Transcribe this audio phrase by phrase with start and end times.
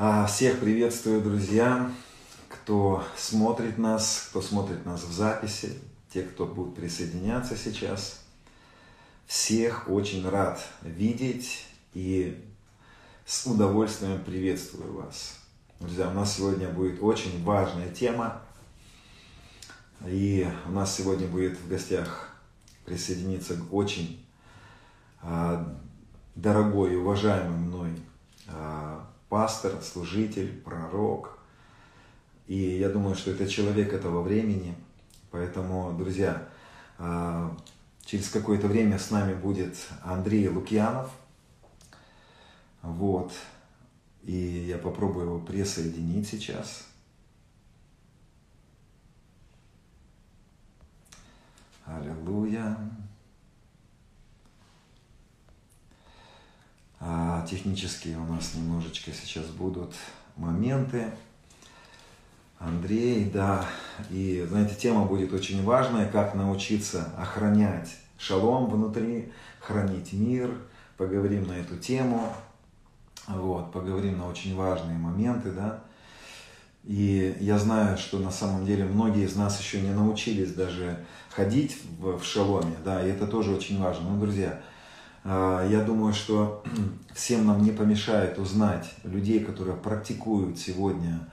[0.00, 1.90] А, всех приветствую, друзья,
[2.48, 5.76] кто смотрит нас, кто смотрит нас в записи,
[6.14, 8.24] те, кто будет присоединяться сейчас.
[9.26, 12.40] Всех очень рад видеть и
[13.26, 15.40] с удовольствием приветствую вас.
[15.80, 18.40] Друзья, у нас сегодня будет очень важная тема.
[20.06, 22.38] И у нас сегодня будет в гостях
[22.84, 24.24] присоединиться очень
[25.22, 25.76] а,
[26.36, 27.90] дорогой и уважаемый мной
[28.46, 28.97] а,
[29.28, 31.38] пастор, служитель, пророк.
[32.46, 34.74] И я думаю, что это человек этого времени.
[35.30, 36.48] Поэтому, друзья,
[36.98, 37.54] а,
[38.04, 41.10] через какое-то время с нами будет Андрей Лукьянов.
[42.82, 43.32] Вот.
[44.22, 44.32] И
[44.68, 46.86] я попробую его присоединить сейчас.
[51.84, 52.76] Аллилуйя.
[57.00, 59.94] А, технические у нас немножечко сейчас будут
[60.36, 61.06] моменты.
[62.58, 63.64] Андрей, да,
[64.10, 70.50] и, знаете, тема будет очень важная, как научиться охранять шалом внутри, хранить мир.
[70.96, 72.32] Поговорим на эту тему,
[73.28, 75.84] вот, поговорим на очень важные моменты, да.
[76.82, 81.78] И я знаю, что на самом деле многие из нас еще не научились даже ходить
[82.00, 84.10] в, в шаломе, да, и это тоже очень важно.
[84.10, 84.60] Ну, друзья,
[85.28, 86.62] я думаю, что
[87.14, 91.28] всем нам не помешает узнать людей, которые практикуют сегодня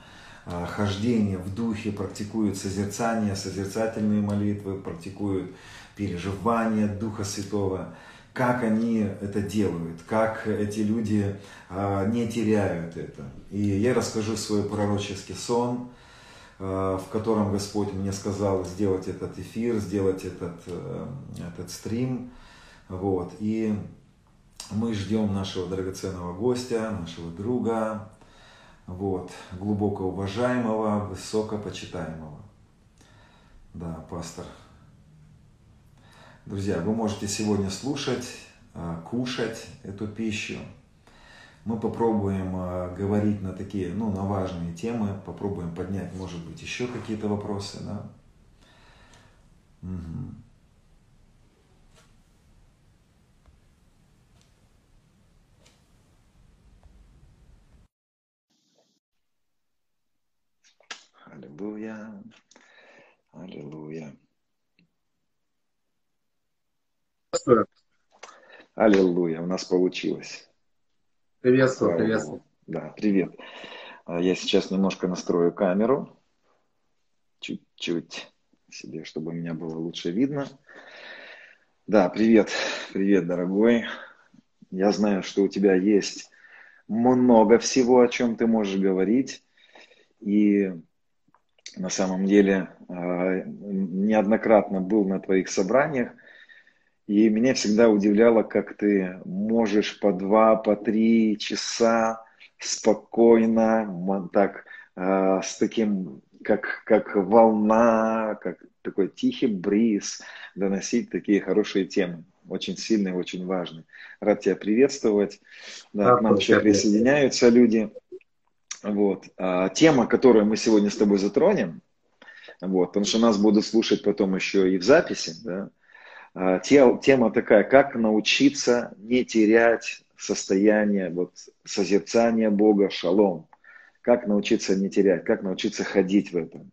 [0.46, 5.52] а, хождение в духе, практикуют созерцание, созерцательные молитвы, практикуют
[5.96, 7.96] переживание Духа Святого,
[8.34, 11.36] как они это делают, как эти люди
[11.70, 13.24] а, не теряют это.
[13.50, 15.90] И я расскажу свой пророческий сон,
[16.58, 21.06] в котором Господь мне сказал сделать этот эфир, сделать этот, э,
[21.50, 22.32] этот стрим–
[22.88, 23.34] вот.
[23.40, 23.78] И
[24.72, 28.10] мы ждем нашего драгоценного гостя, нашего друга,
[28.88, 32.40] вот, глубоко уважаемого, высокопочитаемого.
[33.74, 34.46] Да, пастор.
[36.46, 38.26] Друзья, вы можете сегодня слушать,
[38.74, 40.60] а, кушать эту пищу.
[41.66, 46.86] Мы попробуем а, говорить на такие, ну, на важные темы, попробуем поднять, может быть, еще
[46.86, 48.06] какие-то вопросы, да.
[49.82, 50.45] Угу.
[61.36, 62.24] Аллилуйя.
[63.34, 64.16] Аллилуйя.
[68.76, 70.50] Аллилуйя, у нас получилось.
[71.42, 72.38] Приветствую, Слава приветствую.
[72.38, 72.50] Богу.
[72.68, 73.36] Да, привет.
[74.06, 76.18] А, я сейчас немножко настрою камеру.
[77.42, 78.32] Чуть-чуть
[78.72, 80.48] себе, чтобы меня было лучше видно.
[81.86, 82.50] Да, привет,
[82.94, 83.84] привет, дорогой.
[84.72, 86.32] Я знаю, что у тебя есть
[86.88, 89.44] много всего, о чем ты можешь говорить.
[90.22, 90.72] И
[91.78, 96.12] на самом деле а, неоднократно был на твоих собраниях,
[97.08, 102.24] и меня всегда удивляло, как ты можешь по два, по три часа
[102.58, 104.66] спокойно, так,
[104.96, 110.22] а, с таким, как, как волна, как такой тихий бриз,
[110.56, 112.24] доносить такие хорошие темы.
[112.48, 113.86] Очень сильные, очень важные.
[114.20, 115.42] Рад тебя приветствовать.
[115.94, 117.90] Да, к нам еще присоединяются люди.
[118.86, 119.26] Вот.
[119.38, 121.82] А, тема, которую мы сегодня с тобой затронем,
[122.62, 125.70] вот, потому что нас будут слушать потом еще и в записи, да,
[126.36, 131.32] а, тема такая, как научиться не терять состояние вот,
[131.64, 133.48] созерцания Бога, шалом.
[134.02, 136.72] Как научиться не терять, как научиться ходить в этом.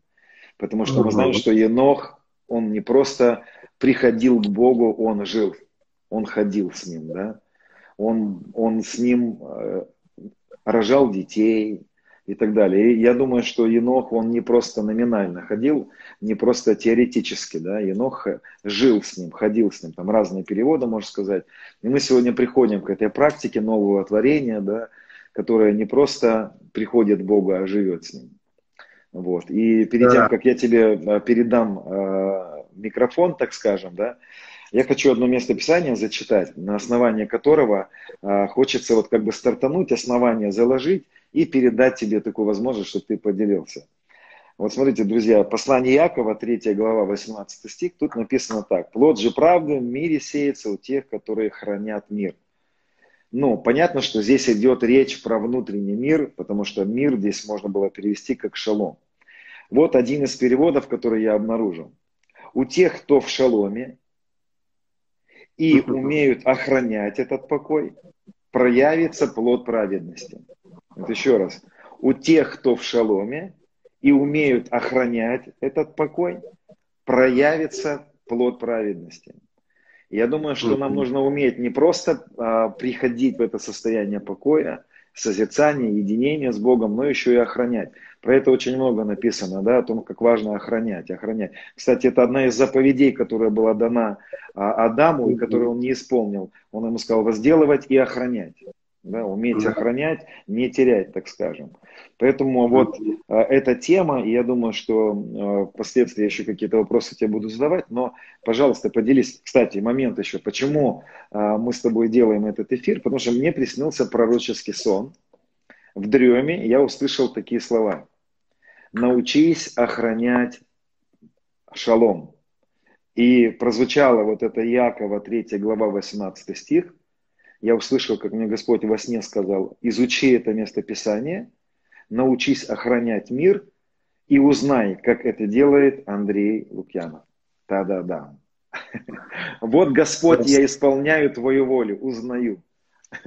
[0.59, 3.45] Потому что мы знаем, что Енох, он не просто
[3.79, 5.57] приходил к Богу, он жил,
[6.11, 7.41] он ходил с ним, да.
[7.97, 9.85] Он, он с ним э,
[10.65, 11.87] рожал детей,
[12.27, 12.93] и так далее.
[12.93, 15.91] И я думаю, что Енох, он не просто номинально ходил,
[16.21, 18.29] не просто теоретически, да, Енох
[18.63, 21.45] жил с ним, ходил с ним, там разные переводы, можно сказать.
[21.83, 24.89] И мы сегодня приходим к этой практике нового творения, да,
[25.33, 28.31] которая не просто приходит к Богу, а живет с ним.
[29.13, 29.51] Вот.
[29.51, 30.15] И перед да.
[30.15, 34.17] тем, как я тебе э, передам э, микрофон, так скажем, да,
[34.71, 37.89] я хочу одно место Писания зачитать, на основании которого
[38.23, 43.19] э, хочется вот как бы стартануть, основание заложить, и передать тебе такую возможность, чтобы ты
[43.19, 43.87] поделился.
[44.59, 48.93] Вот смотрите, друзья, послание Якова, 3 глава, 18 стих, тут написано так.
[48.93, 52.35] «Плод же правды в мире сеется у тех, которые хранят мир».
[53.33, 57.89] Ну, понятно, что здесь идет речь про внутренний мир, потому что мир здесь можно было
[57.89, 58.99] перевести как шалом.
[59.71, 61.95] Вот один из переводов, который я обнаружил.
[62.53, 63.97] У тех, кто в шаломе
[65.57, 67.95] и умеют охранять этот покой,
[68.51, 70.45] проявится плод праведности.
[70.97, 71.63] Вот еще раз.
[71.99, 73.55] у тех, кто в шаломе
[74.01, 76.41] и умеют охранять этот покой,
[77.05, 79.35] проявится плод праведности.
[80.11, 84.85] Я думаю, что нам нужно уметь не просто а, приходить в это состояние покоя,
[85.15, 87.93] созерцания, единения с Богом, но еще и охранять.
[88.21, 91.53] Про это очень много написано, да, о том, как важно охранять, охранять.
[91.75, 94.19] Кстати, это одна из заповедей, которая была дана
[94.55, 96.53] а, Адаму и которую он не исполнил.
[96.73, 98.55] Он ему сказал возделывать и охранять
[99.03, 101.73] да, уметь охранять, не терять, так скажем.
[102.19, 107.29] Поэтому вот э, эта тема, и я думаю, что э, впоследствии еще какие-то вопросы тебе
[107.29, 108.15] буду задавать, но,
[108.45, 109.41] пожалуйста, поделись.
[109.43, 111.03] Кстати, момент еще, почему
[111.33, 115.15] э, мы с тобой делаем этот эфир, потому что мне приснился пророческий сон.
[115.97, 118.07] В дреме я услышал такие слова.
[118.93, 120.61] Научись охранять
[121.75, 122.35] шалом.
[123.17, 126.95] И прозвучало вот это Якова 3 глава 18 стих–
[127.63, 131.51] я услышал, как мне Господь во сне сказал, изучи это место Писания,
[132.11, 133.65] научись охранять мир
[134.27, 137.23] и узнай, как это делает Андрей Лукьянов.
[137.69, 138.37] Да-да-да.
[139.61, 142.63] Вот, Господь, я исполняю Твою волю, узнаю.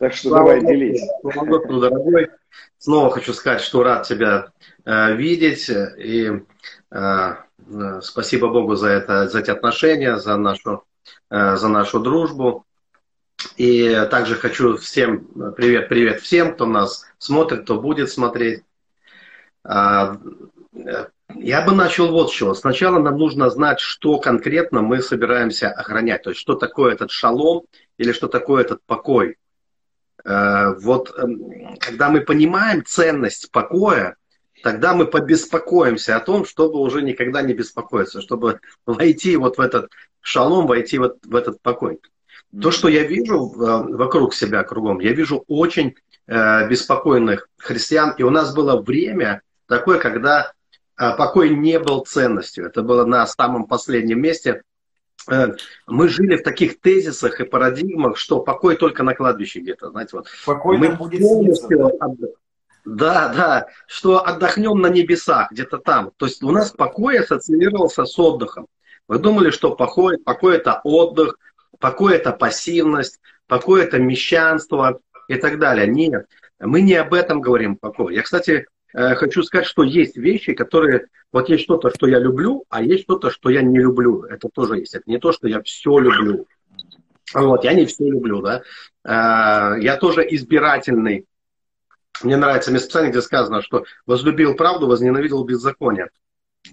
[0.00, 1.02] Так что давай делись.
[1.22, 2.30] дорогой.
[2.78, 4.52] Снова хочу сказать, что рад тебя
[4.84, 5.68] э, видеть.
[5.68, 6.30] И
[6.90, 10.84] э, э, спасибо Богу за, это, за эти отношения, за нашу
[11.30, 12.64] за нашу дружбу.
[13.56, 18.62] И также хочу всем, привет, привет всем, кто нас смотрит, кто будет смотреть.
[19.64, 20.18] А,
[20.74, 21.06] э,
[21.36, 22.54] я бы начал вот с чего.
[22.54, 26.22] Сначала нам нужно знать, что конкретно мы собираемся охранять.
[26.22, 27.64] То есть, что такое этот шалом
[27.96, 29.36] или что такое этот покой.
[30.24, 34.16] Э, вот эм, когда мы понимаем ценность покоя,
[34.62, 39.90] тогда мы побеспокоимся о том, чтобы уже никогда не беспокоиться, чтобы войти вот в этот
[40.24, 42.00] шалом, войти вот в этот покой.
[42.60, 48.14] То, что я вижу э, вокруг себя, кругом, я вижу очень э, беспокойных христиан.
[48.16, 50.52] И у нас было время такое, когда
[50.98, 52.66] э, покой не был ценностью.
[52.66, 54.62] Это было на самом последнем месте.
[55.86, 60.26] Мы жили в таких тезисах и парадигмах, что покой только на кладбище где-то, знаете, вот.
[60.44, 61.92] Покой мы будет полностью,
[62.84, 66.12] да, да, что отдохнем на небесах, где-то там.
[66.18, 68.66] То есть у нас покой ассоциировался с отдыхом.
[69.08, 71.38] Вы думали, что покой, покой это отдых,
[71.78, 75.86] покой это пассивность, покой это мещанство и так далее.
[75.86, 76.26] Нет,
[76.58, 78.14] мы не об этом говорим покой.
[78.14, 81.06] Я, кстати, э, хочу сказать, что есть вещи, которые...
[81.32, 84.22] Вот есть что-то, что я люблю, а есть что-то, что я не люблю.
[84.22, 84.94] Это тоже есть.
[84.94, 86.46] Это не то, что я все люблю.
[87.34, 88.62] Вот, я не все люблю, да.
[89.04, 91.26] Э, я тоже избирательный
[92.22, 96.10] мне нравится местописание, где сказано, что возлюбил правду, возненавидел беззаконие.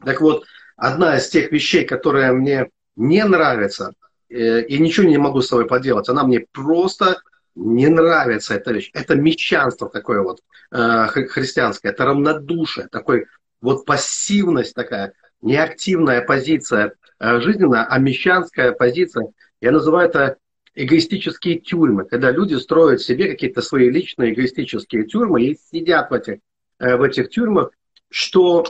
[0.06, 0.46] Так вот,
[0.82, 3.94] одна из тех вещей, которая мне не нравится,
[4.30, 7.22] э, и ничего не могу с собой поделать, она мне просто
[7.54, 8.90] не нравится, эта вещь.
[8.94, 10.40] Это мещанство такое вот
[10.72, 13.28] э, христианское, это равнодушие, такой
[13.62, 15.14] вот пассивность такая,
[15.44, 19.28] неактивная позиция э, жизненная, а мещанская позиция,
[19.62, 20.38] я называю это
[20.74, 26.40] эгоистические тюрьмы, когда люди строят себе какие-то свои личные эгоистические тюрьмы и сидят в этих,
[26.80, 27.70] в этих тюрьмах,
[28.10, 28.66] что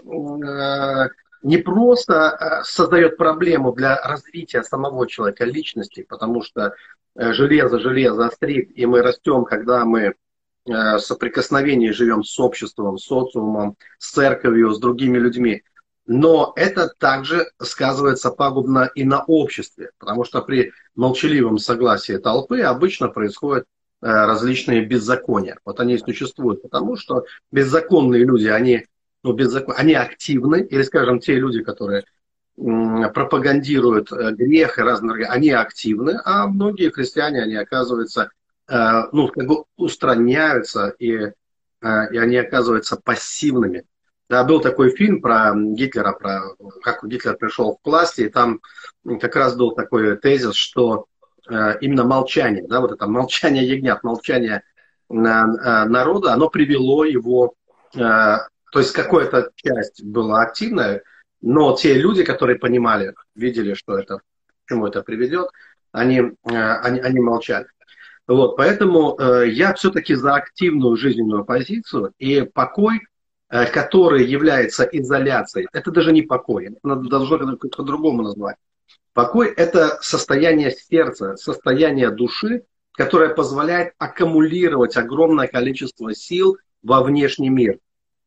[1.43, 6.73] не просто э, создает проблему для развития самого человека, личности, потому что
[7.15, 10.15] железо, железо острит, и мы растем, когда мы
[10.63, 15.63] в соприкосновении живем с обществом, социумом, с церковью, с другими людьми.
[16.07, 23.07] Но это также сказывается пагубно и на обществе, потому что при молчаливом согласии толпы обычно
[23.07, 23.65] происходят
[24.01, 25.57] э, различные беззакония.
[25.63, 28.87] Вот они и существуют, потому что беззаконные люди, они,
[29.23, 29.75] ну, беззакон...
[29.77, 32.03] они активны, или, скажем, те люди, которые
[32.55, 38.29] пропагандируют э, грех и разные, они активны, а многие христиане, они оказываются,
[38.67, 41.31] э, ну, как бы устраняются, и,
[41.83, 43.85] и они оказываются пассивными.
[44.31, 48.61] Да, был такой фильм про Гитлера, про как Гитлер пришел к власти, и там
[49.19, 51.07] как раз был такой тезис, что
[51.49, 54.63] э, именно молчание, да, вот это молчание ягнят, молчание
[55.09, 57.55] э, народа, оно привело его,
[57.93, 58.37] э,
[58.71, 61.03] то есть какая-то часть была активная,
[61.41, 65.49] но те люди, которые понимали, видели, что это, к чему это приведет,
[65.91, 67.67] они, э, они, они молчали.
[68.27, 73.01] Вот, поэтому э, я все-таки за активную жизненную позицию, и покой
[73.53, 78.55] Э, который является изоляцией, это даже не покой, это должно по-другому назвать.
[79.11, 82.63] Покой– это состояние сердца, состояние души,
[82.93, 87.79] которое позволяет аккумулировать огромное количество сил во внешний мир.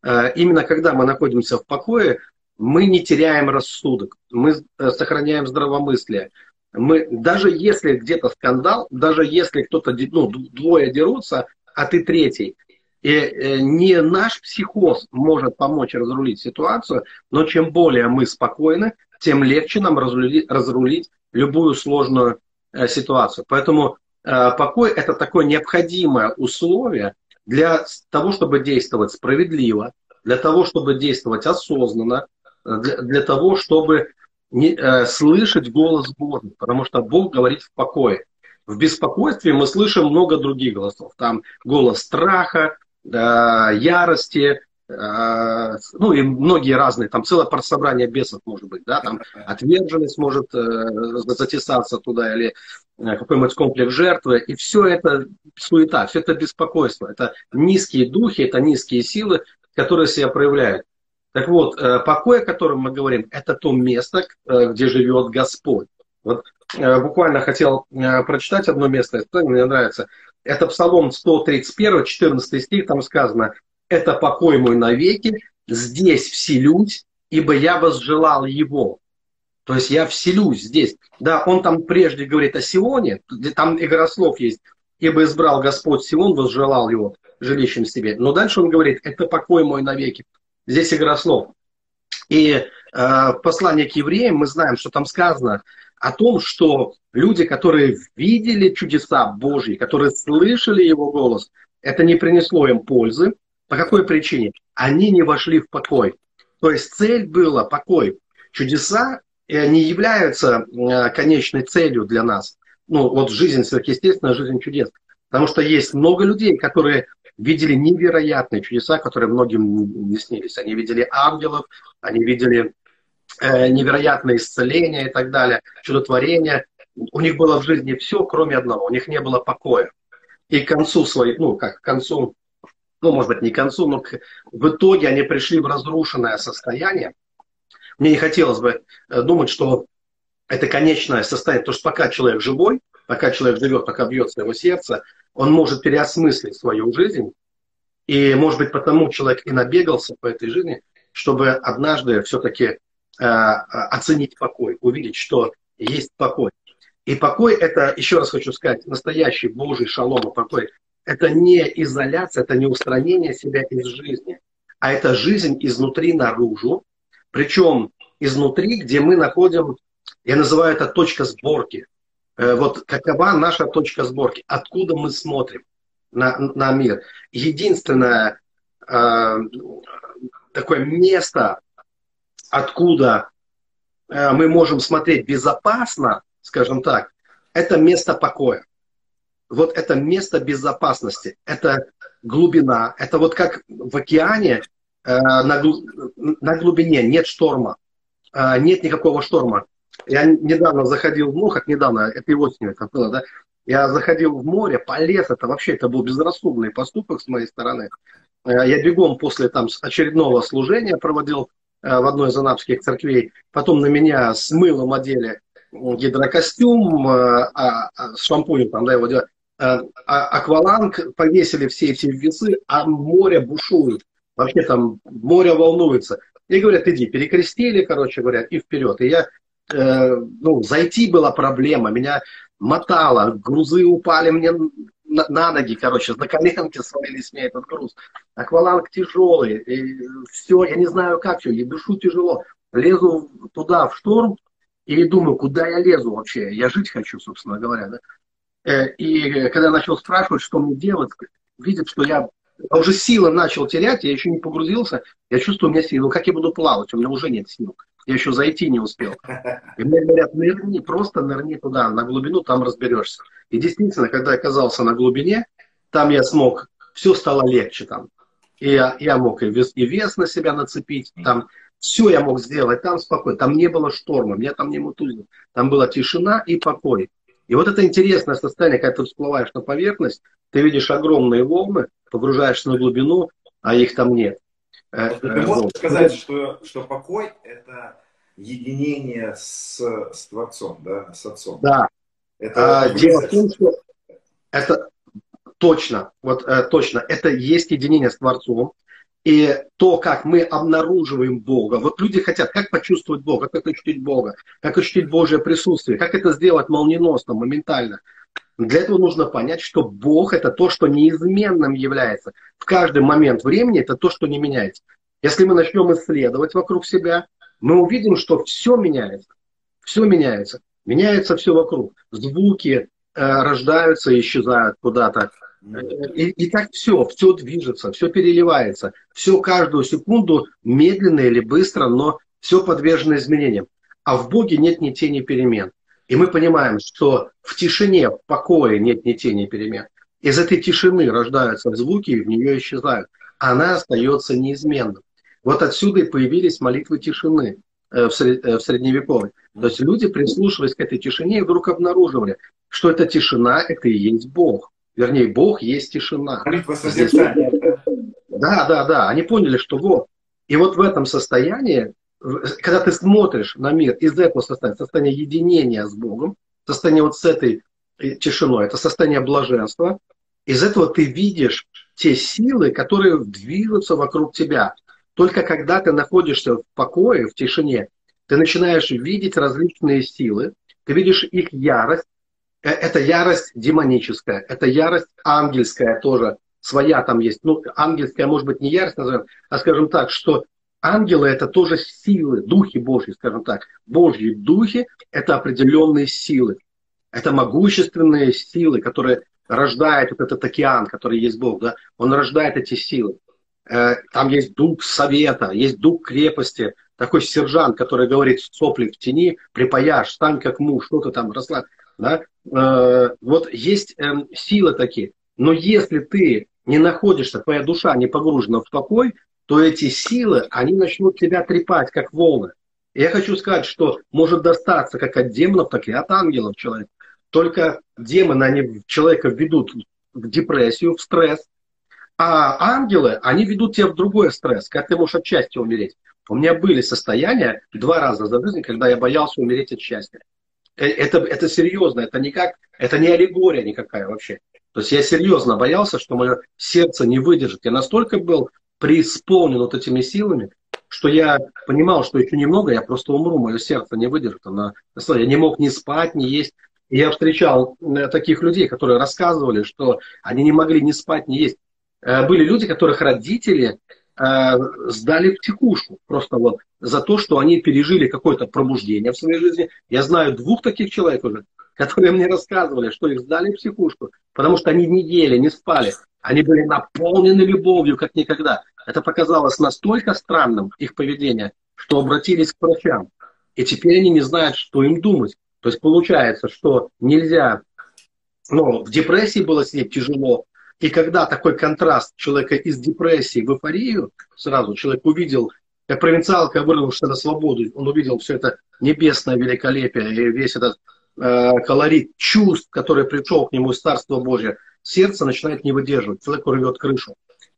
[0.04, 2.18] Э, именно когда мы находимся в покое,
[2.58, 6.30] мы не теряем рассудок, мы э, сохраняем здравомыслие.
[6.72, 12.56] Мы, даже если где-то скандал, даже если кто-то, ну, двое дерутся, а ты третий,
[13.00, 19.42] И э, не наш психоз может помочь разрулить ситуацию, но чем более мы спокойны, тем
[19.42, 22.40] легче нам разрулить, разрулить любую сложную
[22.88, 23.44] ситуацию.
[23.48, 27.14] Поэтому покой– это такое необходимое условие
[27.46, 29.92] для того, чтобы действовать справедливо,
[30.24, 32.26] для того, чтобы действовать осознанно,
[32.64, 34.12] для, для того, чтобы
[34.50, 38.24] не, э, слышать голос Божий, потому что Бог говорит в покое.
[38.66, 41.12] В беспокойстве мы слышим много других голосов.
[41.18, 44.60] Там голос страха, ярости, э,
[44.96, 50.58] ну и многие разные, там целое собрание бесов может быть, да, там отверженность может э,
[51.26, 52.54] затесаться туда или
[52.98, 58.60] э, какой-нибудь комплекс жертвы, и все это суета, все это беспокойство, это низкие духи, это
[58.60, 59.42] низкие силы,
[59.74, 60.86] которые себя проявляют.
[61.32, 65.88] Так вот, покой, о котором мы говорим, это то место, где живет Господь.
[66.22, 66.44] Вот
[66.78, 70.06] буквально хотел прочитать одно место, мне нравится.
[70.44, 73.54] Это Псалом 131, 14 стих, там сказано,
[73.88, 75.38] «Это покой мой навеки,
[75.68, 78.98] здесь вселюсь, ибо я возжелал его».
[79.64, 80.96] То есть я вселюсь здесь.
[81.20, 83.20] Да, он там прежде говорит о Сионе,
[83.56, 84.60] там игрослов есть,
[84.98, 88.16] ибо избрал Господь Сион, возжелал его жилищем себе.
[88.18, 90.24] Но дальше он говорит, это покой мой навеки.
[90.66, 91.52] Здесь игрослов.
[92.28, 95.62] И э, в послании к евреям мы знаем, что там сказано,
[95.98, 101.50] о том, что люди, которые видели чудеса Божьи, которые слышали Его голос,
[101.80, 103.34] это не принесло им пользы.
[103.68, 104.52] По какой причине?
[104.74, 106.14] Они не вошли в покой.
[106.60, 108.18] То есть цель была покой.
[108.52, 112.56] Чудеса не являются э, конечной целью для нас.
[112.88, 114.90] Ну, вот жизнь сверхъестественная, жизнь чудес.
[115.28, 117.06] Потому что есть много людей, которые
[117.36, 120.58] видели невероятные чудеса, которые многим не снились.
[120.58, 121.66] Они видели ангелов,
[122.00, 122.72] они видели
[123.40, 126.66] Э, невероятное исцеление и так далее, чудотворение.
[126.94, 128.86] У них было в жизни все, кроме одного.
[128.86, 129.90] У них не было покоя.
[130.48, 132.34] И к концу своей, ну, как к концу,
[133.04, 134.18] ну, может быть, не к концу, но к,
[134.50, 137.12] в итоге они пришли в разрушенное состояние.
[137.98, 139.86] Мне не хотелось бы э, думать, что
[140.48, 145.02] это конечное состояние, потому что пока человек живой, пока человек живет, пока бьется его сердце,
[145.32, 147.32] он может переосмыслить свою жизнь.
[148.06, 150.82] И, может быть, потому человек и набегался по этой жизни,
[151.12, 152.78] чтобы однажды все-таки
[153.20, 153.26] Э,
[153.90, 156.50] оценить покой, увидеть, что есть покой.
[157.04, 160.70] И покой это, еще раз хочу сказать, настоящий Божий шалом и покой.
[161.04, 164.40] Это не изоляция, это не устранение себя из жизни,
[164.78, 166.84] а это жизнь изнутри наружу.
[167.30, 169.76] Причем изнутри, где мы находим,
[170.24, 171.86] я называю это точка сборки.
[172.36, 175.64] Э, вот какова наша точка сборки, откуда мы смотрим
[176.10, 177.02] на, на мир.
[177.32, 178.40] Единственное
[178.88, 179.36] э,
[180.52, 181.60] такое место,
[182.50, 183.28] откуда
[184.08, 187.12] э, мы можем смотреть безопасно, скажем так,
[187.52, 188.64] это место покоя.
[189.54, 191.86] Вот это место безопасности, это
[192.22, 194.62] глубина, это вот как в океане
[195.04, 195.62] э, на,
[196.16, 197.76] на глубине нет шторма,
[198.32, 199.66] э, нет никакого шторма.
[200.06, 203.22] Я недавно заходил море, как недавно, этой осенью это было, да,
[203.66, 207.88] я заходил в море, полез, это вообще, это был безрассудный поступок с моей стороны.
[208.46, 211.48] Я бегом после там очередного служения проводил
[211.84, 213.32] Э, в одной из анапских церквей.
[213.52, 219.06] Потом на меня с мылом одели гидрокостюм, э, а, а, с шампунем там, да, его
[219.06, 219.26] делали.
[219.56, 224.02] Э, а, акваланг, повесили все эти весы, а море бушует.
[224.36, 226.18] Вообще там море волнуется.
[226.48, 229.00] И говорят, иди, перекрестили, короче говоря, и вперед.
[229.00, 229.28] И я,
[229.72, 232.20] э, ну, зайти была проблема, меня
[232.58, 234.50] мотало, грузы упали мне
[235.04, 237.94] на, на ноги, короче, на коленке свалились мне этот груз.
[238.34, 240.00] Акваланг тяжелый, и
[240.32, 242.42] все, я не знаю как все, и дышу тяжело.
[242.72, 244.36] Лезу туда, в шторм,
[244.84, 246.52] и думаю, куда я лезу вообще?
[246.52, 247.86] Я жить хочу, собственно говоря.
[247.88, 247.98] Да?
[248.64, 251.10] Э, и когда начал спрашивать, что мне делать,
[251.58, 252.28] видят, что я
[252.70, 256.06] уже силы начал терять, я еще не погрузился, я чувствую, у меня силы.
[256.06, 256.92] Ну как я буду плавать?
[256.94, 257.76] У меня уже нет сил.
[258.06, 259.14] Я еще зайти не успел.
[259.78, 263.22] И мне говорят, нырни, просто нырни туда, на глубину, там разберешься.
[263.50, 265.46] И действительно, когда я оказался на глубине,
[265.90, 268.08] там я смог, все стало легче там.
[268.58, 272.40] И я, я мог и вес, и вес на себя нацепить, там все я мог
[272.40, 275.24] сделать, там спокойно, там не было шторма, меня там не мутузило.
[275.52, 277.10] Там была тишина и покой.
[277.46, 282.70] И вот это интересное состояние, когда ты всплываешь на поверхность, ты видишь огромные волны, погружаешься
[282.70, 283.28] на глубину,
[283.60, 284.38] а их там нет.
[284.92, 285.76] Э, ты можешь вот.
[285.76, 288.00] сказать, что, что покой– это
[288.36, 291.60] единение с, с Творцом, да, с Отцом?
[291.60, 291.88] Да.
[292.38, 293.72] Это а, дело в том, что
[294.50, 294.88] это
[295.58, 298.72] точно, вот э, точно, это есть единение с Творцом.
[299.24, 301.76] И то, как мы обнаруживаем Бога.
[301.76, 306.32] Вот люди хотят, как почувствовать Бога, как ощутить Бога, как ощутить Божье присутствие, как это
[306.32, 308.00] сделать молниеносно, моментально.
[308.58, 312.32] Для этого нужно понять, что Бог это то, что неизменным является.
[312.58, 314.82] В каждый момент времени это то, что не меняется.
[315.22, 317.26] Если мы начнем исследовать вокруг себя,
[317.60, 319.28] мы увидим, что все меняется.
[319.80, 320.60] Все меняется.
[320.84, 321.94] Меняется все вокруг.
[322.10, 325.30] Звуки э, рождаются и исчезают куда-то.
[326.14, 328.92] И, и так все, все движется, все переливается.
[329.14, 333.66] Все каждую секунду медленно или быстро, но все подвержено изменениям.
[334.04, 335.72] А в Боге нет ни тени перемен.
[336.08, 339.86] И мы понимаем, что в тишине, в покое нет ни тени перемен.
[340.20, 343.08] Из этой тишины рождаются звуки, и в нее исчезают.
[343.38, 345.00] Она остается неизменной.
[345.42, 347.58] Вот отсюда и появились молитвы тишины
[347.90, 349.32] э, в э, средневековье.
[349.58, 352.36] То есть люди, прислушиваясь к этой тишине, вдруг обнаруживали,
[352.68, 354.72] что эта тишина– это и есть Бог.
[354.96, 356.42] Вернее, Бог есть тишина.
[356.44, 357.50] Молитва созерцания.
[358.28, 359.08] Да, да, да.
[359.08, 360.06] Они поняли, что вот.
[360.48, 361.94] И вот в этом состоянии
[362.60, 366.36] когда ты смотришь на мир из этого состояния, состояния единения с Богом,
[366.66, 367.62] состояние вот с этой
[367.98, 369.98] э, тишиной, это состояние блаженства,
[370.46, 374.74] из этого ты видишь те силы, которые движутся вокруг тебя.
[375.12, 377.88] Только когда ты находишься в покое, в тишине,
[378.26, 382.04] ты начинаешь видеть различные силы, ты видишь их ярость.
[382.64, 387.44] Э, это ярость демоническая, это ярость ангельская тоже, своя там есть.
[387.44, 390.44] Ну, ангельская, может быть, не ярость назовем, а скажем так, что
[390.86, 393.62] Ангелы– это тоже силы, духи Божьи, скажем так.
[393.86, 396.58] Божьи духи– это определенные силы.
[397.10, 401.62] Это могущественные силы, которые рождают вот этот океан, который есть Бог.
[401.62, 401.76] Да?
[401.96, 403.16] Он рождает эти силы.
[403.66, 406.74] Э, там есть дух совета, есть дух крепости.
[406.96, 411.64] Такой сержант, который говорит, соплик в тени, припаяшь, стань как муж, что-то там росла.
[411.98, 412.22] Да?
[412.50, 415.12] Э, вот есть эм, силы такие.
[415.36, 419.14] Но если ты не находишься, твоя душа не погружена в покой,
[419.46, 422.52] то эти силы, они начнут тебя трепать, как волны.
[422.94, 426.88] Я хочу сказать, что может достаться как от демонов, так и от ангелов человек.
[427.30, 429.72] Только демоны, они человека ведут
[430.12, 431.44] в депрессию, в стресс,
[432.16, 435.96] а ангелы, они ведут тебя в другой стресс, как ты можешь от счастья умереть.
[436.28, 440.20] У меня были состояния два раза за жизнь, когда я боялся умереть от счастья.
[440.76, 444.38] Э, это, это серьезно, это никак, это не аллегория никакая вообще.
[444.72, 447.64] То есть я серьезно боялся, что мое сердце не выдержит.
[447.64, 450.50] Я настолько был преисполнен вот этими силами,
[450.88, 454.44] что я понимал, что еще немного, я просто умру, мое сердце не выдержит.
[454.44, 456.54] Она, я не мог ни спать, ни есть.
[456.90, 461.36] И я встречал э, таких людей, которые рассказывали, что они не могли ни спать, ни
[461.36, 461.56] есть.
[462.02, 463.78] Э, были люди, которых родители
[464.16, 465.98] сдали в текушку.
[466.06, 469.70] Просто вот за то, что они пережили какое-то пробуждение в своей жизни.
[469.88, 474.56] Я знаю двух таких человек уже, которые мне рассказывали, что их сдали в психушку, потому
[474.56, 475.94] что они не ели, не спали.
[476.20, 478.62] Они были наполнены любовью, как никогда.
[478.86, 483.08] Это показалось настолько странным, их поведение, что обратились к врачам.
[483.56, 485.36] И теперь они не знают, что им думать.
[485.60, 487.62] То есть получается, что нельзя...
[488.50, 490.44] Ну, в депрессии было сидеть тяжело.
[490.80, 495.50] И когда такой контраст человека из депрессии в эйфорию, сразу человек увидел,
[495.86, 500.76] как провинциалка вырвавшись на свободу, он увидел все это небесное великолепие и весь этот
[501.20, 506.46] э, колорит чувств, который пришел к нему из Царства Божьего, сердце начинает не выдерживать, человек
[506.46, 507.14] рвет крышу.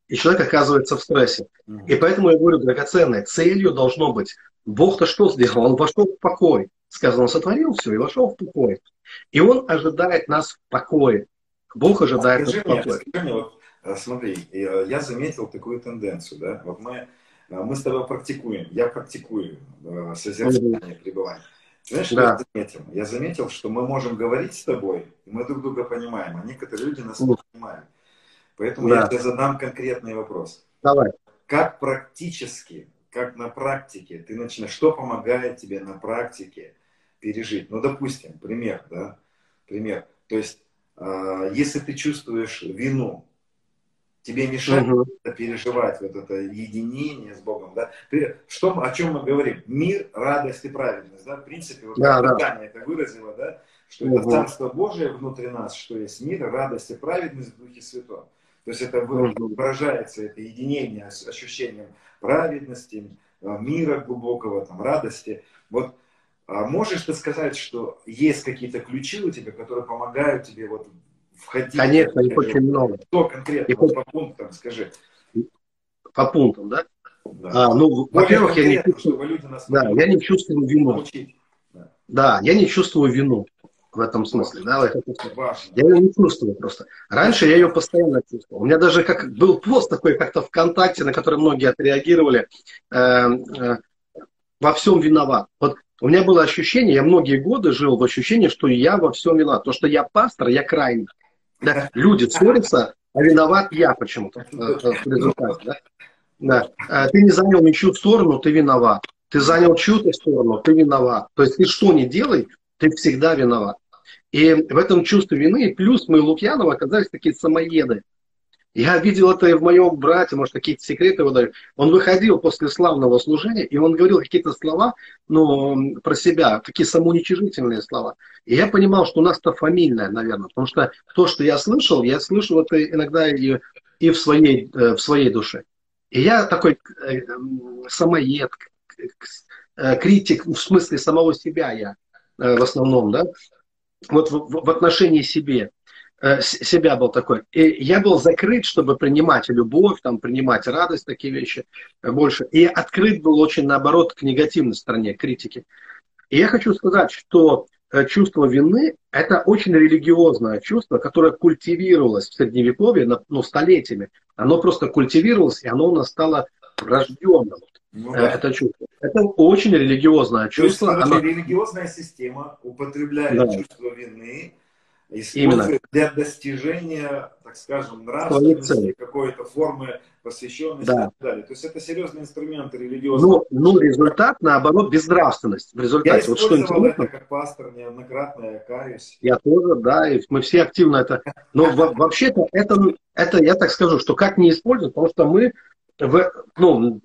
[0.08, 1.46] И человек оказывается в стрессе.
[1.88, 5.64] И поэтому я говорю, драгоценное, целью должно быть, Бог-то что сделал?
[5.64, 6.68] Он вошел в покой.
[6.88, 8.80] Сказано, он сотворил все и вошел в покой.
[9.30, 11.26] И он ожидает нас в покое.
[11.74, 13.00] Бог ожидает а, в покое.
[13.00, 17.08] Скажи мне, вот, э, смотри, э, я заметил такую тенденцию, да, вот мы,
[17.48, 19.58] э, мы с тобой практикуем, я практикую
[20.14, 21.44] созерцание, пребывание.
[21.88, 22.22] Знаешь, да.
[22.22, 22.80] я заметил?
[22.92, 26.86] Я заметил, что мы можем говорить с тобой, и мы друг друга понимаем, а некоторые
[26.88, 27.84] люди нас не понимают.
[28.56, 29.02] Поэтому да.
[29.02, 30.66] я тебе задам конкретный вопрос.
[30.82, 31.12] Давай.
[31.46, 36.74] Как практически, как на практике, ты начинаешь, что помогает тебе на практике
[37.20, 37.70] пережить?
[37.70, 39.18] Ну, допустим, пример, да,
[39.66, 40.06] пример.
[40.26, 40.58] То есть,
[40.98, 43.26] если ты чувствуешь вину,
[44.22, 45.06] тебе мешает угу.
[45.36, 47.92] переживать вот это единение с Богом, да?
[48.48, 49.62] Что, о чем мы говорим?
[49.66, 51.36] Мир, радость и праведность, да?
[51.36, 52.58] В принципе, вот да, да.
[52.62, 53.62] это выразило, да?
[53.88, 54.18] Что угу.
[54.18, 58.24] это Царство Божие внутри нас, что есть мир, радость и праведность в Духе Святом.
[58.64, 61.86] То есть это выражается, это единение с ощущением
[62.18, 63.08] праведности,
[63.42, 65.44] а, мира глубокого, там, радости.
[65.70, 65.94] Вот а
[66.48, 70.86] можешь ты сказать, что есть какие-то ключи у тебя, которые помогают тебе вот
[71.34, 71.76] входить?
[71.76, 72.98] Конечно, их очень много.
[73.08, 73.72] Что конкретно?
[73.72, 73.78] Их...
[73.78, 74.92] По пунктам скажи.
[76.14, 76.84] По пунктам, да?
[77.24, 77.50] да.
[77.52, 81.04] А, ну, во-первых, я не чувствую, да, я не чувствую вину.
[81.72, 81.92] Да.
[82.08, 83.46] да, я не чувствую вину
[83.92, 84.62] в этом смысле.
[84.62, 84.90] Да,
[85.74, 86.86] я ее не чувствую просто.
[87.08, 88.62] Раньше я ее постоянно чувствовал.
[88.62, 92.46] У меня даже как был пост такой как-то ВКонтакте, на который многие отреагировали.
[92.92, 93.76] Э, э,
[94.60, 95.48] во всем виноват.
[95.60, 99.36] Вот у меня было ощущение, я многие годы жил в ощущении, что я во всем
[99.36, 99.64] виноват.
[99.64, 101.08] То, что я пастор, я крайний.
[101.60, 101.88] Да?
[101.94, 105.64] Люди ссорятся, а виноват я почему-то э, в результате.
[105.64, 105.76] Да?
[106.38, 106.68] Да.
[106.88, 109.04] А ты не занял ничью сторону, ты виноват.
[109.30, 111.28] Ты занял чью-то сторону, ты виноват.
[111.34, 113.76] То есть ты что не делай, ты всегда виноват.
[114.32, 118.02] И в этом чувстве вины, плюс мы Лукьянова оказались такие самоеды.
[118.78, 121.54] Я видел это и в моем брате, может, какие-то секреты выдаю.
[121.76, 124.92] Он выходил после славного служения, и он говорил какие-то слова
[125.28, 128.16] ну, про себя, такие самоуничижительные слова.
[128.44, 132.02] И я понимал, что у нас это фамильное, наверное, потому что то, что я слышал,
[132.02, 133.60] я слышал это иногда и,
[133.98, 135.62] и в, своей, э, в своей душе.
[136.10, 137.22] И я такой э,
[137.88, 138.50] самоед,
[139.78, 141.96] э, критик, в смысле самого себя я
[142.36, 143.24] в основном, да,
[144.10, 145.70] вот в, в отношении себе.
[146.22, 147.42] Э, себя был такой.
[147.52, 151.66] И я был закрыт, чтобы принимать любовь, там, принимать радость, такие вещи
[152.02, 152.46] больше.
[152.52, 155.64] И открыт был очень, наоборот, к негативной стороне критики.
[156.30, 162.34] И я хочу сказать, что э, чувство вины– это очень религиозное чувство, которое культивировалось в
[162.34, 164.08] Средневековье ну, столетиями.
[164.36, 166.46] Оно просто культивировалось, и оно у нас стало
[166.82, 167.58] рожденным.
[167.92, 168.30] Ну, э, да.
[168.30, 168.86] Это чувство.
[169.00, 170.94] Это очень религиозное чувство.
[170.94, 171.20] То есть, оно...
[171.20, 173.48] религиозная система употребляет да.
[173.48, 174.54] чувство вины
[175.08, 175.78] Именно.
[175.92, 180.92] для достижения, так скажем, нравственности, какой-то формы посвященности да.
[180.92, 181.44] и так далее.
[181.44, 183.28] То есть это серьезный инструмент религиозный.
[183.28, 185.72] Ну, ну, результат, наоборот, безнравственность.
[185.72, 189.18] В результате, я вот что интересно, это как пастор неоднократно, я каюсь.
[189.20, 191.22] Я тоже, да, и мы все активно это...
[191.54, 192.76] Но вообще-то это,
[193.14, 195.52] это, я так скажу, что как не использовать, потому что мы
[195.98, 197.00] в, ну,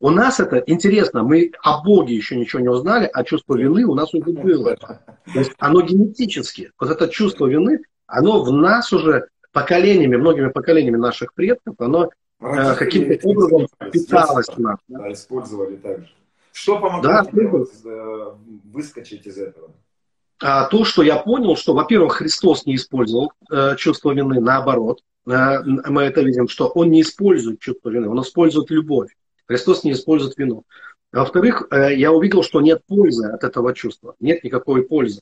[0.00, 3.94] у нас это интересно, мы о Боге еще ничего не узнали, а чувство вины у
[3.94, 4.76] нас уже было.
[4.76, 5.00] То
[5.34, 11.34] есть оно генетически, вот это чувство вины, оно в нас уже поколениями, многими поколениями наших
[11.34, 12.10] предков, оно
[12.40, 14.78] э, каким-то образом питалось в нас.
[14.88, 16.08] Да, использовали также.
[16.52, 18.32] Что помогло да, вот, э,
[18.72, 19.70] выскочить из этого?
[20.40, 25.00] А, то, что я понял, что, во-первых, Христос не использовал э, чувство вины, наоборот.
[25.26, 29.10] Э, мы это видим, что он не использует чувство вины, он использует любовь.
[29.46, 30.64] Христос не использует вину.
[31.12, 34.14] Во-вторых, э, я увидел, что нет пользы от этого чувства.
[34.20, 35.20] Нет никакой пользы.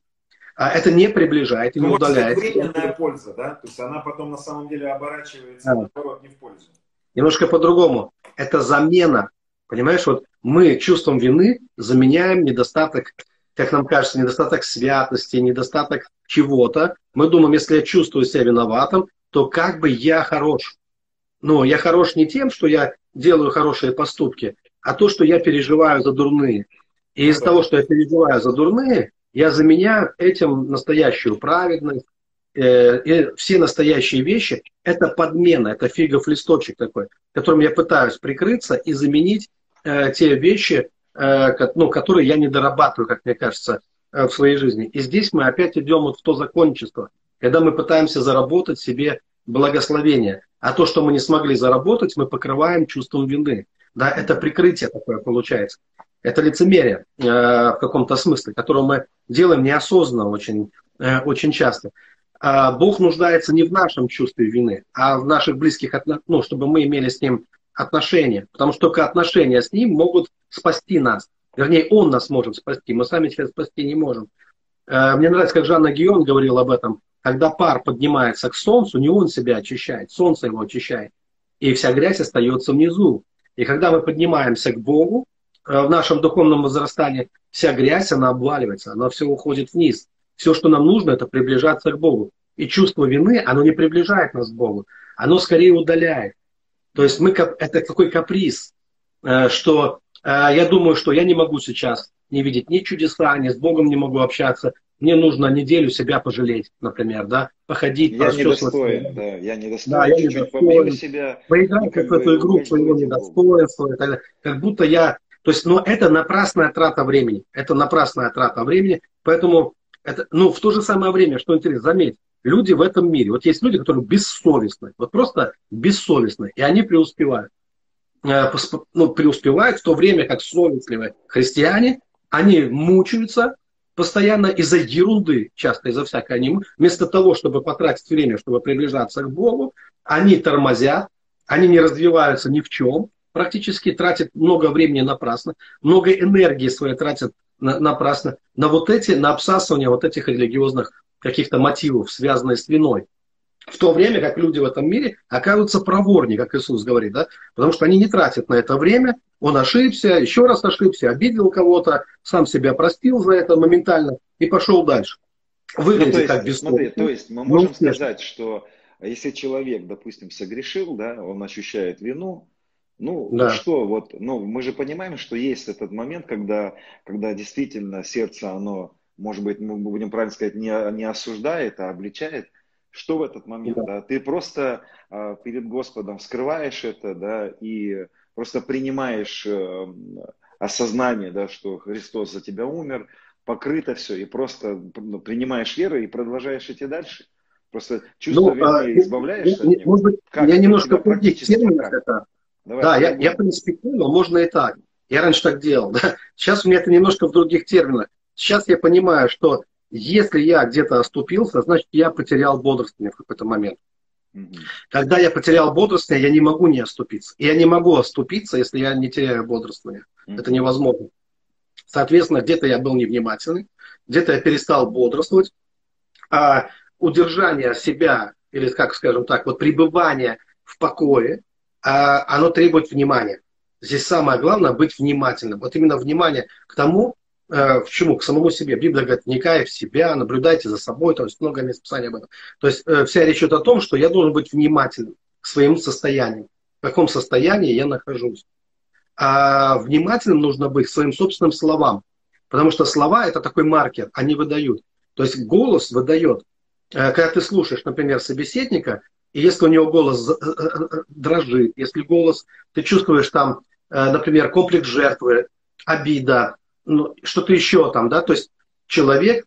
[0.54, 2.38] А это не приближает и не ну, удаляет.
[2.38, 3.54] Это временная польза, да?
[3.54, 5.74] То есть она потом на самом деле оборачивается, да.
[5.74, 6.66] наоборот, не в пользу.
[7.14, 8.12] Немножко по-другому.
[8.36, 9.30] Это замена.
[9.66, 13.12] Понимаешь, вот мы чувством вины заменяем недостаток,
[13.54, 16.96] как нам кажется, недостаток святости, недостаток чего-то.
[17.14, 20.76] Мы думаем, если я чувствую себя виноватым, то как бы я хорош.
[21.40, 26.02] Но я хорош не тем, что я делаю хорошие поступки, а то, что я переживаю
[26.02, 26.66] за дурные.
[27.14, 32.04] И из-за того, что я переживаю за дурные, я заменяю этим настоящую праведность.
[32.54, 38.74] Э, и все настоящие вещи– это подмена, это фигов листочек такой, которым я пытаюсь прикрыться
[38.74, 39.48] и заменить
[39.84, 43.80] э, те вещи, э, ну, которые я не дорабатываю, как мне кажется,
[44.12, 44.86] э, в своей жизни.
[44.88, 47.08] И здесь мы опять идем вот в то законничество–
[47.42, 50.42] когда мы пытаемся заработать себе благословение.
[50.60, 53.66] А то, что мы не смогли заработать, мы покрываем чувством вины.
[53.96, 55.78] Да, это прикрытие такое получается.
[56.22, 61.90] Это лицемерие э, в каком-то смысле, которое мы делаем неосознанно очень, э, очень часто.
[62.38, 66.68] А Бог нуждается не в нашем чувстве вины, а в наших близких отношениях, ну, чтобы
[66.68, 68.46] мы имели с Ним отношения.
[68.52, 71.28] Потому что только отношения с Ним могут спасти нас.
[71.56, 72.94] Вернее, Он нас может спасти.
[72.94, 74.28] Мы сами себя спасти не можем.
[74.86, 79.08] Э, мне нравится, как Жанна Гион говорил об этом когда пар поднимается к солнцу, не
[79.08, 81.12] он себя очищает, солнце его очищает.
[81.60, 83.22] И вся грязь остается внизу.
[83.54, 85.26] И когда мы поднимаемся к Богу,
[85.68, 90.08] э, в нашем духовном возрастании, вся грязь, она обваливается, она все уходит вниз.
[90.34, 92.30] Все, что нам нужно, это приближаться к Богу.
[92.56, 96.34] И чувство вины, оно не приближает нас к Богу, оно скорее удаляет.
[96.94, 98.74] То есть мы, это такой каприз,
[99.22, 103.50] э, что э, я думаю, что я не могу сейчас не видеть ни чудеса, ни
[103.50, 109.14] с Богом не могу общаться, мне нужно неделю себя пожалеть, например, да, походить, я недостоин,
[109.14, 114.60] да, я недостоин, да, я недостоин, себя, поиграть в эту игру своего недостоинства, так как
[114.60, 120.26] будто я, то есть, но это напрасная трата времени, это напрасная трата времени, поэтому, это,
[120.30, 123.62] ну, в то же самое время, что интересно, заметь, люди в этом мире, вот есть
[123.62, 127.50] люди, которые бессовестны, вот просто бессовестны, и они преуспевают.
[128.24, 128.52] Э,
[128.94, 131.98] ну, преуспевают в то время, как совестливые христиане,
[132.32, 133.56] они мучаются,
[133.94, 139.30] постоянно из-за ерунды, часто из-за всякой они, вместо того, чтобы потратить время, чтобы приближаться к
[139.30, 141.08] Богу, они тормозят,
[141.46, 147.32] они не развиваются ни в чем, практически тратят много времени напрасно, много энергии своей тратят
[147.60, 153.04] на, напрасно на вот эти, на обсасывание вот этих религиозных каких-то мотивов, связанных с виной.
[153.66, 157.28] В то время как люди в этом мире оказываются проворнее, как Иисус говорит, да?
[157.54, 162.04] потому что они не тратят на это время, он ошибся, еще раз ошибся, обидел кого-то,
[162.22, 165.18] сам себя простил за это моментально и пошел дальше.
[165.76, 166.86] Выглядит ну, есть, как бессмертный.
[166.86, 168.66] Смотри, то есть мы можем ну, сказать, что
[169.00, 172.48] если человек, допустим, согрешил, да, он ощущает вину,
[172.98, 173.50] ну, да.
[173.50, 178.94] что, вот, ну, мы же понимаем, что есть этот момент, когда, когда действительно сердце, оно,
[179.16, 182.46] может быть, мы будем правильно сказать, не, не осуждает, а обличает.
[182.92, 183.84] Что в этот момент, да?
[183.84, 184.02] да?
[184.02, 189.86] Ты просто э, перед Господом вскрываешь это, да, и просто принимаешь э,
[190.58, 193.08] осознание, да, что Христос за тебя умер,
[193.44, 197.24] покрыто все, и просто ну, принимаешь веру и продолжаешь идти дальше.
[197.70, 199.90] Просто чувство ну, а, вины а, избавляешься не, от него.
[199.90, 202.26] Может быть, как я немножко в других терминах это
[202.64, 204.76] Давай, да, я, я, в принципе, понял, можно и так.
[205.08, 205.90] Я раньше так делал.
[206.02, 206.16] Да?
[206.36, 208.08] Сейчас у меня это немножко в других терминах.
[208.34, 213.78] Сейчас я понимаю, что если я где-то оступился, значит, я потерял бодрствование в какой-то момент.
[214.88, 217.34] Когда я потерял бодрствование, я не могу не оступиться.
[217.36, 220.06] И я не могу оступиться, если я не теряю бодрствование.
[220.26, 221.08] Это невозможно.
[221.84, 223.68] Соответственно, где-то я был невнимательный,
[224.08, 225.52] где-то я перестал бодрствовать.
[226.30, 231.42] А удержание себя, или, как скажем так, вот пребывание в покое,
[231.82, 233.42] а оно требует внимания.
[233.82, 235.60] Здесь самое главное быть внимательным.
[235.60, 237.16] Вот именно внимание к тому,
[237.52, 238.16] э, в чему?
[238.16, 238.76] К самому себе.
[238.76, 242.28] Библия говорит, вникая в себя, наблюдайте за собой, то есть много мест писания об этом.
[242.58, 245.76] То есть э, вся речь идет о том, что я должен быть внимательным к своему
[245.76, 246.48] состоянию.
[246.80, 248.46] В каком состоянии я нахожусь.
[249.16, 252.02] А внимательным нужно быть к своим собственным словам.
[252.48, 254.80] Потому что слова это такой маркер, они выдают.
[255.14, 256.42] То есть голос выдает.
[256.92, 259.02] Э, когда ты слушаешь, например, собеседника,
[259.34, 260.28] и если у него голос
[261.08, 265.46] дрожит, если голос, ты чувствуешь там, например, комплекс жертвы,
[265.86, 268.50] обида, ну, что-то еще там, да, то есть
[268.86, 269.46] человек,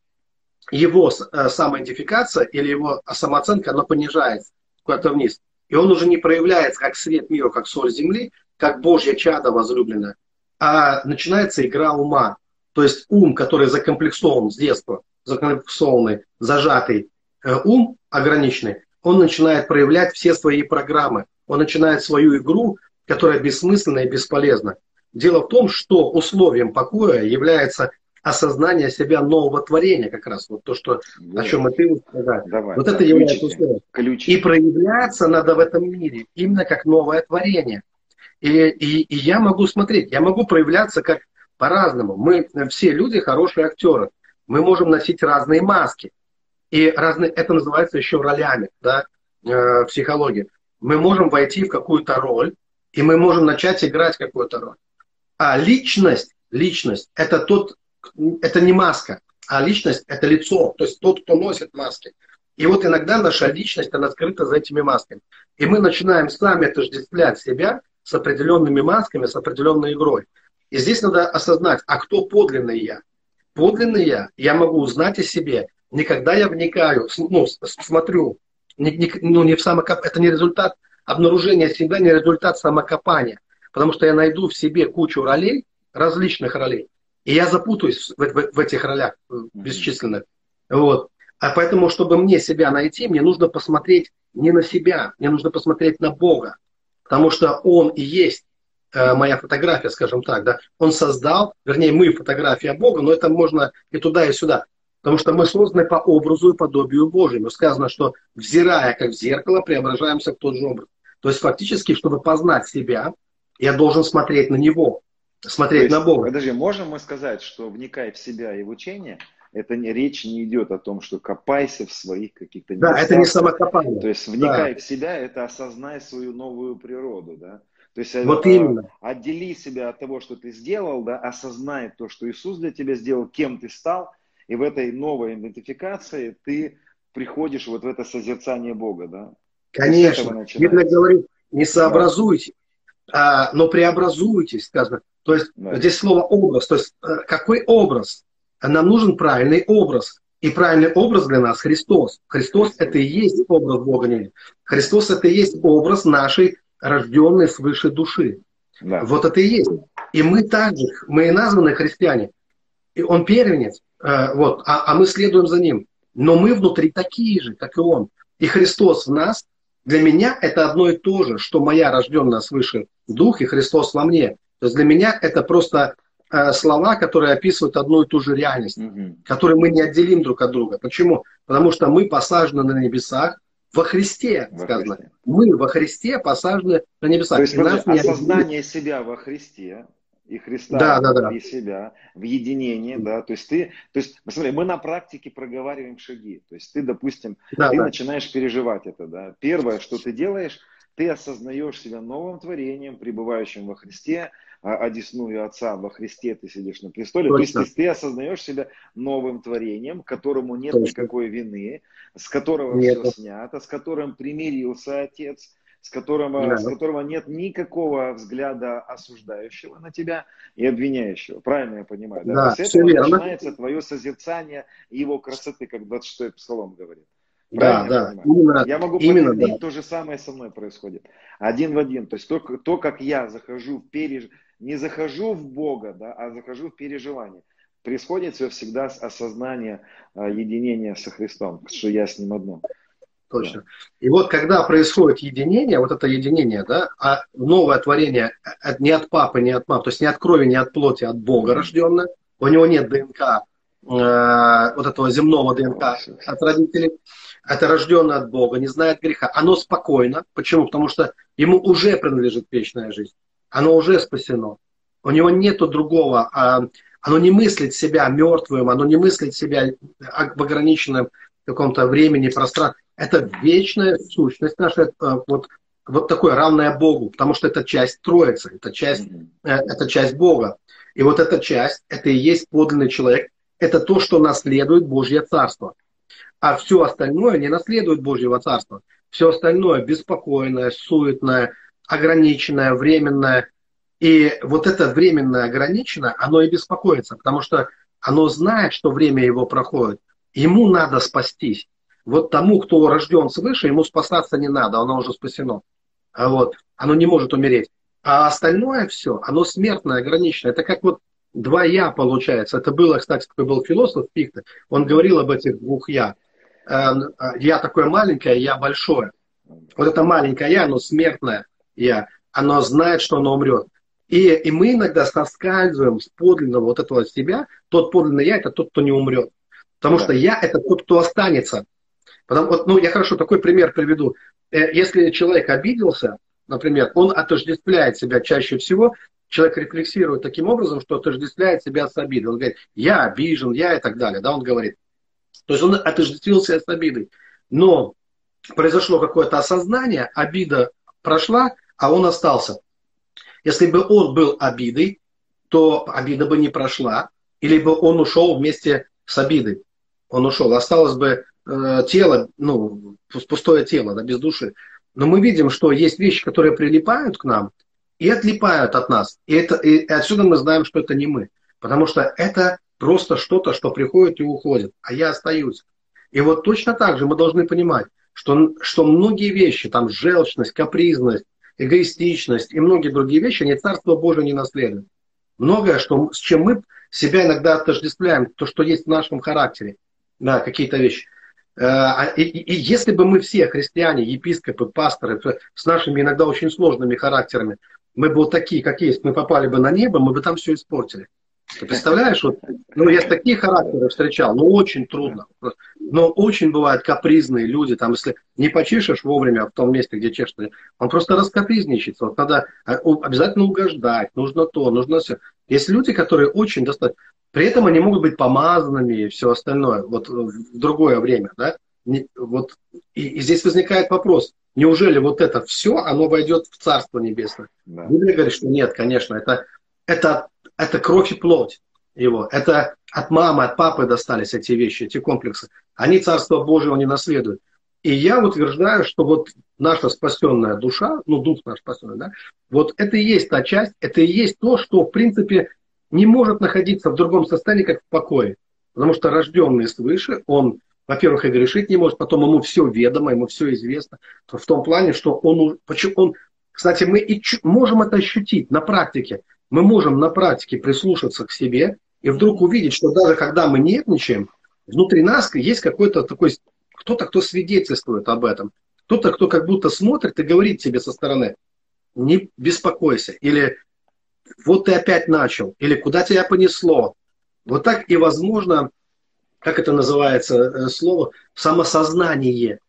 [0.72, 4.52] его самоидентификация или его самооценка, она понижается
[4.84, 5.40] куда-то вниз.
[5.70, 10.16] И он уже не проявляется как свет мира, как соль земли, как Божья чада возлюбленная,
[10.60, 12.38] а начинается игра ума.
[12.74, 17.10] То есть ум, который закомплексован с детства, закомплексованный, зажатый
[17.44, 21.26] э, ум ограниченный, он начинает проявлять все свои программы.
[21.48, 24.78] Он начинает свою игру, которая бессмысленна и бесполезна.
[25.16, 30.74] Дело в том, что условием покоя является осознание себя нового творения, как раз вот то,
[30.76, 31.40] что, вот.
[31.40, 32.42] о чем и ты сказал.
[32.48, 33.80] Давай, вот да, это является условием.
[33.92, 34.34] Ключи.
[34.34, 37.84] И проявляться надо в этом мире именно как новое творение.
[38.42, 41.22] И, и, и я могу смотреть, я могу проявляться как
[41.58, 42.18] по-разному.
[42.18, 44.10] Мы все люди хорошие актеры.
[44.48, 46.12] Мы можем носить разные маски.
[46.72, 49.06] И разные, это называется еще ролями, да,
[49.46, 50.48] э, психологии.
[50.82, 52.54] Мы можем войти в какую-то роль,
[52.92, 54.76] и мы можем начать играть какую-то роль.
[55.38, 57.76] А личность, личность, это тот,
[58.42, 62.14] это не маска, а личность это лицо, то есть тот, кто носит маски.
[62.56, 65.22] И вот иногда наша личность, она скрыта за этими масками.
[65.58, 70.26] И мы начинаем сами отождествлять себя с определенными масками, с определенной игрой.
[70.70, 73.02] И здесь надо осознать, а кто подлинный я?
[73.54, 78.38] Подлинный я, я могу узнать о себе, не когда я вникаю, ну, смотрю,
[78.78, 80.00] не, не, ну, не в самокоп...
[80.04, 83.40] это не результат обнаружения себя, не результат самокопания.
[83.76, 86.88] Потому что я найду в себе кучу ролей, различных ролей,
[87.26, 89.16] и я запутаюсь в, в, в этих ролях
[89.54, 90.24] бесчисленных.
[90.70, 91.10] Вот.
[91.40, 96.00] А поэтому, чтобы мне себя найти, мне нужно посмотреть не на себя, мне нужно посмотреть
[96.00, 96.56] на Бога.
[97.04, 98.46] Потому что Он и есть
[98.94, 103.74] э, моя фотография, скажем так, да, он создал, вернее, мы фотография Бога, но это можно
[103.92, 104.68] и туда, и сюда.
[105.02, 107.50] Потому что мы созданы по образу и подобию Божьему.
[107.50, 110.88] Сказано, что взирая как в зеркало, преображаемся в тот же образ.
[111.20, 113.14] То есть фактически, чтобы познать себя,
[113.58, 115.02] я должен смотреть на Него,
[115.42, 116.28] смотреть есть, на Бога.
[116.28, 119.20] Подожди, можем мы сказать, что вникая в себя и в учение,
[119.54, 123.26] это не, речь не идет о том, что копайся в своих каких-то Да, это не
[123.26, 124.00] самокопание.
[124.02, 124.80] То есть вникай да.
[124.80, 127.62] в себя, это осознай свою новую природу, да.
[127.94, 128.90] То есть вот это, именно.
[129.00, 133.28] отдели себя от того, что ты сделал, да, осознай то, что Иисус для тебя сделал,
[133.28, 134.12] кем ты стал,
[134.50, 136.78] и в этой новой идентификации ты
[137.14, 139.34] приходишь вот в это созерцание Бога, да?
[139.72, 140.46] Конечно.
[140.60, 142.52] Библия говорит, не сообразуйте,
[143.12, 145.02] но преобразуйтесь, сказано.
[145.26, 145.76] То есть да.
[145.76, 146.68] здесь слово образ.
[146.68, 148.24] То есть э, какой образ?
[148.62, 150.22] Нам нужен правильный образ.
[150.42, 152.20] И правильный образ для нас Христос.
[152.28, 154.08] Христос это и есть образ Бога.
[154.08, 154.32] Нет.
[154.64, 158.40] Христос это и есть образ нашей рожденной свыше души.
[158.82, 159.04] Да.
[159.04, 159.72] Вот это и есть.
[160.14, 162.30] И мы также, мы и названы христиане.
[162.94, 163.82] И он первенец.
[164.04, 165.88] Э, вот, а, а мы следуем за ним.
[166.14, 168.10] Но мы внутри такие же, как и он.
[168.38, 169.44] И Христос в нас,
[169.86, 174.04] для меня это одно и то же, что моя рожденная свыше дух и Христос во
[174.04, 174.38] мне.
[174.60, 175.96] То есть для меня это просто
[176.32, 179.18] э, слова, которые описывают одну и ту же реальность, mm-hmm.
[179.24, 180.80] которые мы не отделим друг от друга.
[180.80, 181.24] Почему?
[181.46, 183.40] Потому что мы посажены на небесах,
[183.74, 184.96] во Христе, во сказано.
[184.96, 185.12] Христе.
[185.26, 187.36] Мы во Христе посажены на небеса.
[187.36, 189.86] То есть, подожди, осознание себя во Христе
[190.28, 191.32] и Христа да, да, да.
[191.32, 195.98] и себя в единении, да, то есть ты, то есть, посмотри, мы на практике проговариваем
[195.98, 197.84] шаги, то есть ты, допустим, да, ты да.
[197.84, 200.60] начинаешь переживать это, да, первое, что ты делаешь,
[200.96, 206.82] ты осознаешь себя новым творением, пребывающим во Христе, а одесную Отца во Христе ты сидишь
[206.82, 207.30] на престоле.
[207.30, 207.54] Точно.
[207.54, 210.88] То есть ты осознаешь себя новым творением, которому нет Точно.
[210.88, 211.84] никакой вины,
[212.16, 213.00] с которого нет.
[213.00, 215.54] все снято, с которым примирился Отец,
[215.86, 216.58] с которого, да.
[216.58, 221.42] с которого нет никакого взгляда осуждающего на тебя и обвиняющего.
[221.42, 222.26] Правильно я понимаю?
[222.26, 223.08] Да, да То есть этого верно.
[223.08, 227.06] начинается твое созерцание его красоты, как 26-й псалом говорит.
[227.52, 228.22] Правильно да, да.
[228.26, 229.60] Именно, я могу именно, подтвердить, да.
[229.60, 231.06] то же самое со мной происходит.
[231.38, 232.08] Один в один.
[232.08, 234.28] То есть то, то как я захожу в переж...
[234.60, 237.44] не захожу в Бога, да, а захожу в переживание.
[237.84, 239.82] Происходит все всегда с осознания
[240.16, 242.62] а, единения со Христом, что я с Ним одно.
[243.30, 243.64] Точно.
[244.00, 248.34] И вот когда происходит единение, вот это единение, да, а новое творение
[248.80, 251.10] не от папы, не от мамы, то есть не от крови, не от плоти, а
[251.10, 252.08] от Бога рожденное,
[252.40, 256.92] у него нет ДНК, э, вот этого земного ДНК от родителей,
[257.48, 260.24] это рожденное от Бога, не знает греха, оно спокойно.
[260.34, 260.66] Почему?
[260.66, 263.14] Потому что ему уже принадлежит вечная жизнь,
[263.50, 264.58] оно уже спасено.
[265.04, 266.62] У него нету другого, а,
[267.02, 271.10] оно не мыслит себя мертвым, оно не мыслит себя в ограниченном
[271.46, 275.48] каком-то времени, пространстве это вечная сущность наша, это вот,
[275.86, 279.28] вот такое равное Богу, потому что это часть Троицы, это часть, mm-hmm.
[279.44, 280.58] это часть Бога.
[280.94, 283.30] И вот эта часть, это и есть подлинный человек,
[283.60, 285.74] это то, что наследует Божье Царство.
[286.40, 288.82] А все остальное не наследует Божьего Царства.
[289.10, 291.54] Все остальное беспокойное, суетное,
[291.88, 293.50] ограниченное, временное.
[294.00, 299.46] И вот это временное ограниченное, оно и беспокоится, потому что оно знает, что время его
[299.46, 300.00] проходит.
[300.34, 301.68] Ему надо спастись.
[302.06, 305.62] Вот тому, кто рожден свыше, ему спасаться не надо, оно уже спасено.
[306.14, 307.70] А вот, оно не может умереть.
[308.04, 310.54] А остальное все, оно смертное, ограниченное.
[310.54, 311.00] Это как вот
[311.34, 312.58] два «я» получается.
[312.60, 314.44] Это было, кстати, такой был философ Пихта.
[314.70, 316.16] Он говорил об этих двух «я».
[316.68, 319.12] Эм, я такое маленькое, я большое.
[319.76, 322.08] Вот это маленькое «я», оно смертное «я».
[322.32, 323.68] Оно знает, что оно умрет.
[324.08, 327.48] И, и мы иногда соскальзываем с подлинного вот этого себя.
[327.70, 329.30] Тот подлинный «я»– это тот, кто не умрет.
[329.80, 330.04] Потому да.
[330.04, 331.66] что «я»– это тот, кто останется.
[332.28, 334.16] Потому, вот, ну, я хорошо такой пример приведу.
[334.52, 338.96] Э, если человек обиделся, например, он отождествляет себя чаще всего,
[339.28, 342.32] человек рефлексирует таким образом, что отождествляет себя с обидой.
[342.32, 344.22] Он говорит, я обижен, я и так далее.
[344.22, 344.76] Да, он говорит.
[345.46, 347.10] То есть он отождествился с обидой.
[347.50, 347.94] Но
[348.56, 352.60] произошло какое-то осознание, обида прошла, а он остался.
[353.44, 355.00] Если бы он был обидой,
[355.50, 357.10] то обида бы не прошла,
[357.42, 359.62] или бы он ушел вместе с обидой.
[360.10, 360.54] Он ушел.
[360.54, 364.54] Осталось бы Э, тело, ну, пустое тело, да, без души.
[364.96, 367.52] Но мы видим, что есть вещи, которые прилипают к нам
[368.00, 369.20] и отлипают от нас.
[369.28, 371.30] И, это, и отсюда мы знаем, что это не мы.
[371.60, 375.64] Потому что это просто что-то, что приходит и уходит, а я остаюсь.
[376.12, 381.26] И вот точно так же мы должны понимать, что, что многие вещи, там желчность, капризность,
[381.58, 384.88] эгоистичность и многие другие вещи, они Царство Божие не наследуют.
[385.38, 389.76] Многое, что, с чем мы себя иногда отождествляем, то, что есть в нашем характере,
[390.20, 391.08] да, какие-то вещи.
[391.58, 395.22] Э, а, и, если бы мы все, христиане, епископы, пасторы,
[395.54, 397.58] с нашими иногда очень сложными характерами,
[397.96, 400.54] мы бы вот такие, как есть, мы попали бы на небо, мы бы там все
[400.54, 401.08] испортили.
[401.60, 402.40] Ты представляешь, вот,
[402.76, 405.26] ну, я такие характеры встречал, ну, очень трудно.
[405.80, 410.36] Но очень бывают капризные люди, там, если не почешешь вовремя в том месте, где чешешь,
[410.80, 412.06] он просто раскапризничается.
[412.06, 415.20] Вот надо а, обязательно угождать, нужно то, нужно все.
[415.48, 417.02] Есть люди, которые очень достаточно...
[417.32, 421.58] При этом они могут быть помазанными и все остальное, вот в другое время, да?
[422.16, 422.56] Вот,
[422.94, 427.50] и, и здесь возникает вопрос, неужели вот это все, оно войдет в Царство Небесное?
[427.66, 427.86] Да.
[427.86, 429.46] Библия говорит, что нет, конечно, это,
[429.86, 431.62] это, это кровь и плоть
[431.94, 432.28] его.
[432.32, 435.50] Это от мамы, от папы достались эти вещи, эти комплексы.
[435.76, 437.42] Они Царство Божьего не наследуют.
[437.86, 439.28] И я утверждаю, что вот
[439.60, 442.12] наша спасенная душа, ну, дух наш спасенный, да,
[442.50, 445.50] вот это и есть та часть, это и есть то, что, в принципе,
[445.92, 448.38] не может находиться в другом состоянии, как в покое.
[448.74, 453.28] Потому что рожденный свыше, он, во-первых, и грешить не может, потом ему все ведомо, ему
[453.28, 454.00] все известно.
[454.26, 456.14] В том плане, что он, почему он
[456.52, 459.22] кстати, мы и можем это ощутить на практике.
[459.52, 464.32] Мы можем на практике прислушаться к себе и вдруг увидеть, что даже когда мы нервничаем,
[464.66, 466.32] внутри нас есть какой-то такой,
[466.76, 468.52] кто-то, кто свидетельствует об этом.
[468.86, 471.36] Кто-то, кто как будто смотрит и говорит тебе со стороны,
[471.96, 473.14] не беспокойся.
[473.14, 473.58] Или
[474.46, 476.96] вот ты опять начал, или куда тебя понесло.
[477.46, 478.70] Вот так и возможно,
[479.40, 482.60] как это называется э, слово, самосознание.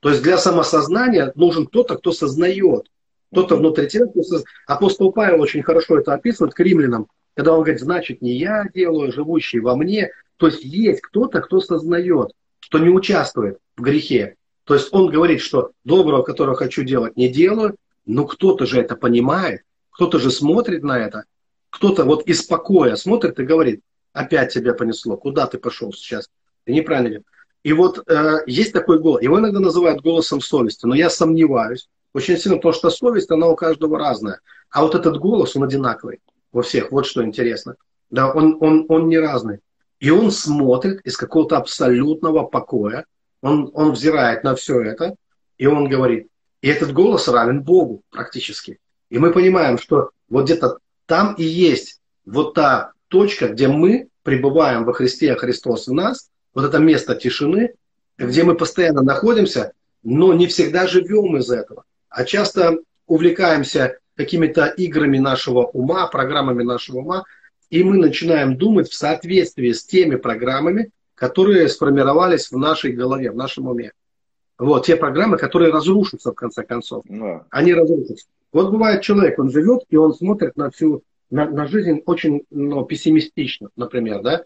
[0.00, 2.90] То есть для самосознания нужен кто-то, кто сознает.
[3.32, 4.06] Кто-то внутри тебя.
[4.06, 4.44] Кто соз...
[4.66, 9.12] Апостол Павел очень хорошо это описывает к римлянам, когда он говорит, значит, не я делаю,
[9.12, 10.10] живущий во мне.
[10.36, 12.32] То есть есть кто-то, кто сознает,
[12.66, 14.34] что не участвует в грехе.
[14.64, 18.96] То есть он говорит, что доброго, которого хочу делать, не делаю, но кто-то же это
[18.96, 19.60] понимает,
[19.90, 21.26] кто-то же смотрит на это,
[21.70, 26.28] кто-то вот из покоя смотрит и говорит, опять тебя понесло, куда ты пошел сейчас,
[26.64, 27.26] ты неправильно делаешь.
[27.62, 32.36] И вот э, есть такой голос, его иногда называют голосом совести, но я сомневаюсь очень
[32.36, 34.40] сильно, потому что совесть, она у каждого разная.
[34.70, 36.18] А вот этот голос, он одинаковый
[36.50, 37.76] во всех, вот что интересно.
[38.10, 39.60] Да, он, он, он не разный.
[39.98, 43.06] И он смотрит из какого-то абсолютного покоя,
[43.40, 45.14] он, он взирает на все это,
[45.58, 46.28] и он говорит,
[46.60, 48.78] и этот голос равен Богу практически.
[49.08, 54.84] И мы понимаем, что вот где-то там и есть вот та точка, где мы пребываем
[54.84, 57.74] во Христе, а Христос в нас, вот это место тишины,
[58.18, 59.72] где мы постоянно находимся,
[60.02, 66.98] но не всегда живем из этого, а часто увлекаемся какими-то играми нашего ума, программами нашего
[66.98, 67.24] ума,
[67.70, 73.36] и мы начинаем думать в соответствии с теми программами, которые сформировались в нашей голове, в
[73.36, 73.92] нашем уме.
[74.58, 77.04] Вот, те программы, которые разрушатся в конце концов.
[77.08, 77.44] Да.
[77.50, 78.26] Они разрушатся.
[78.52, 82.84] Вот бывает человек, он живет, и он смотрит на всю, на, на жизнь очень ну,
[82.84, 84.44] пессимистично, например, да.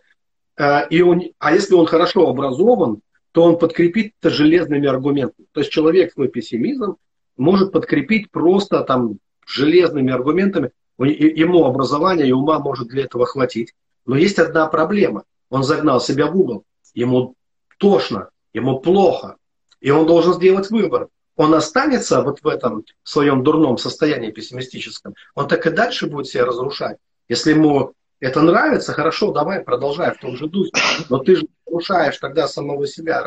[0.56, 3.02] А, и он, а если он хорошо образован,
[3.32, 5.46] то он подкрепит это железными аргументами.
[5.52, 6.96] То есть человек свой пессимизм
[7.36, 10.70] может подкрепить просто там железными аргументами.
[11.04, 13.74] Ему образование и ума может для этого хватить.
[14.06, 15.24] Но есть одна проблема.
[15.48, 16.64] Он загнал себя в угол.
[16.94, 17.34] Ему
[17.78, 19.36] тошно, ему плохо.
[19.80, 21.08] И он должен сделать выбор.
[21.36, 25.14] Он останется вот в этом своем дурном состоянии пессимистическом.
[25.34, 26.98] Он так и дальше будет себя разрушать.
[27.28, 30.72] Если ему это нравится, хорошо, давай, продолжай в том же духе.
[31.08, 33.26] Но ты же нарушаешь тогда самого себя.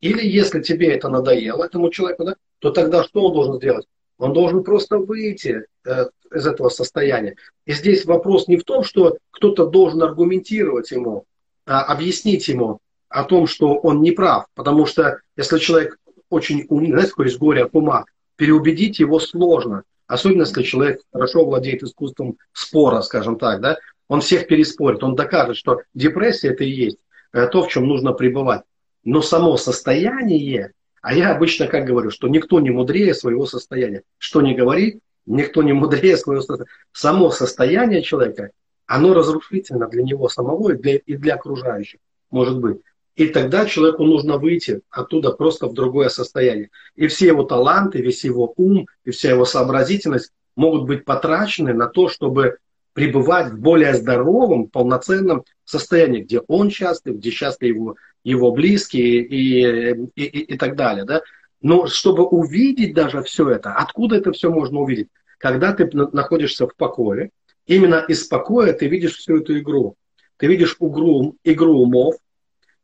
[0.00, 3.86] Или если тебе это надоело, этому человеку, да, то тогда что он должен сделать?
[4.18, 7.36] Он должен просто выйти э, из этого состояния.
[7.66, 11.24] И здесь вопрос не в том, что кто-то должен аргументировать ему,
[11.66, 14.46] а объяснить ему о том, что он не прав.
[14.54, 15.98] Потому что если человек
[16.30, 18.04] очень умный, знаете, такой из горя от ума,
[18.36, 19.84] переубедить его сложно.
[20.06, 25.56] Особенно, если человек хорошо владеет искусством спора, скажем так, да, он всех переспорит, он докажет,
[25.56, 26.98] что депрессия это и есть
[27.32, 28.62] э, то, в чем нужно пребывать.
[29.02, 30.72] Но само состояние,
[31.04, 34.04] а я обычно как говорю, что никто не мудрее своего состояния.
[34.16, 36.70] Что не говори, никто не мудрее своего состояния.
[36.92, 38.52] Само состояние человека,
[38.86, 42.00] оно разрушительно для него самого и для, и для окружающих,
[42.30, 42.78] может быть.
[43.16, 46.70] И тогда человеку нужно выйти оттуда просто в другое состояние.
[46.96, 51.86] И все его таланты, весь его ум и вся его сообразительность могут быть потрачены на
[51.86, 52.56] то, чтобы
[52.94, 59.92] пребывать в более здоровом, полноценном состоянии, где он счастлив, где счастливы его, его близкие и,
[60.14, 61.04] и, и, и так далее.
[61.04, 61.20] Да?
[61.60, 65.08] Но чтобы увидеть даже все это, откуда это все можно увидеть?
[65.38, 67.30] Когда ты находишься в покое,
[67.66, 69.96] именно из покоя ты видишь всю эту игру.
[70.36, 72.14] Ты видишь игру, игру умов,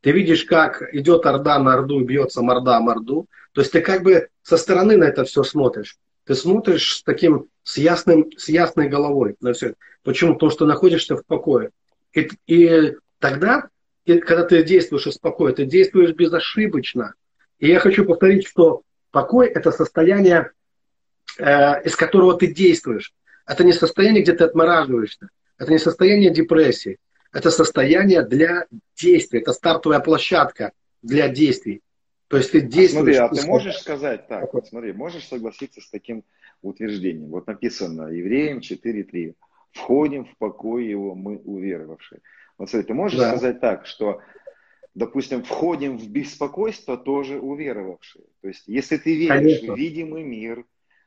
[0.01, 3.27] ты видишь, как идет орда на орду, бьется морда морду.
[3.53, 5.99] То есть ты как бы со стороны на это все смотришь.
[6.25, 9.75] Ты смотришь с таким, с, ясным, с ясной головой на все.
[10.03, 10.35] Почему?
[10.35, 11.71] Потому что находишься в покое.
[12.12, 13.68] И, и тогда,
[14.05, 17.14] и, когда ты действуешь из покоя, ты действуешь безошибочно.
[17.59, 20.51] И я хочу повторить, что покой– это состояние,
[21.39, 23.12] э, из которого ты действуешь.
[23.47, 25.29] Это не состояние, где ты отмораживаешься.
[25.59, 26.99] Это не состояние депрессии
[27.33, 28.66] это состояние для
[28.97, 31.83] действий, это стартовая площадка для действий.
[32.31, 33.16] То есть ты а действуешь.
[33.16, 36.22] А смотри, а ты можешь сказать так, вот смотри, можешь согласиться с таким
[36.62, 37.31] утверждением.
[37.31, 39.35] Вот написано Евреям 4.3.
[39.72, 42.20] Входим в покой его мы уверовавшие.
[42.57, 43.31] Вот смотри, ты можешь да.
[43.31, 44.20] сказать так, что,
[44.95, 48.26] допустим, входим в беспокойство тоже уверовавшие.
[48.43, 49.74] То есть, если ты веришь Конечно.
[49.74, 50.64] в видимый мир,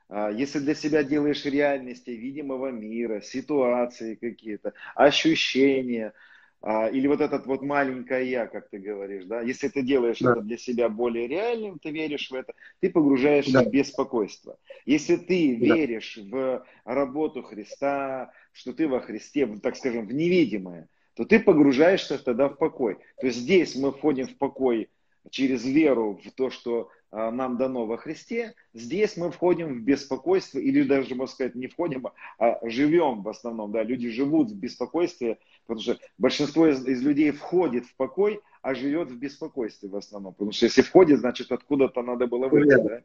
[0.10, 6.12] а, если для себя делаешь реальности видимого мира, ситуации какие-то, ощущения,
[6.66, 10.32] а, или вот этот вот маленькое я, как ты говоришь, да, если ты делаешь да.
[10.32, 13.64] это для себя более реальным, ты веришь в это, ты погружаешься да.
[13.64, 14.58] в беспокойство.
[14.86, 15.76] Если ты да.
[15.76, 22.18] веришь в работу Христа, что ты во Христе, так скажем, в невидимое, то ты погружаешься
[22.18, 22.98] тогда в покой.
[23.20, 24.90] То есть здесь мы входим в покой
[25.32, 30.58] через веру в то, что а, нам дано во Христе, здесь мы входим в беспокойство,
[30.58, 32.08] или даже, можно сказать, не входим,
[32.40, 37.32] а живем в основном, да, люди живут в беспокойстве, потому что большинство из, из людей
[37.32, 42.02] входит в покой, а живет в беспокойстве в основном, потому что если входит, значит откуда-то
[42.02, 43.02] надо было выйти, да.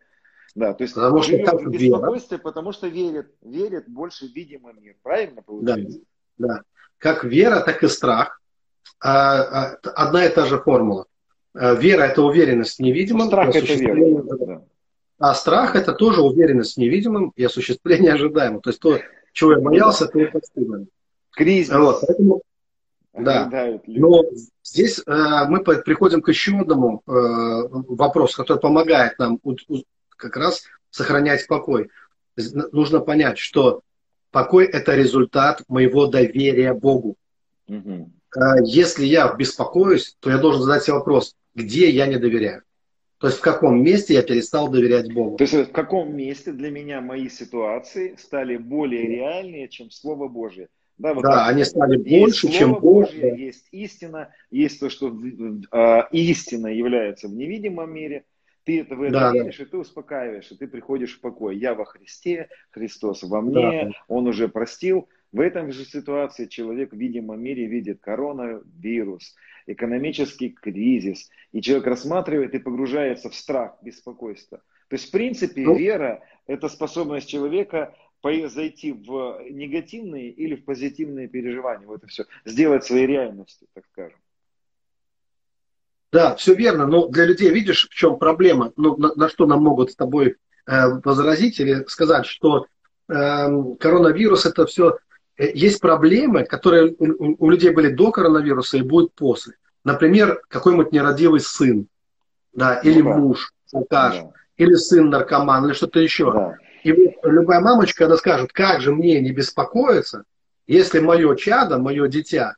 [0.54, 2.42] Да, то есть потому живет в беспокойстве, вера.
[2.42, 6.00] потому что верит, верит больше в видимый мир, правильно получается?
[6.38, 6.62] Да, да.
[6.96, 8.40] Как вера, так и страх.
[9.00, 11.06] А, а, одна и та же формула.
[11.54, 13.28] вера– это уверенность в невидимом.
[13.28, 14.22] Страх– это вера.
[14.22, 14.62] Да.
[15.18, 18.62] А страх– это тоже уверенность в невидимом и осуществление ожидаемого.
[18.62, 18.98] То есть то,
[19.32, 20.86] чего я боялся, то и постигнуто.
[21.32, 21.74] Кризис.
[21.74, 22.42] Вот, поэтому,
[23.24, 23.80] да.
[23.86, 24.24] Но
[24.62, 29.82] здесь э, мы приходим к еще одному э, вопросу, который помогает нам у, у,
[30.16, 31.90] как раз сохранять покой.
[32.36, 33.82] Нужно понять, что
[34.30, 37.16] покой– это результат моего доверия Богу.
[37.68, 38.10] Угу.
[38.36, 42.62] Э, если я беспокоюсь, то я должен задать себе вопрос, где я не доверяю.
[43.18, 45.36] То есть в каком месте я перестал доверять Богу?
[45.36, 50.68] То есть в каком месте для меня мои ситуации стали более реальнее, чем Слово Божье?
[50.98, 55.16] Да, вот да они стали больше, есть чем Божье, Есть истина, есть то, что
[55.72, 58.24] э, истина является в невидимом мире.
[58.64, 59.64] Ты это в это да, веришь, да.
[59.64, 61.56] и ты успокаиваешь, и ты приходишь в покой.
[61.56, 63.90] Я во Христе, Христос во мне, да.
[64.08, 65.08] Он уже простил.
[65.30, 69.36] В этом же ситуации человек в видимом мире видит коронавирус,
[69.66, 74.58] экономический кризис, и человек рассматривает и погружается в страх, беспокойство.
[74.88, 81.28] То есть, в принципе, ну, вера– это способность человека зайти в негативные или в позитивные
[81.28, 81.86] переживания.
[81.86, 82.24] Вот это все.
[82.44, 84.18] Сделать своей реальностью, так скажем.
[86.10, 86.86] Да, все верно.
[86.86, 88.72] Но для людей, видишь, в чем проблема?
[88.76, 92.66] Ну, на, на что нам могут с тобой э, возразить или сказать, что
[93.08, 94.98] э, коронавирус это все
[95.38, 99.54] Э, есть проблемы, которые у, у людей были до коронавируса и будут после.
[99.84, 101.86] Например, какой-нибудь нерадивый сын,
[102.52, 103.16] да, или да.
[103.16, 104.32] муж, алкаш, да.
[104.56, 106.32] или сын наркоман, или что-то еще.
[106.32, 106.56] Да.
[106.84, 110.24] И вот любая мамочка, она скажет, как же мне не беспокоиться,
[110.66, 112.54] если мое чадо, мое дитя,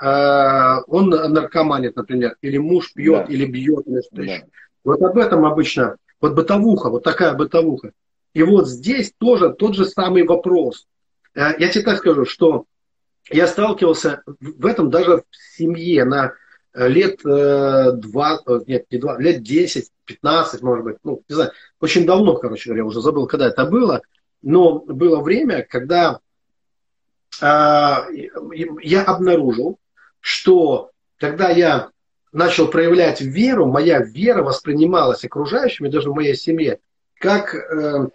[0.00, 3.32] э, он наркоманит, например, или муж пьет, да.
[3.32, 4.22] или бьет, или что-то да.
[4.22, 4.46] еще.
[4.82, 7.92] Вот об этом обычно, вот бытовуха, вот такая бытовуха.
[8.32, 10.86] И вот здесь тоже тот же самый вопрос.
[11.34, 12.64] Э, я тебе так скажу, что
[13.30, 16.32] я сталкивался в этом даже в семье на
[16.72, 21.52] э, лет э, два, нет, не два, лет 10, 15, может быть, ну, не знаю,
[21.80, 24.02] очень давно, короче говоря, уже забыл, когда это было,
[24.42, 26.18] но было время, когда
[27.40, 29.78] э, я обнаружил,
[30.20, 31.90] что когда я
[32.32, 36.80] начал проявлять веру, моя вера воспринималась окружающими, даже в моей семье,
[37.18, 38.08] как э,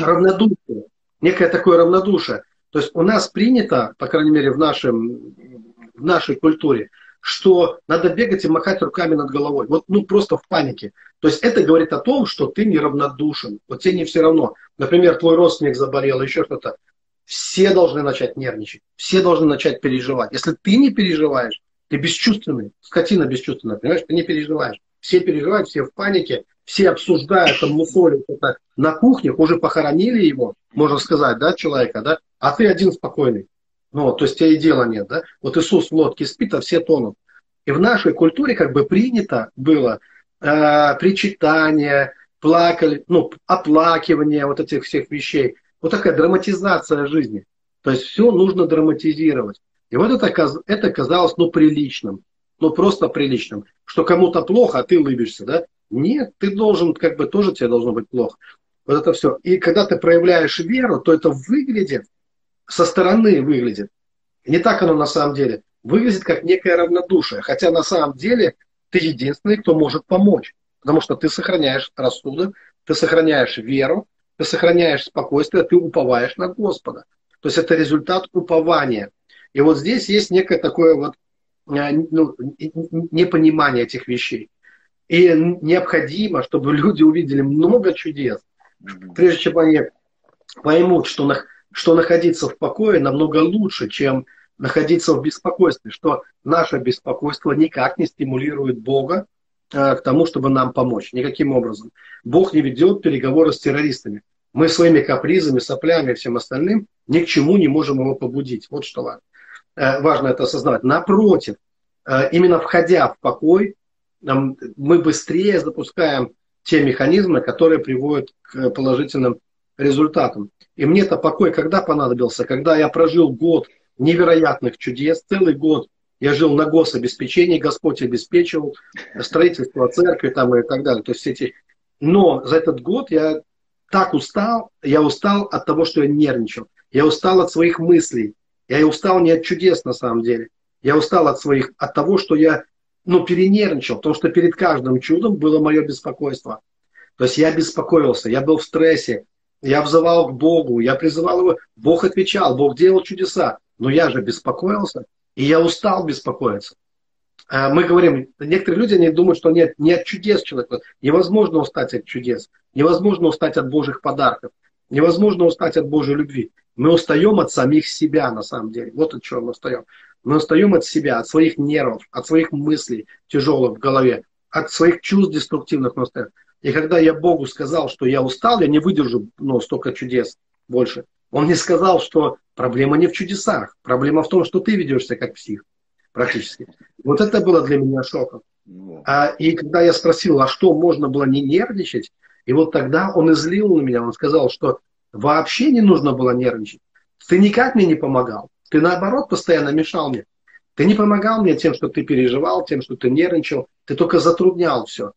[0.00, 0.84] равнодушие
[1.20, 2.42] некое такое равнодушие.
[2.70, 5.34] То есть у нас принято, по крайней мере в, нашем,
[5.94, 6.90] в нашей культуре,
[7.22, 9.66] что надо бегать и махать руками над головой.
[9.68, 10.92] Вот ну просто в панике.
[11.20, 13.60] То есть это говорит о том, что ты неравнодушен.
[13.68, 14.54] Вот тебе не все равно.
[14.76, 16.76] Например, твой родственник заболел, еще что-то.
[17.24, 18.82] Все должны начать нервничать.
[18.96, 20.32] Все должны начать переживать.
[20.32, 22.72] Если ты не переживаешь, ты бесчувственный.
[22.80, 24.02] Скотина бесчувственная, понимаешь?
[24.06, 24.80] Ты не переживаешь.
[24.98, 30.54] Все переживают, все в панике, все обсуждают, там, мусолят это на кухне, уже похоронили его,
[30.72, 33.46] можно сказать, да, человека, да, а ты один спокойный.
[33.92, 35.22] Ну, то есть тебе и дела нет, да.
[35.42, 37.16] Вот Иисус в лодке спит, а все тонут.
[37.66, 40.00] И в нашей культуре как бы принято было
[40.40, 45.56] э, причитание, плакали, ну, оплакивание вот этих всех вещей.
[45.80, 47.44] Вот такая драматизация жизни.
[47.82, 49.60] То есть все нужно драматизировать.
[49.90, 50.32] И вот это,
[50.66, 52.22] это казалось, ну, приличным.
[52.58, 53.64] Ну, просто приличным.
[53.84, 55.64] Что кому-то плохо, а ты улыбишься, да?
[55.90, 58.38] Нет, ты должен, как бы тоже тебе должно быть плохо.
[58.86, 59.38] Вот это все.
[59.42, 62.06] И когда ты проявляешь веру, то это выглядит,
[62.66, 63.90] со стороны выглядит.
[64.46, 65.62] Не так оно на самом деле.
[65.82, 67.42] Выглядит как некое равнодушие.
[67.42, 68.54] Хотя на самом деле
[68.90, 70.54] ты единственный, кто может помочь.
[70.80, 72.54] Потому что ты сохраняешь рассудок,
[72.84, 74.06] ты сохраняешь веру,
[74.36, 77.04] ты сохраняешь спокойствие, ты уповаешь на Господа.
[77.40, 79.10] То есть это результат упования.
[79.52, 81.14] И вот здесь есть некое такое вот
[81.68, 84.50] э, ну, непонимание этих вещей.
[85.08, 85.28] И
[85.60, 88.40] необходимо, чтобы люди увидели много чудес,
[89.14, 89.82] прежде чем они
[90.62, 94.26] поймут, что, на, что находиться в покое намного лучше, чем
[94.58, 99.26] находиться в беспокойстве, что наше беспокойство никак не стимулирует Бога
[99.72, 101.12] э, к тому, чтобы нам помочь.
[101.12, 101.90] Никаким образом.
[102.24, 104.22] Бог не ведет переговоры с террористами.
[104.52, 108.68] Мы своими капризами, соплями и всем остальным ни к чему не можем его побудить.
[108.70, 109.22] Вот что важно.
[109.74, 110.84] Э, важно это осознавать.
[110.84, 111.56] Напротив,
[112.06, 113.74] э, именно входя в покой,
[114.20, 116.30] мы быстрее запускаем
[116.62, 119.40] те механизмы, которые приводят к положительным
[119.82, 120.50] результатам.
[120.76, 122.44] И мне это покой когда понадобился?
[122.44, 123.68] Когда я прожил год
[123.98, 125.88] невероятных чудес, целый год
[126.20, 128.76] я жил на гособеспечении, Господь обеспечивал
[129.20, 131.02] строительство церкви там и так далее.
[131.02, 131.54] То есть эти...
[132.00, 133.42] Но за этот год я
[133.90, 136.68] так устал, я устал от того, что я нервничал.
[136.90, 138.34] Я устал от своих мыслей.
[138.68, 140.48] Я устал не от чудес на самом деле.
[140.80, 142.64] Я устал от своих, от того, что я
[143.04, 146.60] ну, перенервничал, потому что перед каждым чудом было мое беспокойство.
[147.16, 149.24] То есть я беспокоился, я был в стрессе,
[149.62, 154.20] я взывал к Богу, я призывал его, Бог отвечал, Бог делал чудеса, но я же
[154.20, 155.04] беспокоился,
[155.36, 156.74] и я устал беспокоиться.
[157.50, 160.80] э, мы говорим, некоторые люди, они думают, что нет, нет чудес человека.
[161.00, 162.50] Невозможно устать от чудес.
[162.74, 164.50] Невозможно устать от Божьих подарков.
[164.90, 166.52] Невозможно устать от Божьей любви.
[166.76, 168.92] Мы устаем от самих себя, на самом деле.
[168.94, 169.84] Вот от чего мы устаем.
[170.24, 175.00] Мы устаем от себя, от своих нервов, от своих мыслей тяжелых в голове, от своих
[175.00, 176.28] чувств деструктивных мы устаем.
[176.62, 180.38] И когда я Богу сказал, что я устал, я не выдержу ну, столько чудес
[180.68, 181.04] больше.
[181.30, 183.76] Он мне сказал, что проблема не в чудесах.
[183.82, 185.64] Проблема в том, что ты ведешься как псих
[186.12, 186.66] практически.
[187.02, 188.42] Вот это было для меня шоком.
[188.64, 192.12] Ну а, и когда я спросил, а что можно было не нервничать,
[192.46, 194.78] и вот тогда он излил на меня, он сказал, что
[195.12, 196.80] вообще не нужно было нервничать.
[197.28, 198.48] Ты никак мне не помогал.
[198.70, 200.24] Ты наоборот постоянно мешал мне.
[200.74, 203.66] Ты не помогал мне тем, что ты переживал, тем, что ты нервничал.
[203.84, 205.12] Ты только затруднял все.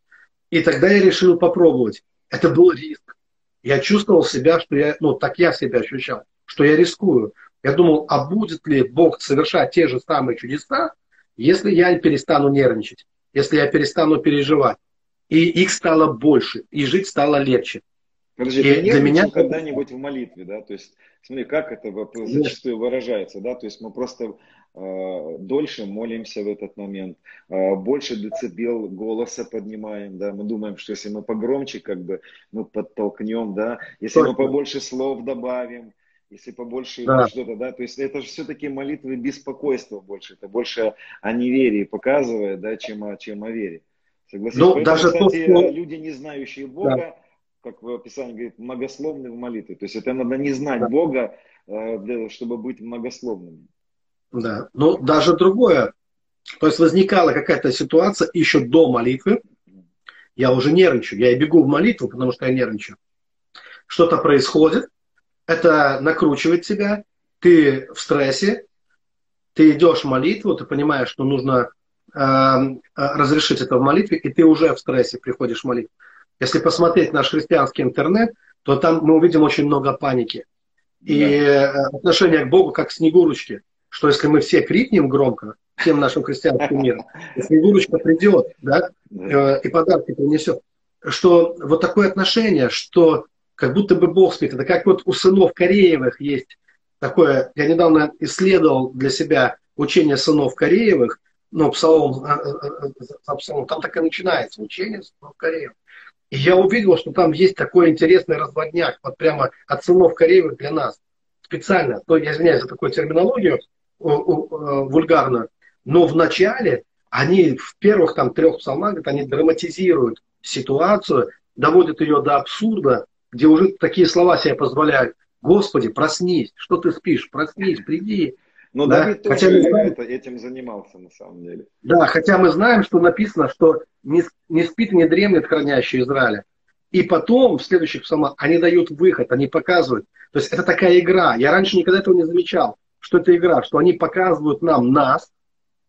[0.50, 2.04] И тогда я решил попробовать.
[2.30, 3.16] Это был риск.
[3.64, 7.34] Я чувствовал себя, что я, ну, так я себя ощущал, что я рискую.
[7.64, 10.94] Я думал, а будет ли Бог совершать те же самые чудеса,
[11.36, 14.78] если я перестану нервничать, если я перестану переживать.
[15.30, 17.82] И их стало больше, и жить стало легче.
[18.36, 20.62] Подожди, и ты для меня когда-нибудь в молитве, да?
[20.62, 20.94] То есть,
[21.24, 21.92] смотри, как это
[22.28, 23.56] зачастую выражается, да?
[23.56, 24.36] То есть мы просто
[24.76, 27.18] дольше молимся в этот момент,
[27.50, 30.34] э, больше децибел голоса поднимаем, да?
[30.34, 32.22] Мы думаем, что если мы погромче, как бы,
[32.52, 33.80] мы подтолкнем, да?
[34.00, 34.32] Если Точно.
[34.32, 35.94] мы побольше слов добавим,
[36.30, 37.28] если побольше да.
[37.28, 42.60] что-то, да, то есть это же все-таки молитвы беспокойства больше, это больше о неверии показывает,
[42.60, 43.82] да, чем о, чем о вере.
[44.28, 44.60] Согласись?
[44.60, 45.70] Ну, Поэтому, даже кстати, то, что...
[45.70, 47.16] люди, не знающие Бога, да
[47.66, 49.76] как в описании говорит, многословны в молитве.
[49.76, 50.88] То есть это надо не знать да.
[50.88, 53.68] Бога, э, для, чтобы быть многословным.
[54.42, 55.94] Да, но даже другое.
[56.60, 59.42] То есть возникала какая-то ситуация еще до молитвы.
[60.36, 61.20] Я уже нервничаю.
[61.20, 62.98] Я и бегу в молитву, потому что я нервничаю.
[63.88, 64.90] Что-то происходит.
[65.48, 67.04] Это накручивает тебя.
[67.40, 68.66] Ты в стрессе.
[69.54, 70.54] Ты идешь в молитву.
[70.56, 71.70] Ты понимаешь, что нужно
[72.14, 74.18] э, э разрешить это в молитве.
[74.18, 75.92] И ты уже в стрессе приходишь в молитву.
[76.40, 78.34] Если посмотреть наш христианский интернет,
[78.64, 80.46] то там мы увидим очень много паники.
[81.02, 81.88] И да.
[81.94, 83.62] отношение к Богу как к Снегурочке,
[83.96, 87.06] что если мы все крикнем громко, всем нашим христианским миром,
[87.40, 90.60] Снегурочка придет, да, э, и подарки принесет.
[91.02, 94.54] Что вот такое отношение, что как будто бы Бог спит.
[94.54, 96.58] Это как вот у сынов Кореевых есть
[97.00, 101.22] такое, я недавно исследовал для себя учение сынов Кореевых,
[101.52, 105.78] ну, псалом, э, э, псалом, там так и начинается, учение сынов Кореевых.
[106.32, 110.72] И я увидел, что там есть такой интересный разводняк, вот прямо от сынов Кореевых для
[110.72, 111.00] нас.
[111.44, 113.62] Специально, то я извиняюсь за такую терминологию
[114.00, 115.50] вульгарную,
[115.84, 122.38] но в начале они в первых там трех псалмах, они драматизируют ситуацию, доводят ее до
[122.38, 125.16] абсурда, где уже такие слова себе позволяют.
[125.42, 128.36] Господи, проснись, что ты спишь, проснись, приди,
[128.76, 129.04] но да?
[129.04, 131.68] Давид тоже хотя знаем, это, этим занимался на самом деле.
[131.82, 136.44] Да, хотя мы знаем, что написано, что не, не спит не дремлет хранящий Израиля.
[136.92, 140.06] И потом, в следующих псалмах, они дают выход, они показывают.
[140.34, 141.36] То есть это такая игра.
[141.36, 145.32] Я раньше никогда этого не замечал, что это игра, что они показывают нам нас,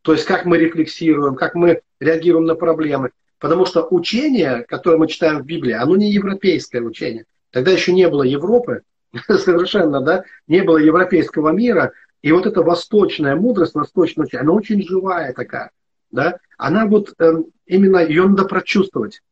[0.02, 3.10] то есть как мы рефлексируем, как мы реагируем на проблемы.
[3.38, 7.24] Потому что учение, которое мы читаем в Библии, оно не европейское учение.
[7.52, 8.82] Тогда еще не было Европы,
[9.28, 15.32] совершенно, да, не было европейского мира, и вот эта восточная мудрость, восточная она очень живая
[15.32, 15.70] такая.
[16.10, 16.38] Да?
[16.58, 17.32] Она вот э,
[17.64, 19.22] именно ее надо прочувствовать.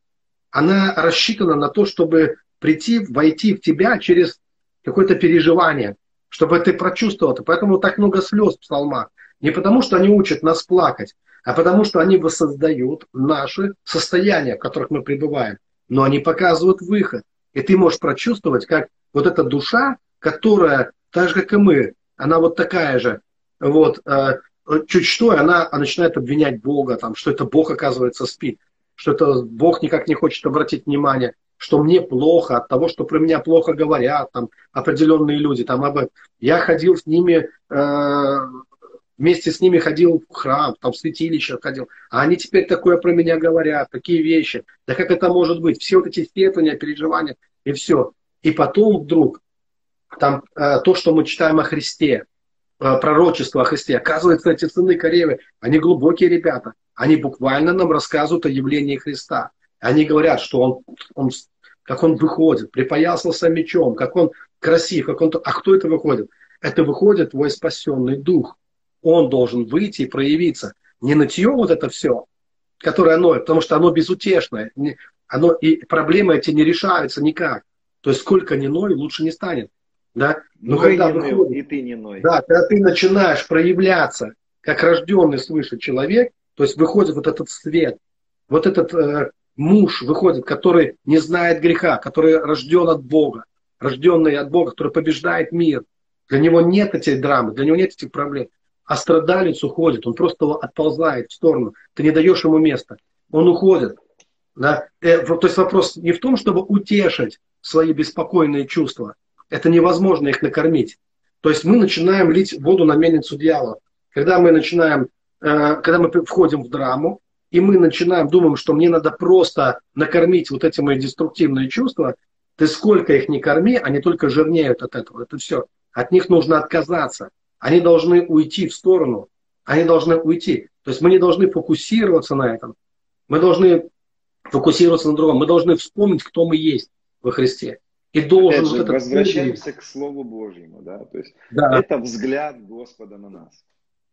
[0.49, 4.39] Она рассчитана на то, чтобы прийти, войти в тебя через
[4.83, 5.97] какое-то переживание,
[6.35, 7.43] чтобы ты прочувствовал это.
[7.43, 9.07] Поэтому так много слез в псалмах.
[9.39, 11.15] Не потому, что они учат нас плакать,
[11.45, 15.59] а потому, что они воссоздают наши состояния, в которых мы пребываем.
[15.87, 17.23] Но они показывают выход.
[17.53, 22.39] И ты можешь прочувствовать, как вот эта душа, которая, так же, как и мы, она
[22.39, 23.21] вот такая же.
[23.61, 24.39] Вот, э,
[24.87, 28.59] чуть что, и она, начинает обвинять Бога, там, что это Бог, оказывается, спит,
[28.95, 33.19] что это Бог никак не хочет обратить внимание, что мне плохо от того, что про
[33.19, 35.99] меня плохо говорят, там, определенные люди, там, об...
[36.39, 38.37] я ходил с ними, э,
[39.17, 43.13] вместе с ними ходил в храм, там, в святилище ходил, а они теперь такое про
[43.13, 47.71] меня говорят, такие вещи, да как это может быть, все вот эти сетования, переживания, и
[47.71, 48.11] все.
[48.41, 49.41] И потом вдруг
[50.19, 52.25] там э, то, что мы читаем о Христе,
[52.79, 53.97] э, пророчество о Христе.
[53.97, 56.73] Оказывается, эти сыны Коревы, они глубокие ребята.
[56.93, 59.51] Они буквально нам рассказывают о явлении Христа.
[59.85, 61.29] Они говорят, что он, он
[61.83, 65.31] как он выходит, припоясался мечом, как он красив, как он...
[65.43, 66.27] А кто это выходит?
[66.59, 68.57] Это выходит твой спасенный дух.
[69.03, 70.73] Он должен выйти и проявиться.
[71.01, 72.25] Не нытье вот это все,
[72.79, 74.71] которое оно, потому что оно безутешное.
[75.27, 77.61] Оно, и проблемы эти не решаются никак.
[78.01, 79.69] То есть сколько ни ной, лучше не станет.
[80.15, 80.41] Да?
[80.59, 82.21] Но, Но когда не выходит, и ты не ной.
[82.21, 87.99] Да, когда ты начинаешь проявляться как рожденный свыше человек, То есть выходит вот этот свет,
[88.49, 93.45] вот этот э, муж выходит, который не знает греха, который рожден от Бога,
[93.79, 95.83] рожденный от Бога, который побеждает мир.
[96.29, 98.47] Для него нет этой драмы, для него нет этих проблем.
[98.85, 101.73] А страдалец уходит, он просто отползает в сторону.
[101.93, 102.97] Ты не даешь ему места.
[103.31, 103.97] Он уходит.
[104.55, 104.87] Да?
[105.01, 109.15] Э, то есть вопрос не в том, чтобы утешить свои беспокойные чувства.
[109.49, 110.97] Это невозможно их накормить.
[111.41, 113.79] То есть мы начинаем лить воду на мельницу дьявола.
[114.13, 115.09] Когда мы начинаем,
[115.41, 117.21] э, когда мы входим в драму,
[117.55, 122.15] и мы начинаем, думаем, что мне надо просто накормить вот эти мои деструктивные чувства,
[122.57, 125.23] ты сколько их не корми, они только жирнеют от этого.
[125.23, 125.63] Это все.
[125.93, 127.29] От них нужно отказаться.
[127.57, 129.29] Они должны уйти в сторону.
[129.63, 130.67] Они должны уйти.
[130.83, 132.75] То есть мы не должны фокусироваться на этом.
[133.29, 133.89] Мы должны
[134.43, 135.37] фокусироваться на другом.
[135.37, 136.89] Мы должны вспомнить, кто мы есть
[137.21, 137.79] во Христе.
[138.11, 141.79] И должен Опять же, вот возвращаемся к Слову Божьему, да, то есть да.
[141.79, 143.63] это взгляд Господа на нас.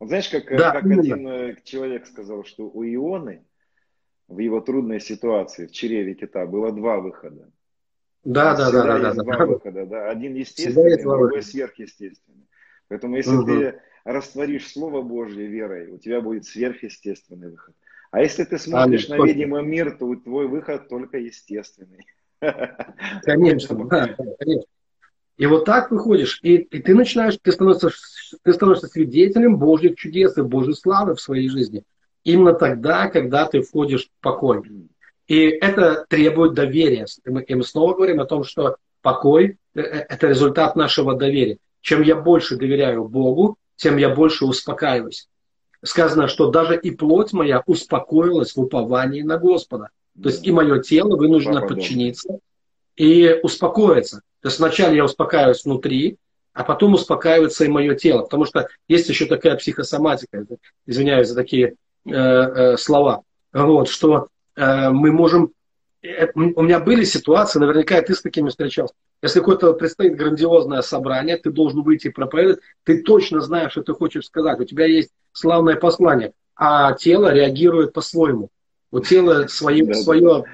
[0.03, 3.45] Вот знаешь, как, да, как один э, человек сказал, что у Ионы
[4.27, 7.49] в его трудной ситуации в чреве кита было два выхода.
[8.25, 9.23] Да, да, да, да, да, да.
[9.23, 10.11] Два выхода, да.
[10.11, 12.49] Один естественный, другой сверхъестественный.
[12.89, 13.47] Поэтому если угу.
[13.47, 17.77] ты растворишь Слово Божье верой, у тебя будет сверхъестественный выход.
[18.11, 22.05] А если ты смотришь а, на видимый мир, то твой выход только естественный.
[22.41, 24.65] Конечно, да, конечно.
[25.43, 27.91] И вот так выходишь, и, и ты начинаешь, ты становишься,
[28.45, 31.83] ты становишься свидетелем Божьих чудес и Божьей славы в своей жизни.
[32.23, 34.63] Именно тогда, когда ты входишь в покой.
[35.27, 37.07] И это требует доверия.
[37.25, 41.17] И мы, и мы снова говорим о том, что покой– э, э, это результат нашего
[41.17, 41.59] доверия.
[41.81, 45.27] Чем я больше доверяю Богу, тем я больше успокаиваюсь.
[45.83, 49.89] Сказано, что даже и плоть моя успокоилась в уповании на Господа.
[50.23, 52.39] То есть и мое тело вынуждено подчиниться
[52.95, 54.23] и успокоиться.
[54.43, 56.19] То есть сначала я успокаиваюсь внутри,
[56.53, 58.23] а потом успокаивается и мое тело.
[58.23, 60.45] Потому что есть еще такая психосоматика,
[60.87, 63.23] извиняюсь за такие э, э, слова,
[63.53, 65.53] вот, что э, мы можем...
[66.03, 68.95] Э, у меня были ситуации, наверняка ты с такими встречался.
[69.23, 73.95] Если какое-то предстоит грандиозное собрание, ты должен выйти и проповедовать, ты точно знаешь, что ты
[73.95, 74.59] хочешь сказать.
[74.59, 78.51] У тебя есть славное послание, а тело реагирует по-своему.
[78.91, 80.45] У тела свое, свое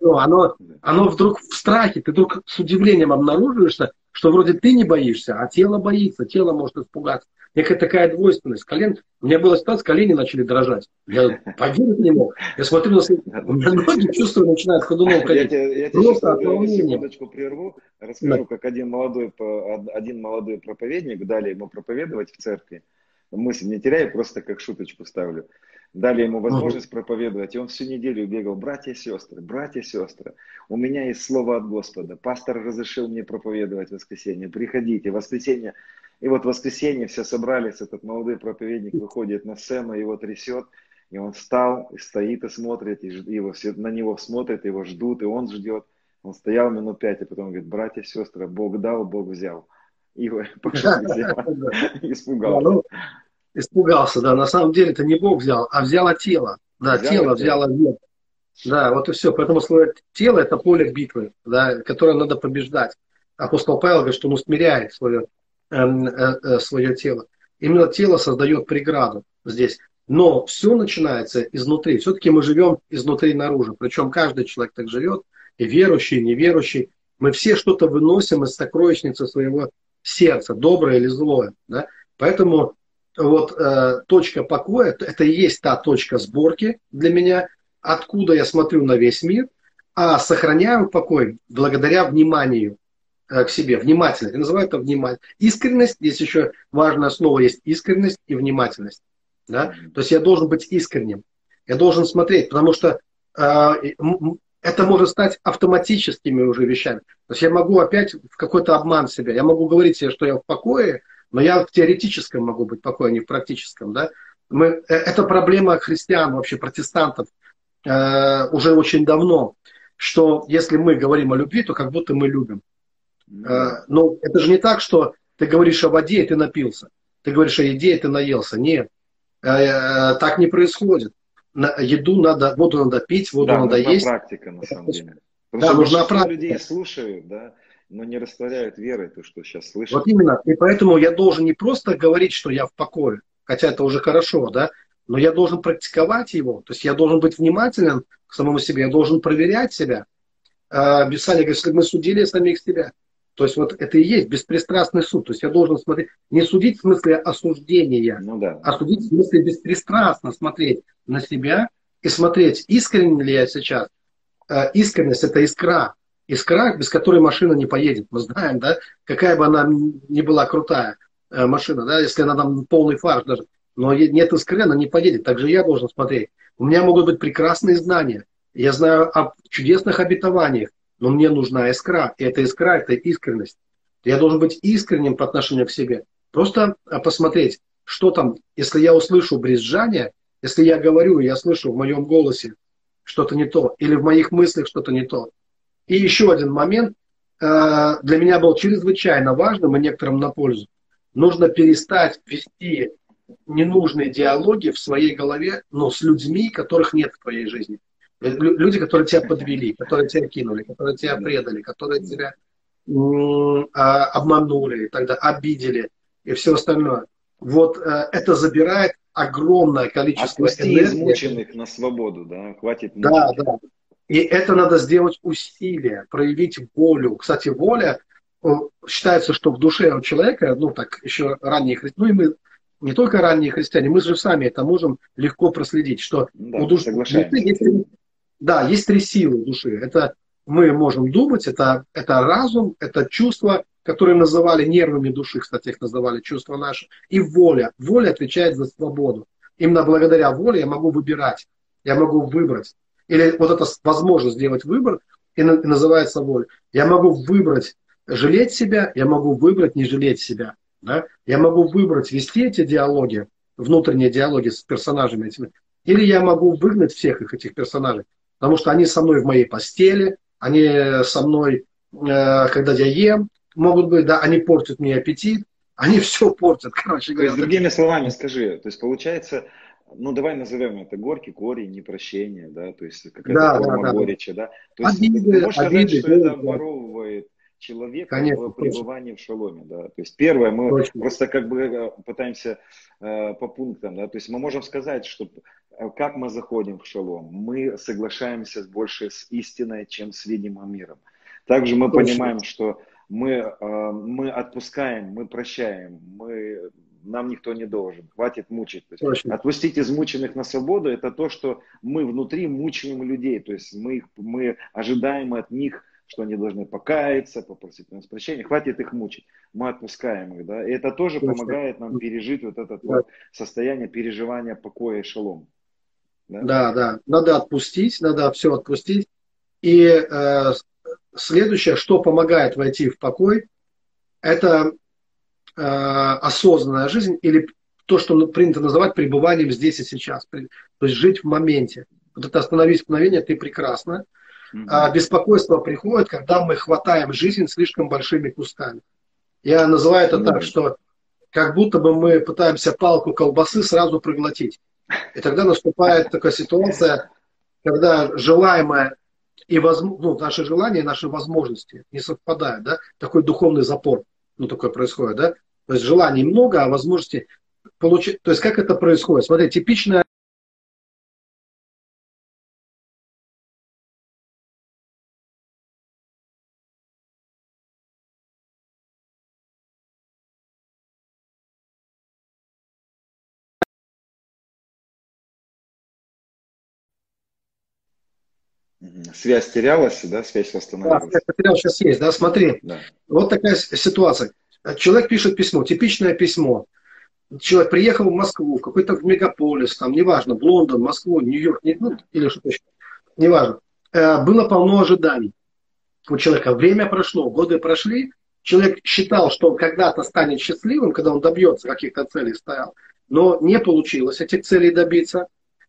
[0.00, 4.84] ну, оно, оно вдруг в страхе, ты вдруг с удивлением обнаруживаешься, что вроде ты не
[4.84, 7.28] боишься, а тело боится, тело может испугаться.
[7.54, 8.64] Некая такая двойственность.
[8.64, 10.90] Колен, у меня была ситуация, колени начали дрожать.
[11.06, 12.34] Я поверить не мог.
[12.58, 13.18] Я смотрю на свои...
[13.24, 15.50] Ноги чувствую, начинают ходуном ходить.
[15.50, 18.44] Я, я, я Просто от секундочку прерву, расскажу, да.
[18.44, 19.32] как один молодой,
[19.94, 22.82] один молодой проповедник, дали ему проповедовать в церкви.
[23.30, 25.46] Мысль не теряю, просто как шуточку ставлю
[25.96, 30.34] дали ему возможность проповедовать, и он всю неделю бегал, братья и сестры, братья и сестры,
[30.68, 35.72] у меня есть слово от Господа, пастор разрешил мне проповедовать в воскресенье, приходите, в воскресенье,
[36.20, 40.66] и вот в воскресенье все собрались, этот молодой проповедник выходит на сцену, его трясет,
[41.10, 45.22] и он встал, и стоит и смотрит, и его все на него смотрят, его ждут,
[45.22, 45.86] и он ждет.
[46.22, 49.68] Он стоял минут пять, и потом говорит, братья и сестры, Бог дал, Бог взял.
[50.16, 50.28] И
[50.60, 50.90] пошел
[52.02, 52.82] испугался
[53.56, 56.58] испугался, да, на самом деле это не Бог взял, а взяло тело.
[56.78, 57.96] Да, взяло тело взяло верх.
[58.64, 59.32] Да, вот и все.
[59.32, 62.94] Поэтому слово тело это поле битвы, да, которое надо побеждать.
[63.36, 65.26] Апостол Павел говорит, что он усмиряет свое,
[65.70, 67.26] э, э, э, свое тело.
[67.58, 69.78] Именно тело создает преграду здесь.
[70.08, 71.98] Но все начинается изнутри.
[71.98, 73.74] Все-таки мы живем изнутри наружу.
[73.78, 75.22] Причем каждый человек так живет,
[75.58, 76.90] и верующий, и неверующий.
[77.18, 79.70] Мы все что-то выносим из сокровищницы своего
[80.02, 81.54] сердца, доброе или злое.
[81.66, 81.88] Да?
[82.18, 82.74] Поэтому
[83.16, 87.48] вот э, точка покоя, это и есть та точка сборки для меня,
[87.80, 89.48] откуда я смотрю на весь мир,
[89.94, 92.76] а сохраняю покой благодаря вниманию
[93.30, 94.34] э, к себе, внимательность.
[94.34, 95.18] Я называю это внимание.
[95.38, 99.02] Искренность, здесь еще важное слово есть искренность и внимательность.
[99.48, 99.74] Да?
[99.94, 101.22] То есть я должен быть искренним.
[101.66, 103.00] Я должен смотреть, потому что
[103.38, 103.72] э,
[104.60, 106.98] это может стать автоматическими уже вещами.
[107.26, 109.32] То есть я могу опять в какой-то обман себя.
[109.32, 111.02] Я могу говорить себе, что я в покое,
[111.32, 113.92] но я в теоретическом могу быть покой, а не в практическом.
[113.92, 114.10] Да?
[114.48, 117.28] Мы, э, это проблема христиан, вообще протестантов,
[117.84, 119.54] э, уже очень давно,
[119.96, 122.62] что если мы говорим о любви, то как будто мы любим.
[123.30, 123.46] Mm.
[123.46, 126.88] Э, но это же не так, что ты говоришь о воде, и ты напился.
[127.22, 128.58] Ты говоришь о еде, и ты наелся.
[128.58, 128.88] Нет,
[129.42, 131.12] э, э, так не происходит.
[131.54, 134.06] На, еду надо, воду надо пить, воду да, надо есть.
[134.06, 135.16] практика, на самом деле.
[135.50, 136.30] Потому да, нужна практика.
[136.30, 137.54] людей слушают, да,
[137.88, 139.94] но не растворяют верой то, что сейчас слышат.
[139.94, 140.40] Вот именно.
[140.44, 144.50] И поэтому я должен не просто говорить, что я в покое, хотя это уже хорошо,
[144.50, 144.70] да,
[145.06, 146.62] но я должен практиковать его.
[146.62, 150.06] То есть я должен быть внимателен к самому себе, я должен проверять себя.
[150.68, 152.92] А, Писание говорит, что мы судили самих себя.
[153.34, 155.26] То есть вот это и есть беспристрастный суд.
[155.26, 158.18] То есть я должен смотреть, не судить в смысле осуждения.
[158.22, 158.58] Ну, да.
[158.62, 161.68] а судить в смысле беспристрастно смотреть на себя
[162.00, 163.88] и смотреть, искренне ли я сейчас.
[164.48, 165.94] Э, искренность– это искра.
[166.28, 168.06] Искра, без которой машина не поедет.
[168.10, 170.96] Мы знаем, да, какая бы она ни была крутая
[171.30, 173.44] э, машина, да, если она там полный фарш даже,
[173.76, 175.24] но нет искры, она не поедет.
[175.24, 176.30] Также я должен смотреть.
[176.58, 178.24] У меня могут быть прекрасные знания.
[178.54, 182.14] Я знаю о чудесных обетованиях но мне нужна искра.
[182.18, 183.58] И эта искра– это искренность.
[184.04, 186.04] Я должен быть искренним по отношению к себе.
[186.30, 190.12] Просто а, посмотреть, что там, если я услышу брезжание,
[190.42, 192.54] если я говорю, я слышу в моем голосе
[193.02, 195.30] что-то не то, или в моих мыслях что-то не то.
[195.86, 196.96] И еще один момент
[197.40, 200.66] а, для меня был чрезвычайно важным и некоторым на пользу.
[201.14, 202.92] Нужно перестать вести
[203.46, 207.78] ненужные диалоги в своей голове, но с людьми, которых нет в твоей жизни.
[208.20, 212.34] Люди, которые тебя подвели, которые тебя кинули, которые тебя предали, которые тебя
[213.74, 215.90] а, обманули, тогда обидели
[216.24, 217.06] и все остальное.
[217.38, 220.84] Вот э, это забирает огромное количество Отпусти энергии.
[220.84, 222.92] измученных на свободу, да, хватит.
[222.94, 223.58] Да, да.
[224.08, 227.16] И это надо сделать усилие, проявить волю.
[227.16, 228.00] Кстати, воля
[228.86, 232.34] считается, что в душе у человека, ну так еще ранние христиане, ну и мы
[232.80, 236.90] не только ранние христиане, мы же сами это можем легко проследить, что да, у души
[236.90, 237.86] есть
[238.38, 239.78] да, есть три силы души.
[239.78, 240.14] Это
[240.46, 246.20] мы можем думать, это, это разум, это чувство, которые называли нервами души, кстати, их называли
[246.20, 247.72] чувства наши, и воля.
[247.78, 249.26] Воля отвечает за свободу.
[249.58, 251.48] Именно благодаря воле я могу выбирать,
[251.82, 252.74] я могу выбрать.
[253.08, 255.00] Или вот эта возможность сделать выбор,
[255.34, 256.46] и, называется воля.
[256.72, 257.76] Я могу выбрать
[258.06, 260.54] жалеть себя, я могу выбрать не жалеть себя.
[260.80, 261.06] Да?
[261.26, 263.26] Я могу выбрать вести эти диалоги,
[263.56, 265.50] внутренние диалоги с персонажами этими,
[265.84, 268.04] или я могу выгнать всех их, этих персонажей
[268.38, 273.28] потому что они со мной в моей постели, они со мной, э, когда я ем,
[273.54, 275.44] могут быть, да, они портят мне аппетит,
[275.74, 277.30] они все портят, короче говоря.
[277.30, 279.44] То есть, другими словами скажи, то есть получается,
[279.94, 283.98] ну давай назовем это горький корень, непрощение, да, то есть какая-то да, форма да, да.
[283.98, 284.50] горечи, да.
[284.76, 287.28] То есть обиды, ты можешь обиды, сказать, что это оборовывает
[287.58, 289.22] человека Конечно, в пребывании точно.
[289.22, 289.82] в шаломе, да.
[289.84, 291.00] То есть первое, мы точно.
[291.00, 292.58] просто как бы э, пытаемся
[293.00, 295.30] э, по пунктам, да, то есть мы можем сказать, что
[295.78, 300.98] э, как мы заходим в шалом, мы соглашаемся больше с истиной, чем с видимым миром.
[301.46, 302.00] Также мы точно.
[302.00, 306.70] понимаем, что мы, э, мы отпускаем, мы прощаем, мы
[307.06, 308.86] нам никто не должен, хватит мучить.
[308.88, 313.74] То есть, отпустить измученных на свободу, это то, что мы внутри мучаем людей, то есть
[313.74, 319.26] мы, мы ожидаем от них что они должны покаяться, попросить нас прощения, хватит их мучить,
[319.52, 324.54] мы отпускаем их, да, и это тоже помогает нам пережить вот это вот состояние переживания
[324.54, 325.48] покоя и шалом.
[326.28, 326.42] Да?
[326.42, 329.08] да, да, надо отпустить, надо все отпустить.
[329.62, 330.52] И э,
[331.14, 333.48] следующее, что помогает войти в покой,
[334.20, 334.72] это
[335.56, 337.48] осознанная жизнь или
[337.86, 340.26] то, что принято называть пребыванием здесь и сейчас.
[340.26, 341.86] То есть жить в моменте.
[342.14, 344.04] Вот это остановись мгновение, ты прекрасно.
[344.68, 348.80] А беспокойство приходит, когда мы хватаем жизнь слишком большими кусками.
[349.42, 350.76] Я называю это так, что
[351.30, 354.60] как будто бы мы пытаемся палку колбасы сразу проглотить.
[355.14, 357.10] И тогда наступает такая ситуация,
[357.64, 358.96] когда желаемое
[359.48, 359.82] и воз...
[359.82, 362.78] ну, наши желания, наши возможности не совпадают, да?
[362.98, 364.04] Такой духовный запор,
[364.38, 365.34] ну, такое происходит, да?
[365.66, 367.26] То есть желаний много, а возможности
[367.78, 368.22] получить...
[368.22, 369.26] То есть как это происходит?
[369.26, 370.04] Смотрите, типичная
[389.14, 391.02] Связь терялась, да, связь восстановилась.
[391.02, 392.60] Да, связь потерялась, сейчас есть, да, смотри.
[392.62, 392.78] Да.
[393.08, 394.32] Вот такая ситуация.
[394.74, 396.66] Человек пишет письмо, типичное письмо.
[397.40, 402.28] Человек приехал в Москву, в какой-то мегаполис, там, неважно, в Лондон, Москву, Нью-Йорк, ну, или
[402.28, 402.60] что-то еще,
[403.16, 403.58] неважно.
[403.92, 405.32] Э, было полно ожиданий
[406.08, 406.54] у человека.
[406.54, 408.12] Время прошло, годы прошли,
[408.42, 412.74] человек считал, что он когда-то станет счастливым, когда он добьется каких-то целей, стоял,
[413.08, 415.26] но не получилось этих целей добиться.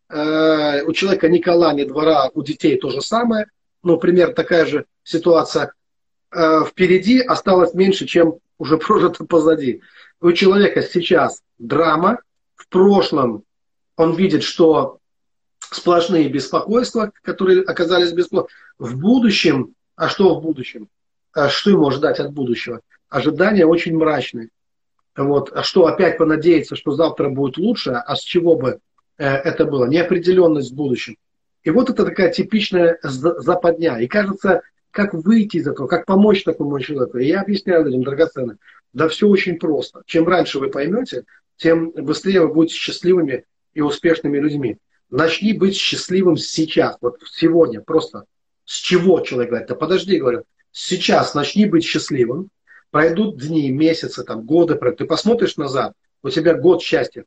[0.09, 3.47] Э, у человека ни кола, ни двора, у детей то же самое.
[3.83, 5.73] Ну, пример такая же ситуация.
[6.32, 9.82] Э, впереди осталось меньше, чем уже прожито позади.
[10.21, 12.19] У человека сейчас драма,
[12.55, 13.43] в прошлом
[13.95, 14.99] он видит, что
[15.59, 18.49] сплошные беспокойства, которые оказались бесплатно.
[18.78, 20.88] В будущем, а что в будущем?
[21.34, 22.82] А что ему ждать от будущего?
[23.09, 24.49] Ожидания очень мрачные.
[25.15, 25.51] Вот.
[25.53, 28.80] А что опять понадеяться, что завтра будет лучше, а с чего бы
[29.17, 31.17] Э, это было, неопределенность в будущем.
[31.63, 33.97] И вот это такая типичная западня.
[33.97, 34.61] И кажется,
[34.97, 37.19] как выйти из этого, как помочь такому человеку.
[37.19, 38.57] И я объясняю людям, драгоценно,
[38.93, 40.01] да все очень просто.
[40.07, 41.25] Чем раньше вы поймете,
[41.55, 43.45] тем быстрее вы будете счастливыми
[43.75, 44.79] и успешными людьми.
[45.11, 48.23] Начни быть счастливым сейчас, вот сегодня, просто.
[48.65, 49.67] С чего человек говорит?
[49.69, 52.49] Да подожди, говорю, сейчас начни быть счастливым,
[52.89, 55.93] пройдут дни, месяцы, там, годы, ты посмотришь назад,
[56.23, 57.25] у тебя год счастья,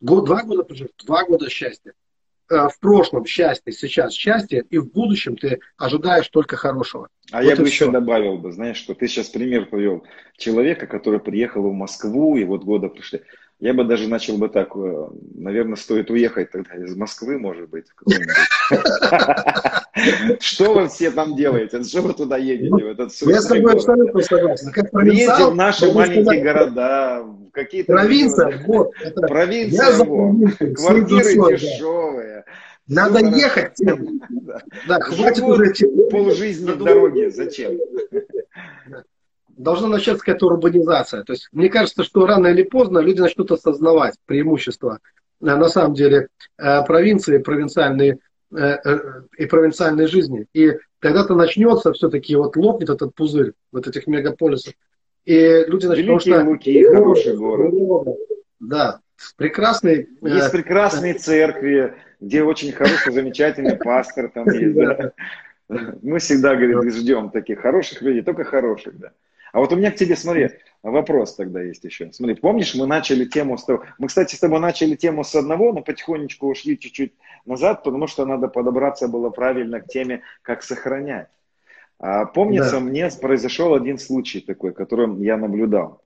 [0.00, 0.66] год, два года
[1.04, 1.92] два года счастья.
[2.50, 7.08] Э, в прошлом счастье, сейчас счастье, и в будущем ты ожидаешь только хорошего.
[7.32, 10.04] А вот я бы еще добавил бы, знаешь, что ты сейчас пример привел
[10.36, 13.22] человека, который приехал в Москву, и вот года пришли.
[13.60, 17.86] Я бы даже начал бы так, э, наверное, стоит уехать тогда из Москвы, может быть,
[20.40, 21.84] Что вы все там делаете?
[21.84, 22.74] Что вы туда едете?
[22.74, 24.72] В этот Я с тобой абсолютно согласен.
[24.72, 27.92] Как Едете в наши маленькие города, какие-то...
[27.92, 28.90] Провинция, вот.
[29.14, 30.34] Провинция, вот.
[30.74, 32.44] Квартиры дешевые.
[32.88, 33.78] Надо ехать.
[34.86, 35.72] Да, хватит уже...
[36.10, 37.30] Полжизни дороги.
[37.30, 37.72] Зачем?
[39.56, 41.22] Должна начаться какая-то урбанизация.
[41.24, 45.00] То есть мне кажется, что рано или поздно люди начнут осознавать преимущества
[45.40, 46.28] э, на самом деле
[46.58, 48.18] э, провинции, провинциальные
[48.54, 48.76] э,
[49.38, 50.46] и провинциальной жизни.
[50.52, 54.74] И тогда-то начнется все-таки, вот лопнет этот пузырь вот этих мегаполисов.
[55.24, 56.24] И люди начнут...
[56.24, 56.44] Великие что...
[56.44, 58.16] Луки, хороший город.
[58.60, 59.00] Да,
[59.36, 60.08] прекрасный...
[60.22, 64.74] Есть прекрасные церкви, где очень хороший, замечательный пастор там есть.
[64.74, 65.12] Да?
[65.68, 69.12] Мы всегда, говорит, ждем таких хороших людей, только хороших, да.
[69.54, 70.50] А вот у меня к тебе, смотри,
[70.82, 72.12] вопрос тогда есть еще.
[72.12, 73.84] Смотри, помнишь, мы начали тему с того...
[73.98, 77.12] Мы, кстати, с тобой начали тему с одного, но потихонечку ушли чуть-чуть
[77.46, 81.28] назад, потому что надо подобраться было правильно к теме, как сохранять.
[82.00, 82.80] А, помнится, да.
[82.80, 86.02] мне произошел один случай такой, которым я наблюдал.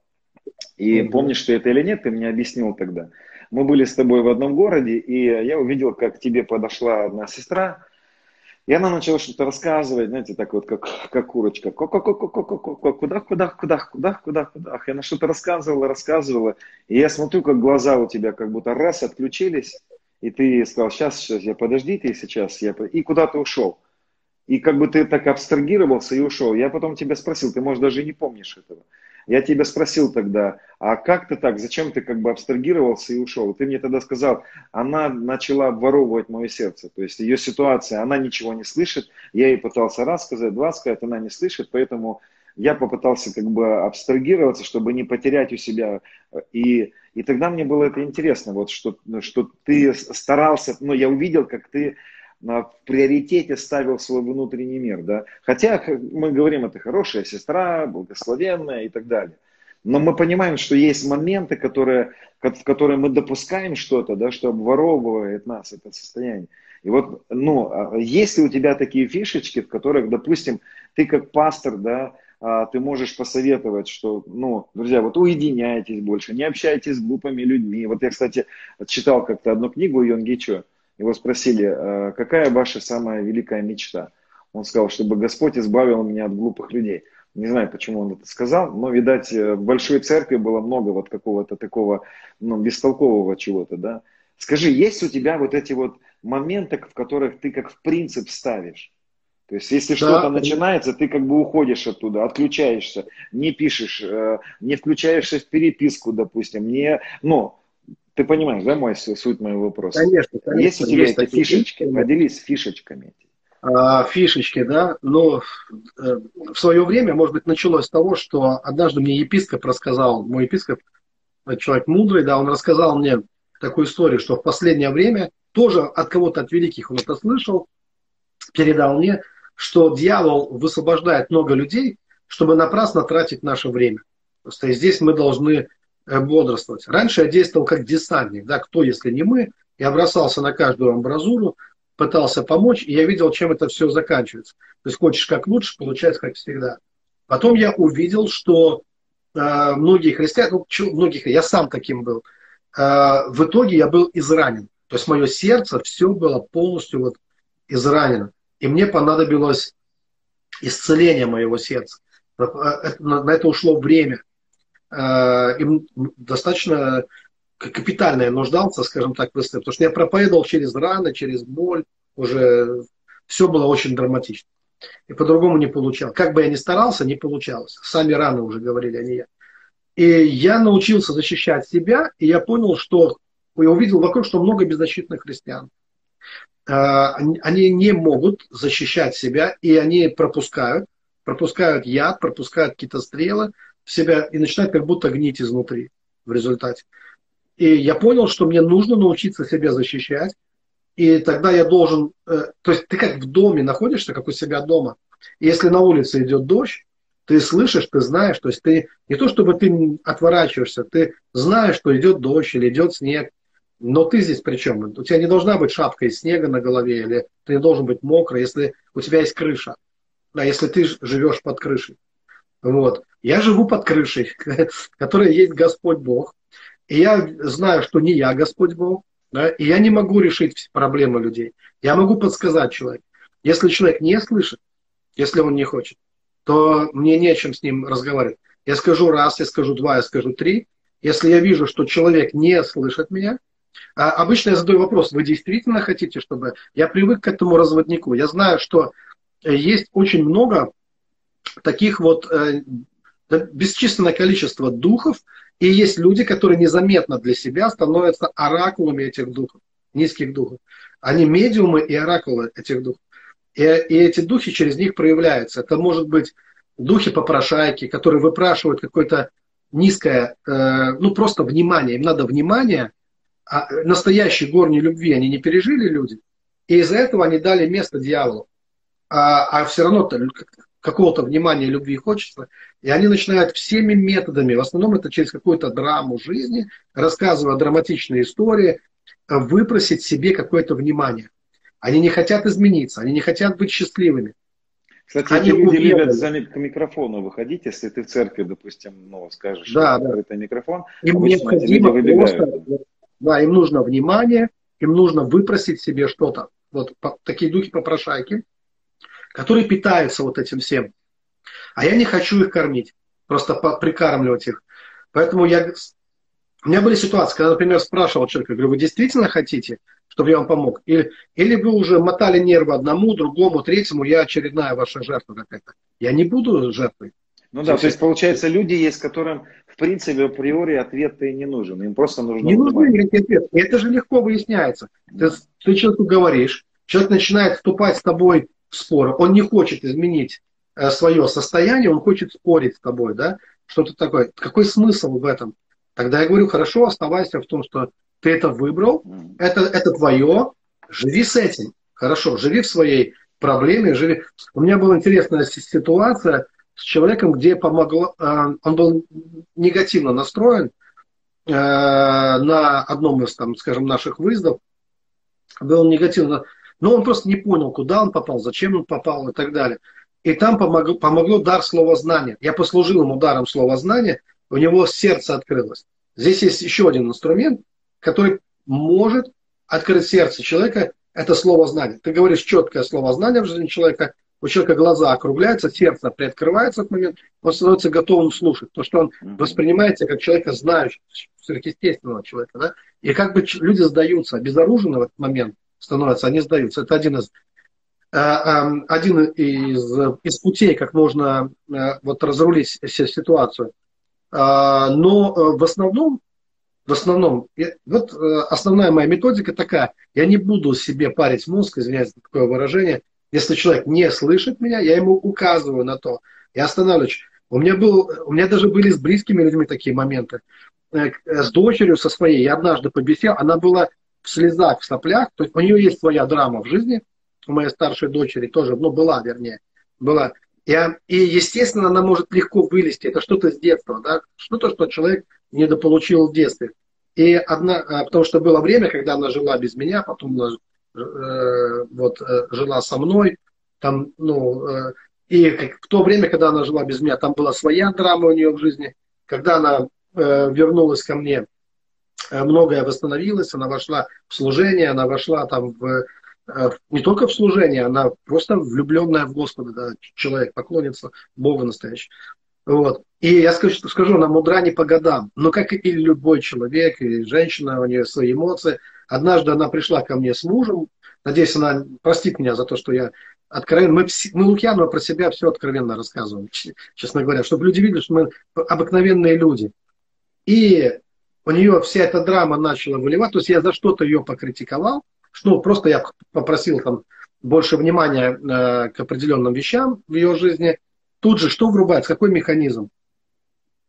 [0.77, 1.13] И угу.
[1.13, 3.09] помнишь, что это или нет, ты мне объяснил тогда.
[3.51, 7.27] Мы были с тобой в одном городе, и я увидел, как к тебе подошла одна
[7.27, 7.87] сестра,
[8.69, 11.71] и она начала что-то рассказывать, знаете, так вот, как, как курочка.
[11.71, 14.51] Куда, куда, куда, куда, куда, куда.
[14.87, 16.55] И она что-то рассказывала, рассказывала.
[16.87, 19.81] И я смотрю, как глаза у тебя как будто раз отключились.
[20.21, 22.75] И ты сказал, сейчас, сейчас, я подождите, сейчас я...
[22.93, 23.79] И куда ты ушел.
[24.47, 26.53] И как бы ты так абстрагировался и ушел.
[26.53, 28.83] Я потом тебя спросил, ты, может, даже не помнишь этого.
[29.29, 33.53] Я тебя спросил тогда, а как ты так, зачем ты как бы абстрагировался и ушел?
[33.53, 36.89] Ты мне тогда сказал, она начала обворовывать мое сердце.
[36.89, 39.11] То есть ее ситуация, она ничего не слышит.
[39.35, 42.23] Я ей пытался раз сказать, два сказать, она не слышит, поэтому
[42.57, 46.01] я попытался как бы абстрагироваться, чтобы не потерять у себя.
[46.55, 51.45] И, и тогда мне было это интересно, вот что, что ты старался, ну я увидел,
[51.45, 51.97] как ты
[52.41, 55.03] в приоритете ставил свой внутренний мир.
[55.03, 55.25] Да?
[55.43, 59.37] Хотя мы говорим, это хорошая сестра, благословенная и так далее.
[59.85, 65.47] Но мы понимаем, что есть моменты, которые, в которые мы допускаем что-то, да, что обворовывает
[65.47, 66.49] нас это состояние.
[66.83, 70.61] И вот, ну, а есть ли у тебя такие фишечки, в которых, допустим,
[70.95, 76.45] ты как пастор, да, а, ты можешь посоветовать, что, ну, друзья, вот уединяйтесь больше, не
[76.45, 77.87] общайтесь с глупыми людьми.
[77.87, 78.47] Вот я, кстати,
[78.87, 80.65] читал как-то одну книгу Йонги Чо,
[80.99, 84.11] его спросили, «А какая ваша самая великая мечта?
[84.53, 87.05] Он сказал, чтобы Господь избавил меня от глупых людей.
[87.35, 91.57] Не знаю, почему он это сказал, но, видать, в большой церкви было много вот какого-то
[91.57, 92.03] такого,
[92.41, 94.03] ну, бестолкового чего-то, да.
[94.37, 98.93] Скажи, есть у тебя вот эти вот моменты, в которых ты как в принцип ставишь?
[99.49, 99.97] То есть, если да.
[99.97, 106.13] что-то начинается, ты как бы уходишь оттуда, отключаешься, не пишешь, э, не включаешься в переписку,
[106.13, 107.55] допустим, не, ну,
[108.19, 110.01] ты понимаешь, да, мой суть моего вопроса?
[110.01, 110.61] Конечно, конечно.
[110.61, 111.55] Есть у тебя есть эти фишечки?
[111.55, 111.95] фишечки?
[111.95, 113.15] Поделись фишечками.
[113.63, 114.97] А, фишечки, да.
[115.03, 115.41] Но
[116.03, 120.47] э, в свое время, может быть, началось с того, что однажды мне епископ рассказал, мой
[120.47, 120.81] епископ,
[121.59, 123.23] человек мудрый, да, он рассказал мне
[123.61, 127.69] такую историю, что в последнее время тоже от кого-то, от великих он это слышал,
[128.53, 129.23] передал мне,
[129.55, 133.99] что дьявол высвобождает много людей, чтобы напрасно тратить наше время.
[134.43, 135.78] Просто здесь мы должны Э,
[136.09, 136.89] бодрствовать.
[136.89, 141.57] Раньше я действовал как десантник, да, кто, если не мы, я бросался на каждую амбразуру,
[141.97, 144.55] пытался помочь, и я видел, чем это все заканчивается.
[144.83, 146.79] То есть хочешь как лучше, получается как всегда.
[147.27, 148.83] Потом я увидел, что
[149.35, 152.25] э, многие христиане, ну, чё, многих, я сам таким был,
[152.77, 152.81] э,
[153.29, 154.69] в итоге я был изранен.
[154.87, 157.17] То есть мое сердце все было полностью вот
[157.69, 158.33] изранено.
[158.61, 159.75] И мне понадобилось
[160.63, 161.99] исцеление моего сердца.
[162.39, 162.45] Э,
[162.99, 164.23] на это ушло время.
[164.91, 165.87] Э, им
[166.17, 167.05] достаточно
[167.59, 171.85] капитально я нуждался, скажем так, в потому что я проповедовал через раны, через боль,
[172.17, 172.83] уже
[173.27, 174.49] все было очень драматично.
[175.09, 176.15] И по-другому не получалось.
[176.15, 177.77] Как бы я ни старался, не получалось.
[177.83, 179.27] Сами раны уже говорили, а не я.
[179.97, 183.19] И я научился защищать себя, и я понял, что
[183.57, 185.69] я увидел вокруг, что много беззащитных христиан.
[186.67, 190.87] они не могут защищать себя, и они пропускают,
[191.25, 193.53] пропускают яд, пропускают какие-то стрелы
[193.91, 195.91] себя и начинают как будто гнить изнутри
[196.25, 196.85] в результате.
[197.57, 200.35] И я понял, что мне нужно научиться себя защищать,
[200.97, 204.61] и тогда я должен, э, то есть ты как в доме находишься, как у себя
[204.61, 204.97] дома.
[205.41, 206.85] И если на улице идет дождь,
[207.25, 211.97] ты слышишь, ты знаешь, то есть ты не то чтобы ты отворачиваешься, ты знаешь, что
[211.97, 213.31] идет дождь или идет снег,
[213.81, 214.81] но ты здесь при чем?
[214.81, 218.03] У тебя не должна быть шапка из снега на голове, или ты не должен быть
[218.03, 219.75] мокрый, если у тебя есть крыша.
[220.35, 221.97] Да, если ты живешь под крышей.
[222.63, 223.05] Вот.
[223.23, 224.33] Я живу под крышей,
[224.99, 226.35] которая есть Господь Бог.
[226.87, 229.49] И я знаю, что не я Господь Бог, да?
[229.49, 231.53] И я не могу решить все проблемы людей.
[231.83, 233.05] Я могу подсказать человеку.
[233.43, 234.59] Если человек не слышит,
[235.15, 235.99] если он не хочет,
[236.45, 238.39] то мне не о чем с ним разговаривать.
[238.65, 240.67] Я скажу раз, я скажу два, я скажу три.
[241.03, 243.39] Если я вижу, что человек не слышит меня,
[243.95, 246.55] а обычно я задаю вопрос, вы действительно хотите, чтобы...
[246.75, 248.15] Я привык к этому разводнику.
[248.15, 248.93] Я знаю, что
[249.43, 250.73] есть очень много
[251.63, 252.63] таких вот э,
[253.31, 255.19] бесчисленное количество духов,
[255.61, 259.61] и есть люди, которые незаметно для себя становятся оракулами этих духов,
[259.93, 260.59] низких духов.
[261.01, 263.01] Они медиумы и оракулы этих духов.
[263.55, 265.61] И, и эти духи через них проявляются.
[265.61, 266.35] Это может быть
[266.77, 269.31] духи-попрошайки, которые выпрашивают какое-то
[269.73, 271.97] низкое, э, ну просто внимание.
[271.97, 272.93] Им надо внимание.
[273.45, 276.21] А настоящей горней любви они не пережили люди.
[276.69, 278.47] И из-за этого они дали место дьяволу.
[279.09, 280.05] А, а все равно
[280.81, 282.49] какого-то внимания, любви хочется,
[282.83, 288.81] и они начинают всеми методами, в основном это через какую-то драму жизни, рассказывая драматичные истории,
[289.29, 291.31] выпросить себе какое-то внимание.
[291.81, 294.35] Они не хотят измениться, они не хотят быть счастливыми.
[295.05, 299.73] Кстати, они люди любят за к микрофону выходить, если ты в церкви, допустим, ну, скажешь,
[299.73, 300.19] да, да.
[300.19, 302.63] это микрофон, им необходимо просто,
[303.19, 304.51] да, им нужно внимание,
[304.81, 306.49] им нужно выпросить себе что-то.
[306.73, 308.45] Вот такие духи попрошайки,
[309.39, 310.93] которые питаются вот этим всем.
[311.77, 312.93] А я не хочу их кормить,
[313.29, 314.65] просто прикармливать их.
[315.13, 315.73] Поэтому я...
[316.65, 319.79] У меня были ситуации, когда, например, спрашивал человека, говорю, вы действительно хотите,
[320.09, 320.83] чтобы я вам помог?
[320.87, 325.75] Или, или вы уже мотали нервы одному, другому, третьему, я очередная ваша жертва какая-то.
[326.01, 327.13] Я не буду жертвой.
[327.53, 331.81] Ну да, то есть получается, люди есть, которым в принципе априори ответ и не нужен.
[331.81, 332.45] Им просто нужно.
[332.45, 333.49] Не нужны никакие ответы.
[333.53, 334.89] Это же легко выясняется.
[335.17, 335.31] Ты,
[335.65, 339.13] ты человеку говоришь, человек начинает вступать с тобой спора.
[339.15, 340.43] Он не хочет изменить
[340.77, 344.31] э, свое состояние, он хочет спорить с тобой, да, что-то такое.
[344.35, 345.55] Какой смысл в этом?
[345.95, 347.91] Тогда я говорю, хорошо, оставайся в том, что
[348.21, 349.05] ты это выбрал,
[349.39, 350.53] это, это твое,
[350.89, 351.73] живи с этим.
[351.95, 354.23] Хорошо, живи в своей проблеме, живи.
[354.55, 359.05] У меня была интересная ситуация с человеком, где помогло, э, он был
[359.57, 360.71] негативно настроен
[361.47, 364.59] э, на одном из, там, скажем, наших выездов,
[365.61, 366.45] был негативно
[366.81, 369.79] но он просто не понял, куда он попал, зачем он попал и так далее.
[370.23, 372.37] И там помогло, помогло дар слова знания.
[372.41, 374.21] Я послужил ему даром слова знания,
[374.51, 375.87] у него сердце открылось.
[376.17, 377.61] Здесь есть еще один инструмент,
[378.01, 379.31] который может
[379.67, 381.99] открыть сердце человека, это слово знания.
[382.03, 386.85] Ты говоришь четкое слово знания в жизни человека, у человека глаза округляются, сердце приоткрывается в
[386.85, 388.71] этот момент, он становится готовым слушать.
[388.73, 391.03] То, что он воспринимает себя как человека знающего,
[391.41, 392.59] сверхъестественного человека.
[392.59, 392.75] Да?
[393.03, 396.83] И как бы люди сдаются обезоружены в этот момент– становятся, они сдаются.
[396.83, 397.31] Это один из,
[398.13, 403.73] э, эм, один из, из путей, как можно э, вот разрулить ситуацию.
[404.31, 406.21] А, но э, в основном,
[406.87, 407.49] в основном,
[407.87, 408.13] вот
[408.51, 413.55] основная моя методика такая, я не буду себе парить мозг, извиняюсь за такое выражение, если
[413.55, 416.21] человек не слышит меня, я ему указываю на то,
[416.55, 417.21] я останавливаюсь.
[417.51, 420.41] У меня, был, у меня даже были с близкими людьми такие моменты.
[420.91, 423.89] С дочерью со своей я однажды побесел, она была
[424.23, 425.29] в слезах, в соплях.
[425.35, 427.03] То есть у нее есть своя драма в жизни.
[427.47, 429.61] У моей старшей дочери тоже, ну, была, вернее,
[429.99, 430.33] была.
[430.67, 430.77] И,
[431.07, 433.07] и, естественно, она может легко вылезти.
[433.07, 434.21] Это что-то с детства, да?
[434.37, 436.73] Что-то, что человек недополучил в детстве.
[437.15, 440.51] И одна, а, потому что было время, когда она жила без меня, потом она
[440.95, 443.39] э, вот, э, жила со мной.
[443.79, 444.93] Там, ну, э,
[445.29, 448.51] и в то время, когда она жила без меня, там была своя драма у нее
[448.51, 448.95] в жизни.
[449.25, 451.58] Когда она э, вернулась ко мне, Э,
[452.31, 456.05] многое восстановилось, она вошла в служение, она вошла там в,
[456.49, 462.11] э, не только в служение, она просто влюбленная в Господа, да, человек, поклонится Богу настоящий.
[462.67, 463.03] Вот.
[463.21, 467.25] И я скажу, скажу, она мудра не по годам, но как и любой человек, и
[467.25, 468.79] женщина, у нее свои эмоции.
[469.09, 470.89] Однажды она пришла ко мне с мужем,
[471.25, 473.11] надеюсь, она простит меня за то, что я
[473.49, 476.49] откровенно, мы, мы Лукьянова про себя все откровенно рассказываем,
[476.95, 479.71] честно говоря, чтобы люди видели, что мы обыкновенные люди.
[480.45, 480.99] И
[481.49, 485.03] у нее вся эта драма начала выливать, то есть я за что-то ее покритиковал,
[485.33, 487.05] что просто я попросил там
[487.41, 490.79] больше внимания э, к определенным вещам в ее жизни,
[491.21, 492.91] тут же что врубается, какой механизм?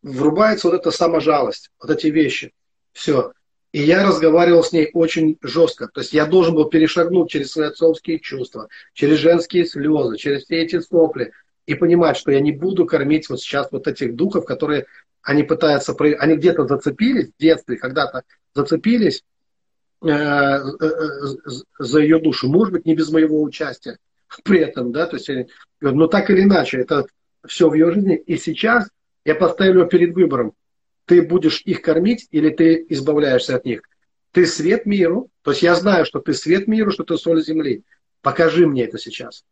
[0.02, 2.54] Врубается вот эта саможалость, вот эти вещи.
[2.94, 3.34] Все.
[3.74, 5.90] И я разговаривал с ней очень жестко.
[5.94, 10.62] То есть я должен был перешагнуть через свои отцовские чувства, через женские слезы, через все
[10.62, 11.34] эти сопли
[11.66, 14.86] и понимать, что я не буду кормить вот сейчас вот этих духов, которые
[15.22, 18.24] они пытаются, они где-то зацепились в детстве, когда-то
[18.54, 19.24] зацепились
[20.04, 21.18] э, э, э,
[21.80, 22.50] за ее душу.
[22.50, 23.98] Может быть, не без моего участия
[24.44, 25.30] при этом, да, то есть,
[25.82, 27.06] но так или иначе, это
[27.48, 28.16] все в ее жизни.
[28.16, 28.90] И сейчас
[29.26, 30.54] я поставлю перед выбором
[31.10, 33.82] ты будешь их кормить или ты избавляешься от них.
[34.32, 37.84] Ты свет миру, то есть я знаю, что ты свет миру, что ты соль земли.
[38.22, 39.44] Покажи мне это сейчас.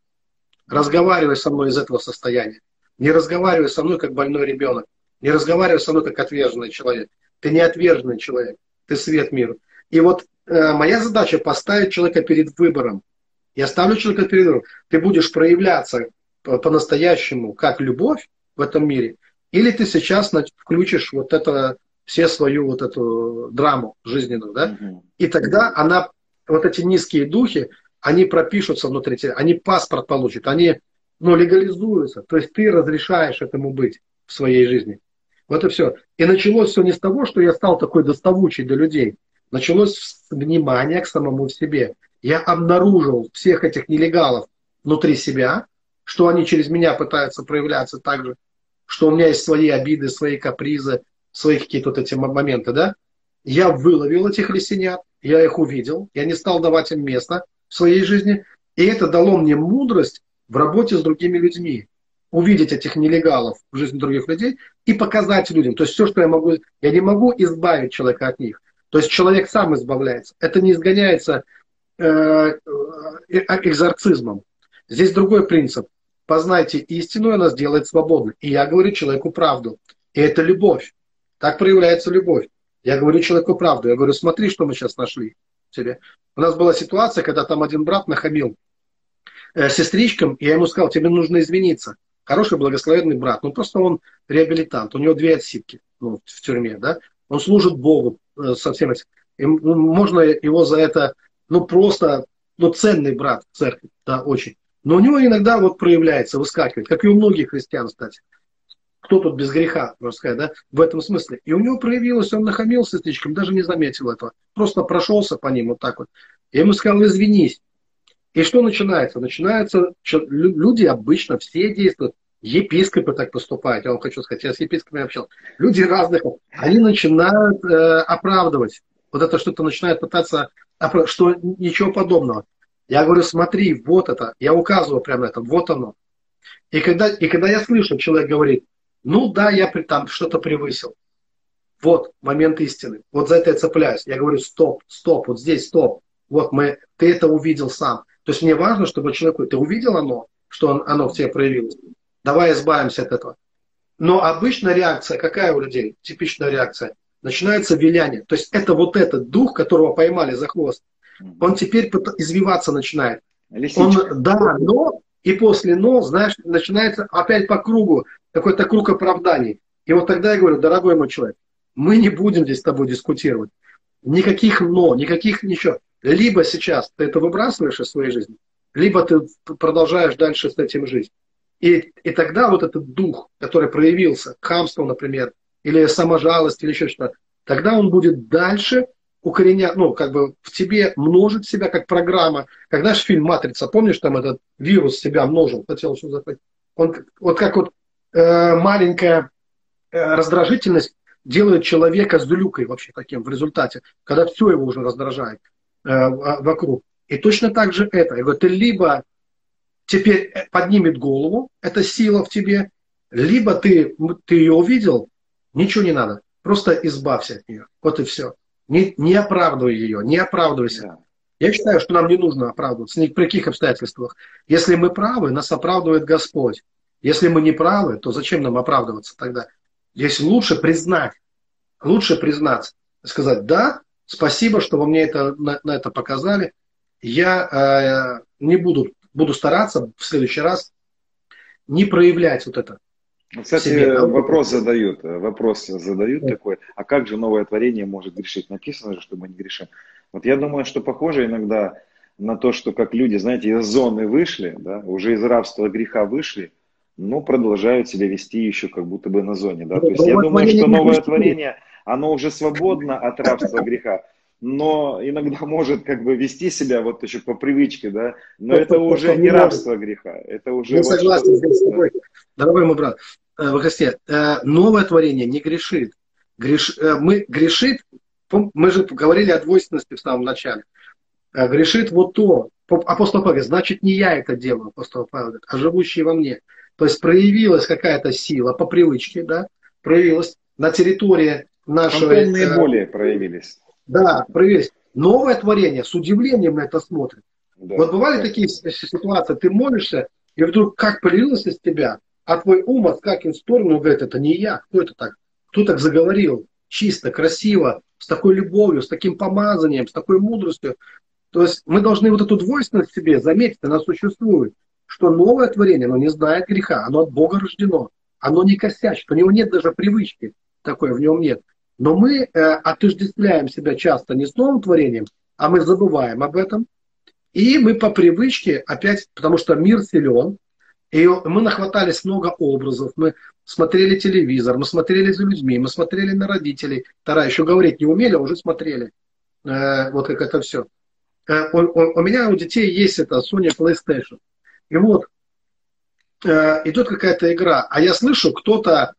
[0.68, 2.60] Разговаривай со мной из этого состояния.
[2.98, 4.86] Не разговаривай со мной как больной ребенок.
[5.20, 7.08] Не разговаривай со мной как отверженный человек.
[7.40, 8.56] Ты не отверженный человек.
[8.86, 9.58] Ты свет миру.
[9.90, 13.02] И вот э, моя задача поставить человека перед выбором.
[13.54, 14.64] Я ставлю человека перед выбором.
[14.88, 16.06] Ты будешь проявляться
[16.42, 19.16] по-настоящему как любовь в этом мире–
[19.52, 24.76] или ты сейчас включишь вот это, все свою вот эту драму жизненную, да?
[24.80, 25.04] Угу.
[25.18, 26.10] И тогда она,
[26.46, 27.70] вот эти низкие духи,
[28.00, 30.80] они пропишутся внутри тебя, они паспорт получат, они,
[31.20, 32.22] ну, легализуются.
[32.22, 35.00] То есть ты разрешаешь этому быть в своей жизни.
[35.48, 35.94] Вот и все.
[36.16, 39.16] И началось все не с того, что я стал такой доставучий для людей.
[39.50, 41.94] Началось с внимания к самому себе.
[42.20, 44.46] Я обнаружил всех этих нелегалов
[44.84, 45.66] внутри себя,
[46.04, 48.36] что они через меня пытаются проявляться так же
[48.88, 52.94] что у меня есть свои обиды, свои капризы, свои какие-то вот эти моменты, да,
[53.44, 58.02] я выловил этих лисенят, я их увидел, я не стал давать им место в своей
[58.02, 58.44] жизни,
[58.76, 61.86] и это дало мне мудрость в работе с другими людьми.
[62.30, 65.74] Увидеть этих нелегалов в жизни других людей и показать людям.
[65.74, 66.52] То есть все, что я могу,
[66.82, 68.60] я не могу избавить человека от них.
[68.90, 70.34] То есть человек сам избавляется.
[70.38, 71.44] Это не изгоняется
[71.98, 72.54] э, э,
[73.28, 74.42] экзорцизмом.
[74.88, 75.86] Здесь другой принцип
[76.28, 78.34] познайте истину, и она сделает свободным.
[78.40, 79.78] И я говорю человеку правду.
[80.12, 80.92] И это любовь.
[81.38, 82.48] Так проявляется любовь.
[82.84, 83.88] Я говорю человеку правду.
[83.88, 85.36] Я говорю, смотри, что мы сейчас нашли
[85.70, 86.00] тебе.
[86.36, 88.56] У нас была ситуация, когда там один брат нахамил
[89.54, 91.96] э, сестричкам, и я ему сказал, тебе нужно извиниться.
[92.28, 93.42] Хороший, благословенный брат.
[93.42, 94.94] Ну, просто он реабилитант.
[94.94, 96.98] У него две отсидки ну, в тюрьме, да.
[97.30, 99.06] Он служит Богу э, со всем этим.
[99.38, 101.14] И можно его за это,
[101.48, 102.26] ну, просто,
[102.58, 104.56] ну, ценный брат в церкви, да, очень.
[104.84, 108.20] Но у него иногда вот проявляется, выскакивает, как и у многих христиан, кстати.
[109.00, 111.40] Кто тут без греха, можно сказать, да, в этом смысле.
[111.46, 114.32] И у него проявилось, он нахамился стычком, даже не заметил этого.
[114.52, 116.08] Просто прошелся по ним вот так вот.
[116.52, 117.62] Я ему сказал, извинись.
[118.38, 119.18] И что начинается?
[119.18, 125.02] Начинается, люди обычно все действуют, епископы так поступают, я вам хочу сказать, я с епископами
[125.02, 125.28] общался.
[125.58, 128.80] Люди разных, они начинают э, оправдывать.
[129.10, 130.50] Вот это что-то начинает пытаться,
[131.06, 132.44] что ничего подобного.
[132.86, 134.34] Я говорю, смотри, вот это.
[134.38, 135.94] Я указываю прямо это, вот оно.
[136.70, 138.64] И когда, и когда я слышу, человек говорит,
[139.02, 140.94] ну да, я там что-то превысил.
[141.82, 143.00] Вот момент истины.
[143.10, 144.06] Вот за это я цепляюсь.
[144.06, 146.02] Я говорю, стоп, стоп, вот здесь стоп.
[146.28, 148.04] Вот мы, ты это увидел сам.
[148.28, 151.78] То есть мне важно, чтобы человек, ты увидел оно, что он, оно в тебе проявилось.
[152.22, 153.36] Давай избавимся от этого.
[153.98, 155.96] Но обычная реакция, какая у людей?
[156.02, 156.92] Типичная реакция.
[157.22, 158.24] Начинается виляние.
[158.24, 160.82] То есть это вот этот дух, которого поймали за хвост
[161.40, 163.22] он теперь извиваться начинает.
[163.76, 169.62] Он, да, но, и после но, знаешь, начинается опять по кругу, какой-то круг оправданий.
[169.86, 171.36] И вот тогда я говорю, дорогой мой человек,
[171.74, 173.48] мы не будем здесь с тобой дискутировать.
[174.02, 175.78] Никаких но, никаких ничего.
[176.02, 178.36] Либо сейчас ты это выбрасываешь из своей жизни,
[178.74, 181.10] либо ты продолжаешь дальше с этим жить.
[181.60, 185.32] И, и тогда вот этот дух, который проявился, хамство, например,
[185.64, 187.14] или саможалость, или еще что-то,
[187.44, 188.86] тогда он будет дальше
[189.22, 192.46] укореня, ну, как бы в тебе множит себя как программа.
[192.68, 196.40] Как наш фильм «Матрица», помнишь, там этот вирус себя множил, хотел что захватить.
[196.76, 197.72] Он вот как вот
[198.12, 199.30] э, маленькая
[199.90, 200.94] э, раздражительность
[201.24, 205.40] делает человека с дулюкой вообще таким в результате, когда все его уже раздражает
[205.88, 206.82] вокруг.
[207.06, 208.16] И точно так же это.
[208.16, 209.04] Я говорю, ты либо
[209.86, 212.70] теперь э, поднимет голову, эта сила в тебе,
[213.10, 213.96] либо ты,
[214.26, 215.08] ты ее увидел,
[215.54, 217.66] ничего не надо, просто избавься от нее.
[217.82, 218.34] Вот и все.
[218.68, 220.98] Не, не оправдывай ее, не оправдывайся.
[221.40, 224.14] Я считаю, что нам не нужно оправдываться ни при каких обстоятельствах.
[224.46, 226.62] Если мы правы, нас оправдывает Господь.
[227.00, 229.46] Если мы не правы, то зачем нам оправдываться тогда?
[229.94, 231.12] Здесь лучше признать,
[231.82, 232.72] лучше признаться,
[233.04, 236.52] сказать, да, спасибо, что вы мне это, на, на это показали.
[237.00, 240.72] Я э, не буду, буду стараться в следующий раз
[241.68, 242.78] не проявлять вот это.
[243.34, 246.30] Ну, кстати, себе, вопрос задают, вопрос задают да.
[246.30, 248.48] такой, а как же новое творение может грешить?
[248.48, 249.68] Написано же, что мы не грешим.
[250.12, 251.74] Вот я думаю, что похоже иногда
[252.16, 256.52] на то, что как люди, знаете, из зоны вышли, да, уже из рабства греха вышли,
[256.96, 259.66] но продолжают себя вести еще как будто бы на зоне.
[259.66, 259.78] Да?
[259.78, 264.04] То есть я думаю, что новое творение, оно уже свободно от рабства греха,
[264.40, 269.16] но иногда может как бы вести себя вот еще по привычке, да, но это уже
[269.16, 270.76] не рабство греха, это уже...
[270.76, 271.90] Я согласен с тобой,
[272.36, 272.98] дорогой мой брат,
[273.38, 275.92] э, во Христе, э, новое творение не грешит.
[276.36, 276.78] Греш...
[276.78, 277.82] Э, мы грешит,
[278.30, 280.64] мы же говорили о двойственности в самом начале.
[281.32, 286.14] Грешит вот то, апостол Павел, значит, не я это делаю, апостол Павел, а живущий во
[286.14, 286.40] мне.
[286.76, 289.48] То есть проявилась какая-то сила по привычке, да,
[289.82, 292.14] проявилась на территории нашего...
[292.14, 293.58] Фантомные э, боли проявились.
[293.86, 294.70] Да, проявились.
[294.94, 297.22] Новое творение, с удивлением на это смотрит.
[297.56, 298.22] Да, вот бывали да.
[298.24, 303.40] такие ситуации, ты молишься, и вдруг как полилось из тебя, а твой ум отскакивает в
[303.40, 305.14] сторону и говорит, это не я, кто это так?
[305.50, 306.46] Кто так заговорил?
[306.68, 310.76] Чисто, красиво, с такой любовью, с таким помазанием, с такой мудростью.
[311.30, 314.54] То есть мы должны вот эту двойственность в себе заметить, она существует
[314.88, 319.14] что новое творение, оно не знает греха, оно от Бога рождено, оно не косячит, у
[319.14, 320.32] него нет даже привычки
[320.62, 321.42] такой, в нем нет.
[321.78, 325.06] Но мы э, отождествляем себя часто не с новым творением,
[325.36, 326.66] а мы забываем об этом.
[327.32, 330.38] И мы по привычке опять, потому что мир силен,
[330.90, 333.14] и мы нахватались много образов, мы
[333.44, 336.84] смотрели телевизор, мы смотрели за людьми, мы смотрели на родителей.
[337.04, 338.90] Тара еще говорить не умели, а уже смотрели.
[339.44, 340.66] Э, вот как это все.
[341.28, 344.18] Э, у, у, у меня у детей есть это Sony PlayStation.
[344.70, 345.06] И вот
[346.24, 348.94] э, идет какая-то игра, а я слышу, кто-то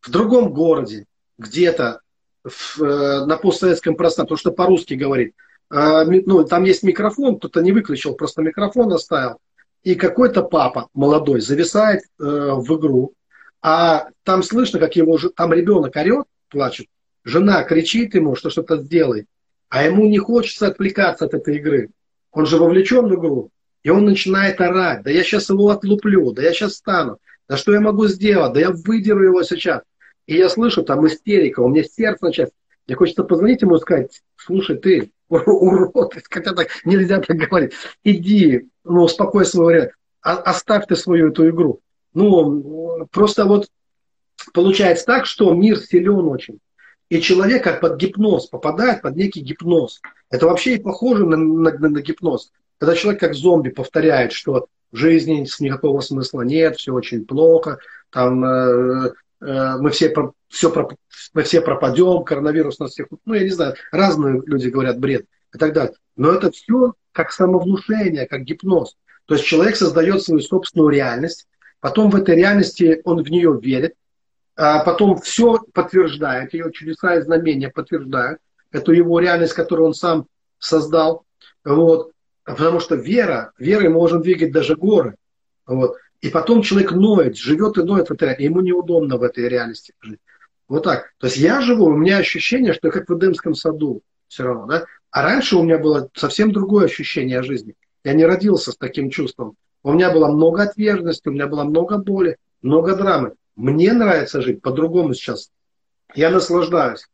[0.00, 1.06] в другом городе,
[1.38, 2.00] где-то
[2.44, 2.48] э,
[2.80, 5.34] на постсоветском пространстве, потому что по-русски говорит,
[5.70, 9.38] э, ну, там есть микрофон, кто-то не выключил, просто микрофон оставил,
[9.82, 13.14] и какой-то папа молодой зависает э, в игру,
[13.62, 16.86] а там слышно, как его, там ребенок орет, плачет,
[17.24, 19.26] жена кричит ему, что что-то сделай,
[19.68, 21.90] а ему не хочется отвлекаться от этой игры.
[22.30, 23.50] Он же вовлечен в игру.
[23.82, 27.72] И он начинает орать, да я сейчас его отлуплю, да я сейчас стану, да что
[27.72, 29.82] я могу сделать, да я выдеру его сейчас.
[30.26, 32.52] И я слышу там истерика, у меня сердце начинает.
[32.86, 37.72] Мне хочется позвонить ему и сказать, слушай, ты урод, хотя так нельзя так говорить,
[38.02, 41.80] иди, ну, успокой свой вариант, оставь ты свою эту игру.
[42.12, 43.68] Ну, просто вот
[44.52, 46.58] получается так, что мир силен очень.
[47.08, 50.00] И человек как под гипноз попадает, под некий гипноз.
[50.30, 52.50] Это вообще и похоже на, на, на гипноз.
[52.78, 57.78] Когда человек как зомби повторяет, что в жизни никакого смысла нет, все очень плохо,
[58.10, 59.12] там э,
[59.44, 60.14] мы все,
[60.48, 60.88] все,
[61.34, 65.58] мы все пропадем, коронавирус нас всех, ну, я не знаю, разные люди говорят бред и
[65.58, 65.94] так далее.
[66.16, 68.96] Но это все как самовнушение, как гипноз.
[69.26, 71.46] То есть человек создает свою собственную реальность,
[71.80, 73.94] потом в этой реальности он в нее верит,
[74.56, 78.38] а потом все подтверждает, ее чудеса и знамения подтверждают
[78.70, 80.26] эту его реальность, которую он сам
[80.58, 81.24] создал.
[81.64, 82.12] Вот.
[82.44, 85.16] Потому что вера, верой можем двигать даже горы.
[85.66, 85.96] Вот.
[86.24, 88.44] И потом человек ноет, живет и ноет в этой реальности.
[88.44, 90.20] Ему неудобно в этой реальности жить.
[90.68, 91.12] Вот так.
[91.18, 94.64] То есть я живу, у меня ощущение, что я как в Эдемском саду все равно.
[94.64, 94.86] Да?
[95.10, 97.74] А раньше у меня было совсем другое ощущение жизни.
[98.04, 99.58] Я не родился с таким чувством.
[99.82, 103.34] У меня было много ответственности, у меня было много боли, много драмы.
[103.54, 105.50] Мне нравится жить по-другому сейчас.
[106.14, 107.06] Я наслаждаюсь.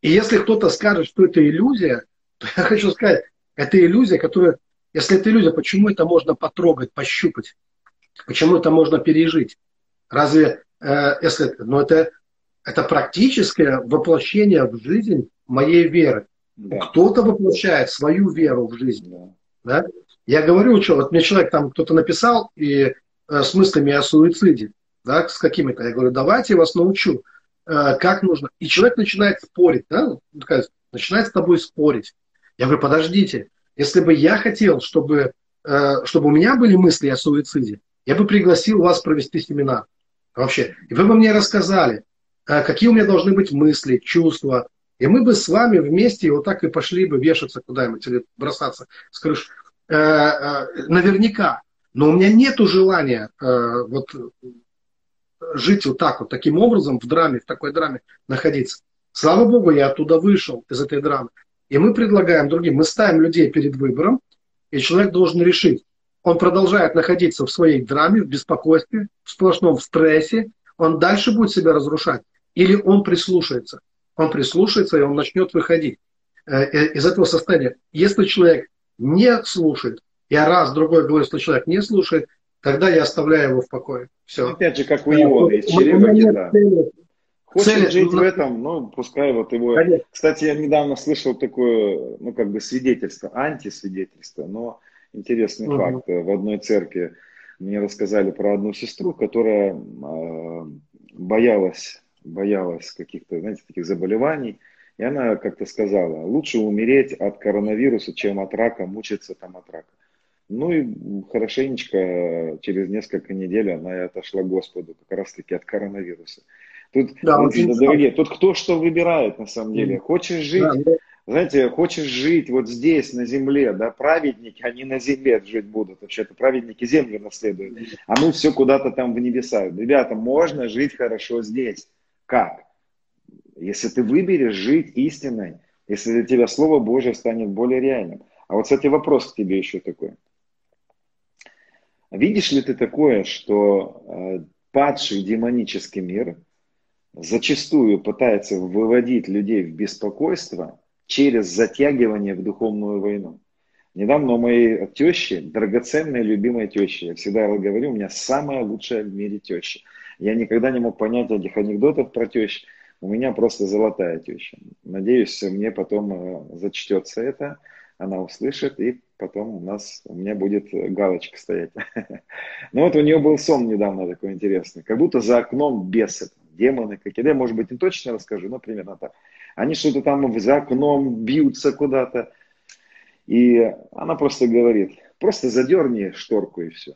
[0.00, 2.04] И если кто-то скажет, что это иллюзия,
[2.38, 3.24] то я хочу сказать,
[3.56, 4.56] это иллюзия, которая
[4.94, 7.56] если это иллюзия, почему это можно потрогать, пощупать?
[8.26, 9.56] Почему это можно пережить?
[10.08, 12.10] Разве, э, если, ну это,
[12.64, 16.26] это практическое воплощение в жизнь моей веры.
[16.56, 16.78] Да.
[16.78, 19.10] Кто-то воплощает свою веру в жизнь.
[19.10, 19.34] Да.
[19.64, 19.86] Да?
[20.26, 22.94] Я говорю, что вот мне человек там кто-то написал и
[23.28, 24.72] э, с мыслями о суициде,
[25.04, 25.82] да, с какими-то.
[25.82, 27.22] Я говорю, давайте я вас научу,
[27.66, 28.48] э, как нужно.
[28.58, 30.16] И человек начинает спорить, да,
[30.92, 32.14] начинает с тобой спорить.
[32.56, 35.32] Я говорю, подождите, если бы я хотел, чтобы,
[35.64, 39.86] э, чтобы у меня были мысли о суициде, я бы пригласил вас провести семинар.
[40.34, 40.76] Вообще.
[40.88, 42.04] И вы бы мне рассказали,
[42.46, 44.68] э, какие у меня должны быть мысли, чувства.
[44.98, 48.86] И мы бы с вами вместе вот так и пошли бы вешаться куда-нибудь или бросаться
[49.10, 49.48] с крыш.
[49.88, 51.62] Э, наверняка.
[51.92, 54.08] Но у меня нет желания вот
[55.54, 58.82] жить вот так вот, таким образом в драме, в такой драме находиться.
[59.12, 61.30] Слава Богу, я оттуда вышел из этой драмы.
[61.68, 64.20] И мы предлагаем другим, мы ставим людей перед выбором,
[64.70, 65.84] и человек должен решить,
[66.24, 71.72] он продолжает находиться в своей драме, в беспокойстве, в сплошном стрессе, он дальше будет себя
[71.72, 72.22] разрушать,
[72.54, 73.80] или он прислушается.
[74.16, 75.98] Он прислушается, и он начнет выходить
[76.46, 77.76] э, э, из этого состояния.
[77.92, 82.26] Если человек не слушает, я раз, другой говорю, если человек не слушает,
[82.62, 84.08] тогда я оставляю его в покое.
[84.24, 84.50] Все.
[84.50, 86.50] Опять же, как у Иона, из чрева
[87.44, 89.76] Хочет Цели, жить ну, в этом, ну, пускай вот его...
[89.76, 90.04] Конечно.
[90.10, 94.80] Кстати, я недавно слышал такое, ну, как бы свидетельство, антисвидетельство, но
[95.14, 95.78] интересный угу.
[95.78, 96.08] факт.
[96.08, 97.14] В одной церкви
[97.58, 100.66] мне рассказали про одну сестру, которая э,
[101.12, 104.58] боялась, боялась каких-то, знаете, таких заболеваний.
[104.98, 109.88] И она как-то сказала, лучше умереть от коронавируса, чем от рака, мучиться там от рака.
[110.48, 110.86] Ну и
[111.32, 116.42] хорошенечко через несколько недель она и отошла к Господу как раз таки от коронавируса.
[116.92, 119.98] Тут, да, очень дорогие, тут кто что выбирает на самом деле.
[119.98, 120.92] Хочешь жить, да,
[121.26, 126.02] знаете, хочешь жить вот здесь, на земле, да, праведники, они на земле жить будут.
[126.02, 127.78] Вообще-то праведники землю наследуют.
[128.06, 129.66] А мы все куда-то там в небеса.
[129.66, 131.88] Ребята, можно жить хорошо здесь.
[132.26, 132.64] Как?
[133.56, 138.22] Если ты выберешь жить истиной, если для тебя Слово Божье станет более реальным.
[138.48, 140.12] А вот, кстати, вопрос к тебе еще такой.
[142.10, 146.36] Видишь ли ты такое, что э, падший демонический мир–
[147.16, 153.40] зачастую пытается выводить людей в беспокойство через затягивание в духовную войну.
[153.94, 159.14] Недавно у моей тещи, драгоценной любимой тещи, я всегда говорю, у меня самая лучшая в
[159.14, 159.80] мире теща.
[160.18, 162.66] Я никогда не мог понять этих анекдотов про тещу.
[163.00, 164.56] У меня просто золотая теща.
[164.82, 167.58] Надеюсь, мне потом э, зачтется это,
[167.98, 171.70] она услышит, и потом у нас, у меня будет галочка стоять.
[172.72, 176.96] Ну вот у нее был сон недавно такой интересный, как будто за окном бесы демоны
[176.96, 179.12] какие-то, я, может быть, не точно расскажу, но примерно так.
[179.54, 182.32] Они что-то там за окном бьются куда-то.
[183.26, 186.94] И она просто говорит, просто задерни шторку и все.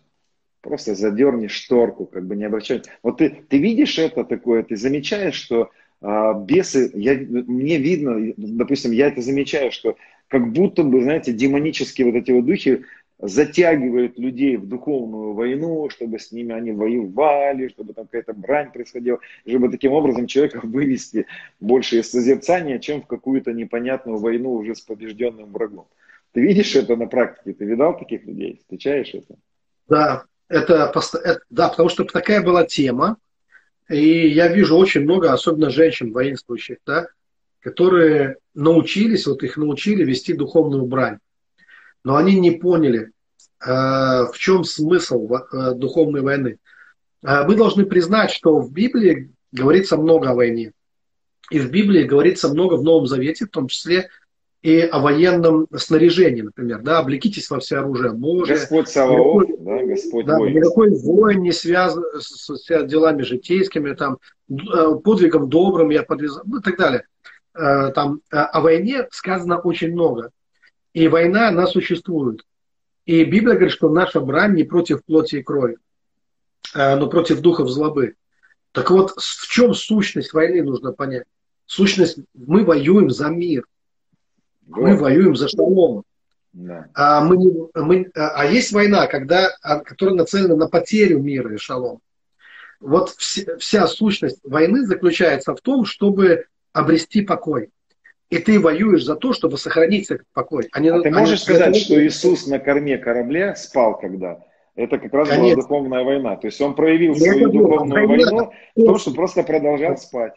[0.61, 2.83] Просто задерни шторку, как бы не обращай.
[3.03, 5.71] Вот ты, ты видишь это такое, ты замечаешь, что
[6.01, 9.97] а, бесы, я, мне видно, допустим, я это замечаю, что
[10.29, 12.85] как будто бы, знаете, демонические вот эти вот духи
[13.21, 19.19] затягивают людей в духовную войну, чтобы с ними они воевали, чтобы там какая-то брань происходила,
[19.47, 21.27] чтобы таким образом человека вывести
[21.61, 25.89] больше из созерцания, чем в какую-то непонятную войну уже с побежденным врагом.
[26.33, 27.55] Ты видишь это на практике?
[27.55, 28.59] Ты видал таких людей?
[28.59, 29.37] Встречаешь это?
[29.89, 33.17] Да, это, это да, потому что такая была тема,
[33.89, 37.09] и я вижу очень много, особенно женщин воинствующих, да,
[37.61, 41.19] которые научились, вот их научили вести духовную брань
[42.05, 43.11] но они не поняли,
[43.61, 46.59] э, в чем смысл э, духовной войны.
[47.25, 50.73] Э, мы должны признать, что в Библии говорится много о войне.
[51.51, 54.09] И в Библии говорится много в Новом Завете, в том числе
[54.61, 58.57] и о военном снаряжении, например, да, облекитесь во все оружие Божие.
[58.59, 60.57] Господь Саваоф, да, Господь да, воин.
[60.57, 64.19] Никакой воин не связан с, с делами житейскими, там,
[64.49, 67.05] подвигом добрым я подвязал, ну и так далее.
[67.55, 70.31] Там о войне сказано очень много.
[70.93, 72.45] И война, она существует.
[73.05, 75.79] И Библия говорит, что наша брань не против плоти и крови,
[76.75, 78.15] а, но против духов злобы.
[78.73, 81.25] Так вот, в чем сущность войны нужно понять?
[81.67, 83.65] Сущность, мы воюем за мир.
[84.67, 86.05] Мы воюем за шалом.
[86.53, 86.89] Да.
[86.95, 91.59] А, мы, мы, а, а есть война, когда, а, которая нацелена на потерю мира и
[91.59, 92.01] шалом.
[92.81, 97.71] Вот вся, вся сущность войны заключается в том, чтобы обрести покой
[98.31, 100.69] и ты воюешь за то, чтобы сохранить этот покой.
[100.73, 104.45] А, не, а ты можешь а сказать, что Иисус на корме корабля спал когда?
[104.75, 105.57] Это как раз Конечно.
[105.57, 106.37] была духовная война.
[106.37, 110.35] То есть он проявил Нет, свою духовную войну в том, что просто продолжал спать.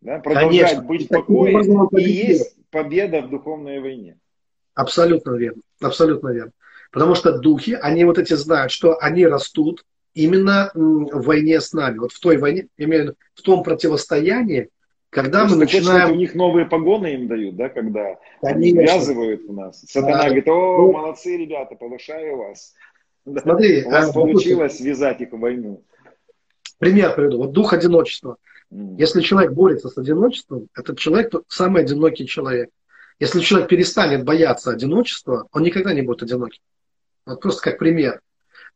[0.00, 0.18] Да?
[0.20, 0.82] Продолжать Конечно.
[0.82, 1.88] быть в покое.
[1.98, 4.18] И есть победа в духовной войне.
[4.74, 5.62] Абсолютно верно.
[5.80, 6.52] Абсолютно верно.
[6.92, 9.84] Потому что духи, они вот эти знают, что они растут
[10.14, 11.98] именно в войне с нами.
[11.98, 14.68] Вот в той войне, виду, в том противостоянии,
[15.10, 16.12] когда мы начинаем...
[16.12, 19.80] у них новые погоны им дают, да, когда они связывают у нас.
[19.80, 22.74] Сатана а, говорит, о, ну, молодцы, ребята, повышаю вас.
[23.24, 25.84] Смотри, у вас а, получилось связать их в войну.
[26.78, 27.38] Пример приведу.
[27.38, 28.36] Вот дух одиночества.
[28.72, 28.96] Mm.
[28.98, 32.70] Если человек борется с одиночеством, этот человек тот самый одинокий человек.
[33.18, 36.62] Если человек перестанет бояться одиночества, он никогда не будет одиноким.
[37.26, 38.20] Вот просто как пример.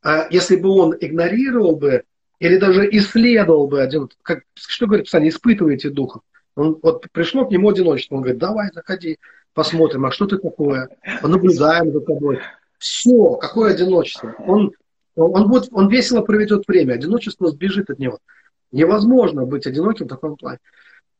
[0.03, 2.03] А если бы он игнорировал бы
[2.45, 6.21] или даже исследовал бы один, как, что говорит Писание, испытывайте духом.
[6.57, 9.19] Он, вот пришло к нему одиночество, он говорит, давай, заходи,
[9.55, 10.91] посмотрим, а что ты такое,
[11.23, 12.41] понаблюдаем за тобой.
[12.79, 14.35] Все, какое одиночество.
[14.47, 14.73] Он,
[15.17, 18.19] он, будет, он весело проведет время, одиночество сбежит от него.
[18.73, 20.59] Невозможно быть одиноким в таком плане.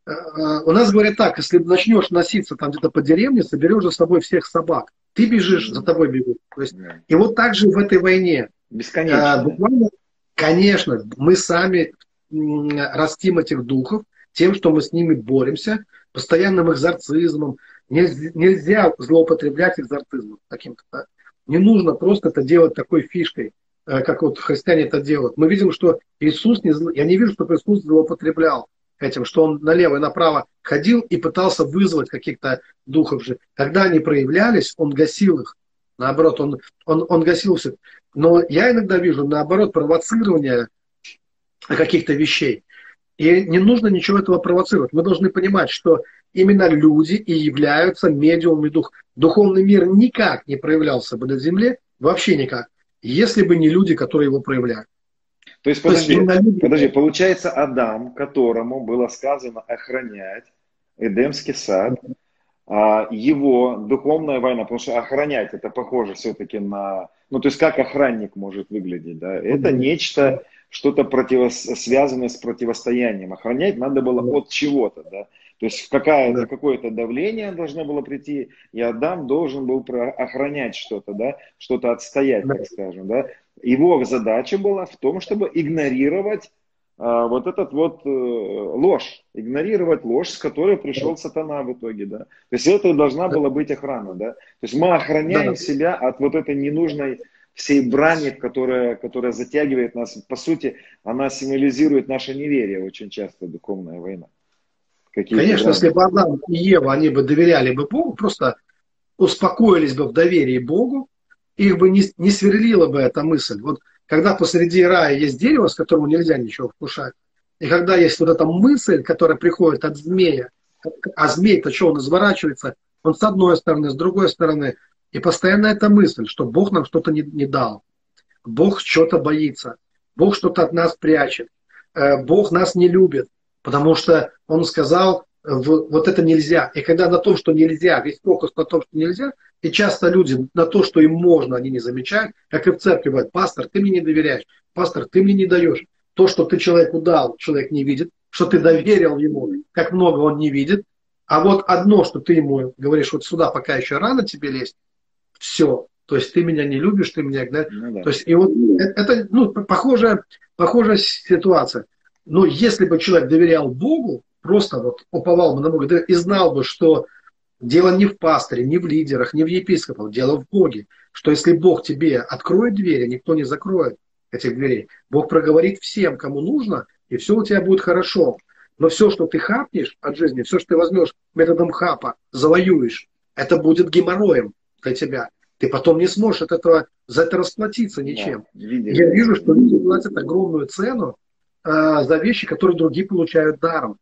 [0.07, 3.93] Э, э, у нас говорят так, если начнешь носиться там где-то по деревне, соберешь за
[3.93, 4.91] собой всех собак.
[5.15, 6.37] Ты бежишь, за тобой бегут.
[6.55, 6.75] То есть,
[7.09, 8.51] и вот так же в этой войне.
[8.69, 9.33] Бесконечно.
[9.33, 9.89] А, буквально
[10.35, 11.93] Конечно, мы сами
[12.31, 14.03] растим этих духов
[14.33, 17.57] тем, что мы с ними боремся, постоянным экзорцизмом.
[17.89, 21.07] Нельзя, нельзя злоупотреблять экзорцизмом каким-то.
[21.47, 23.53] Не нужно просто это делать такой фишкой,
[23.87, 25.37] э, как вот христиане это делают.
[25.37, 29.97] Мы видим, что Иисус, не, я не вижу, чтобы Иисус злоупотреблял этим, что он налево
[29.97, 33.39] и направо ходил и пытался вызвать каких-то духов же.
[33.55, 35.57] Когда они проявлялись, он гасил их.
[35.99, 37.75] Наоборот, он, он, он гасил все.
[38.15, 40.69] Но я иногда вижу, наоборот, провоцирование
[41.67, 42.65] каких-то вещей.
[43.17, 44.93] И не нужно ничего этого провоцировать.
[44.93, 46.03] Мы должны понимать, что
[46.33, 48.93] именно люди и являются медиумами дух.
[49.15, 52.67] Духовный мир никак не проявлялся бы на Земле, вообще никак,
[53.03, 54.89] если бы не люди, которые его проявляют.
[55.63, 60.45] То есть, подожди, То есть, подожди, получается, Адам, которому было сказано охранять
[60.99, 61.99] Эдемский сад,
[62.67, 68.37] его духовная война, потому что охранять это похоже все-таки на, ну то есть как охранник
[68.37, 71.55] может выглядеть, да, это нечто, что-то противос...
[71.55, 73.33] связанное с противостоянием.
[73.33, 75.29] Охранять надо было от чего-то, да.
[75.59, 76.47] То есть какая, да.
[76.47, 82.57] какое-то давление должно было прийти, и Адам должен был охранять что-то, да, что-то отстоять, да.
[82.57, 83.29] так скажем, да.
[83.63, 86.51] Его задача была в том, чтобы игнорировать а,
[86.97, 92.19] вот этот вот э, ложь, игнорировать ложь, с которой пришел сатана в итоге, да.
[92.19, 94.33] То есть это должна была быть охрана, да.
[94.33, 95.57] То есть мы охраняем да.
[95.57, 97.21] себя от вот этой ненужной
[97.53, 100.15] всей брани, которая, которая затягивает нас.
[100.29, 104.27] По сути, она символизирует наше неверие очень часто, духовная война.
[105.13, 108.57] Какие Конечно, если бы Адам и Ева, они бы доверяли бы Богу, просто
[109.17, 111.09] успокоились бы в доверии Богу,
[111.57, 113.61] их бы не, не сверлила бы эта мысль.
[113.61, 117.15] Вот когда посреди рая есть дерево, с которого нельзя ничего вкушать,
[117.59, 120.51] и когда есть вот эта мысль, которая приходит от змея,
[121.17, 124.77] а змей-то что, он изворачивается, он с одной стороны, с другой стороны,
[125.13, 127.83] и постоянно эта мысль, что Бог нам что-то не, не дал,
[128.45, 129.77] Бог что-то боится,
[130.17, 131.49] Бог что-то от нас прячет,
[131.95, 133.29] э, Бог нас не любит,
[133.63, 136.71] потому что Он сказал, вот это нельзя.
[136.75, 140.49] И когда на том, что нельзя, весь фокус на том, что нельзя, и часто люди
[140.55, 143.81] на то, что им можно, они не замечают, как и в церкви бывает, пастор, ты
[143.81, 145.85] мне не доверяешь, пастор, ты мне не даешь.
[146.15, 150.39] То, что ты человеку дал, человек не видит, что ты доверил ему, как много он
[150.39, 150.85] не видит.
[151.27, 154.77] А вот одно, что ты ему говоришь, вот сюда пока еще рано тебе лезть,
[155.39, 155.87] все.
[156.07, 157.47] То есть ты меня не любишь, ты меня...
[157.51, 157.67] Да?
[157.71, 158.03] Ну, да.
[158.03, 160.25] То есть и вот э, это ну, похожая,
[160.57, 161.87] похожая ситуация.
[162.27, 166.65] Но если бы человек доверял Богу, просто вот уповал бы на Бога и знал бы,
[166.65, 167.07] что
[167.61, 170.87] дело не в пастыре, не в лидерах, не в епископах, дело в Боге.
[171.13, 173.97] Что если Бог тебе откроет двери, никто не закроет
[174.31, 174.89] этих дверей.
[175.09, 178.37] Бог проговорит всем, кому нужно, и все у тебя будет хорошо.
[178.77, 183.57] Но все, что ты хапнешь от жизни, все, что ты возьмешь методом хапа, завоюешь, это
[183.57, 184.53] будет геморроем
[184.83, 185.29] для тебя.
[185.57, 188.45] Ты потом не сможешь от этого, за это расплатиться ничем.
[188.53, 191.17] Да, Я вижу, что люди платят огромную цену
[191.65, 193.97] э, за вещи, которые другие получают даром.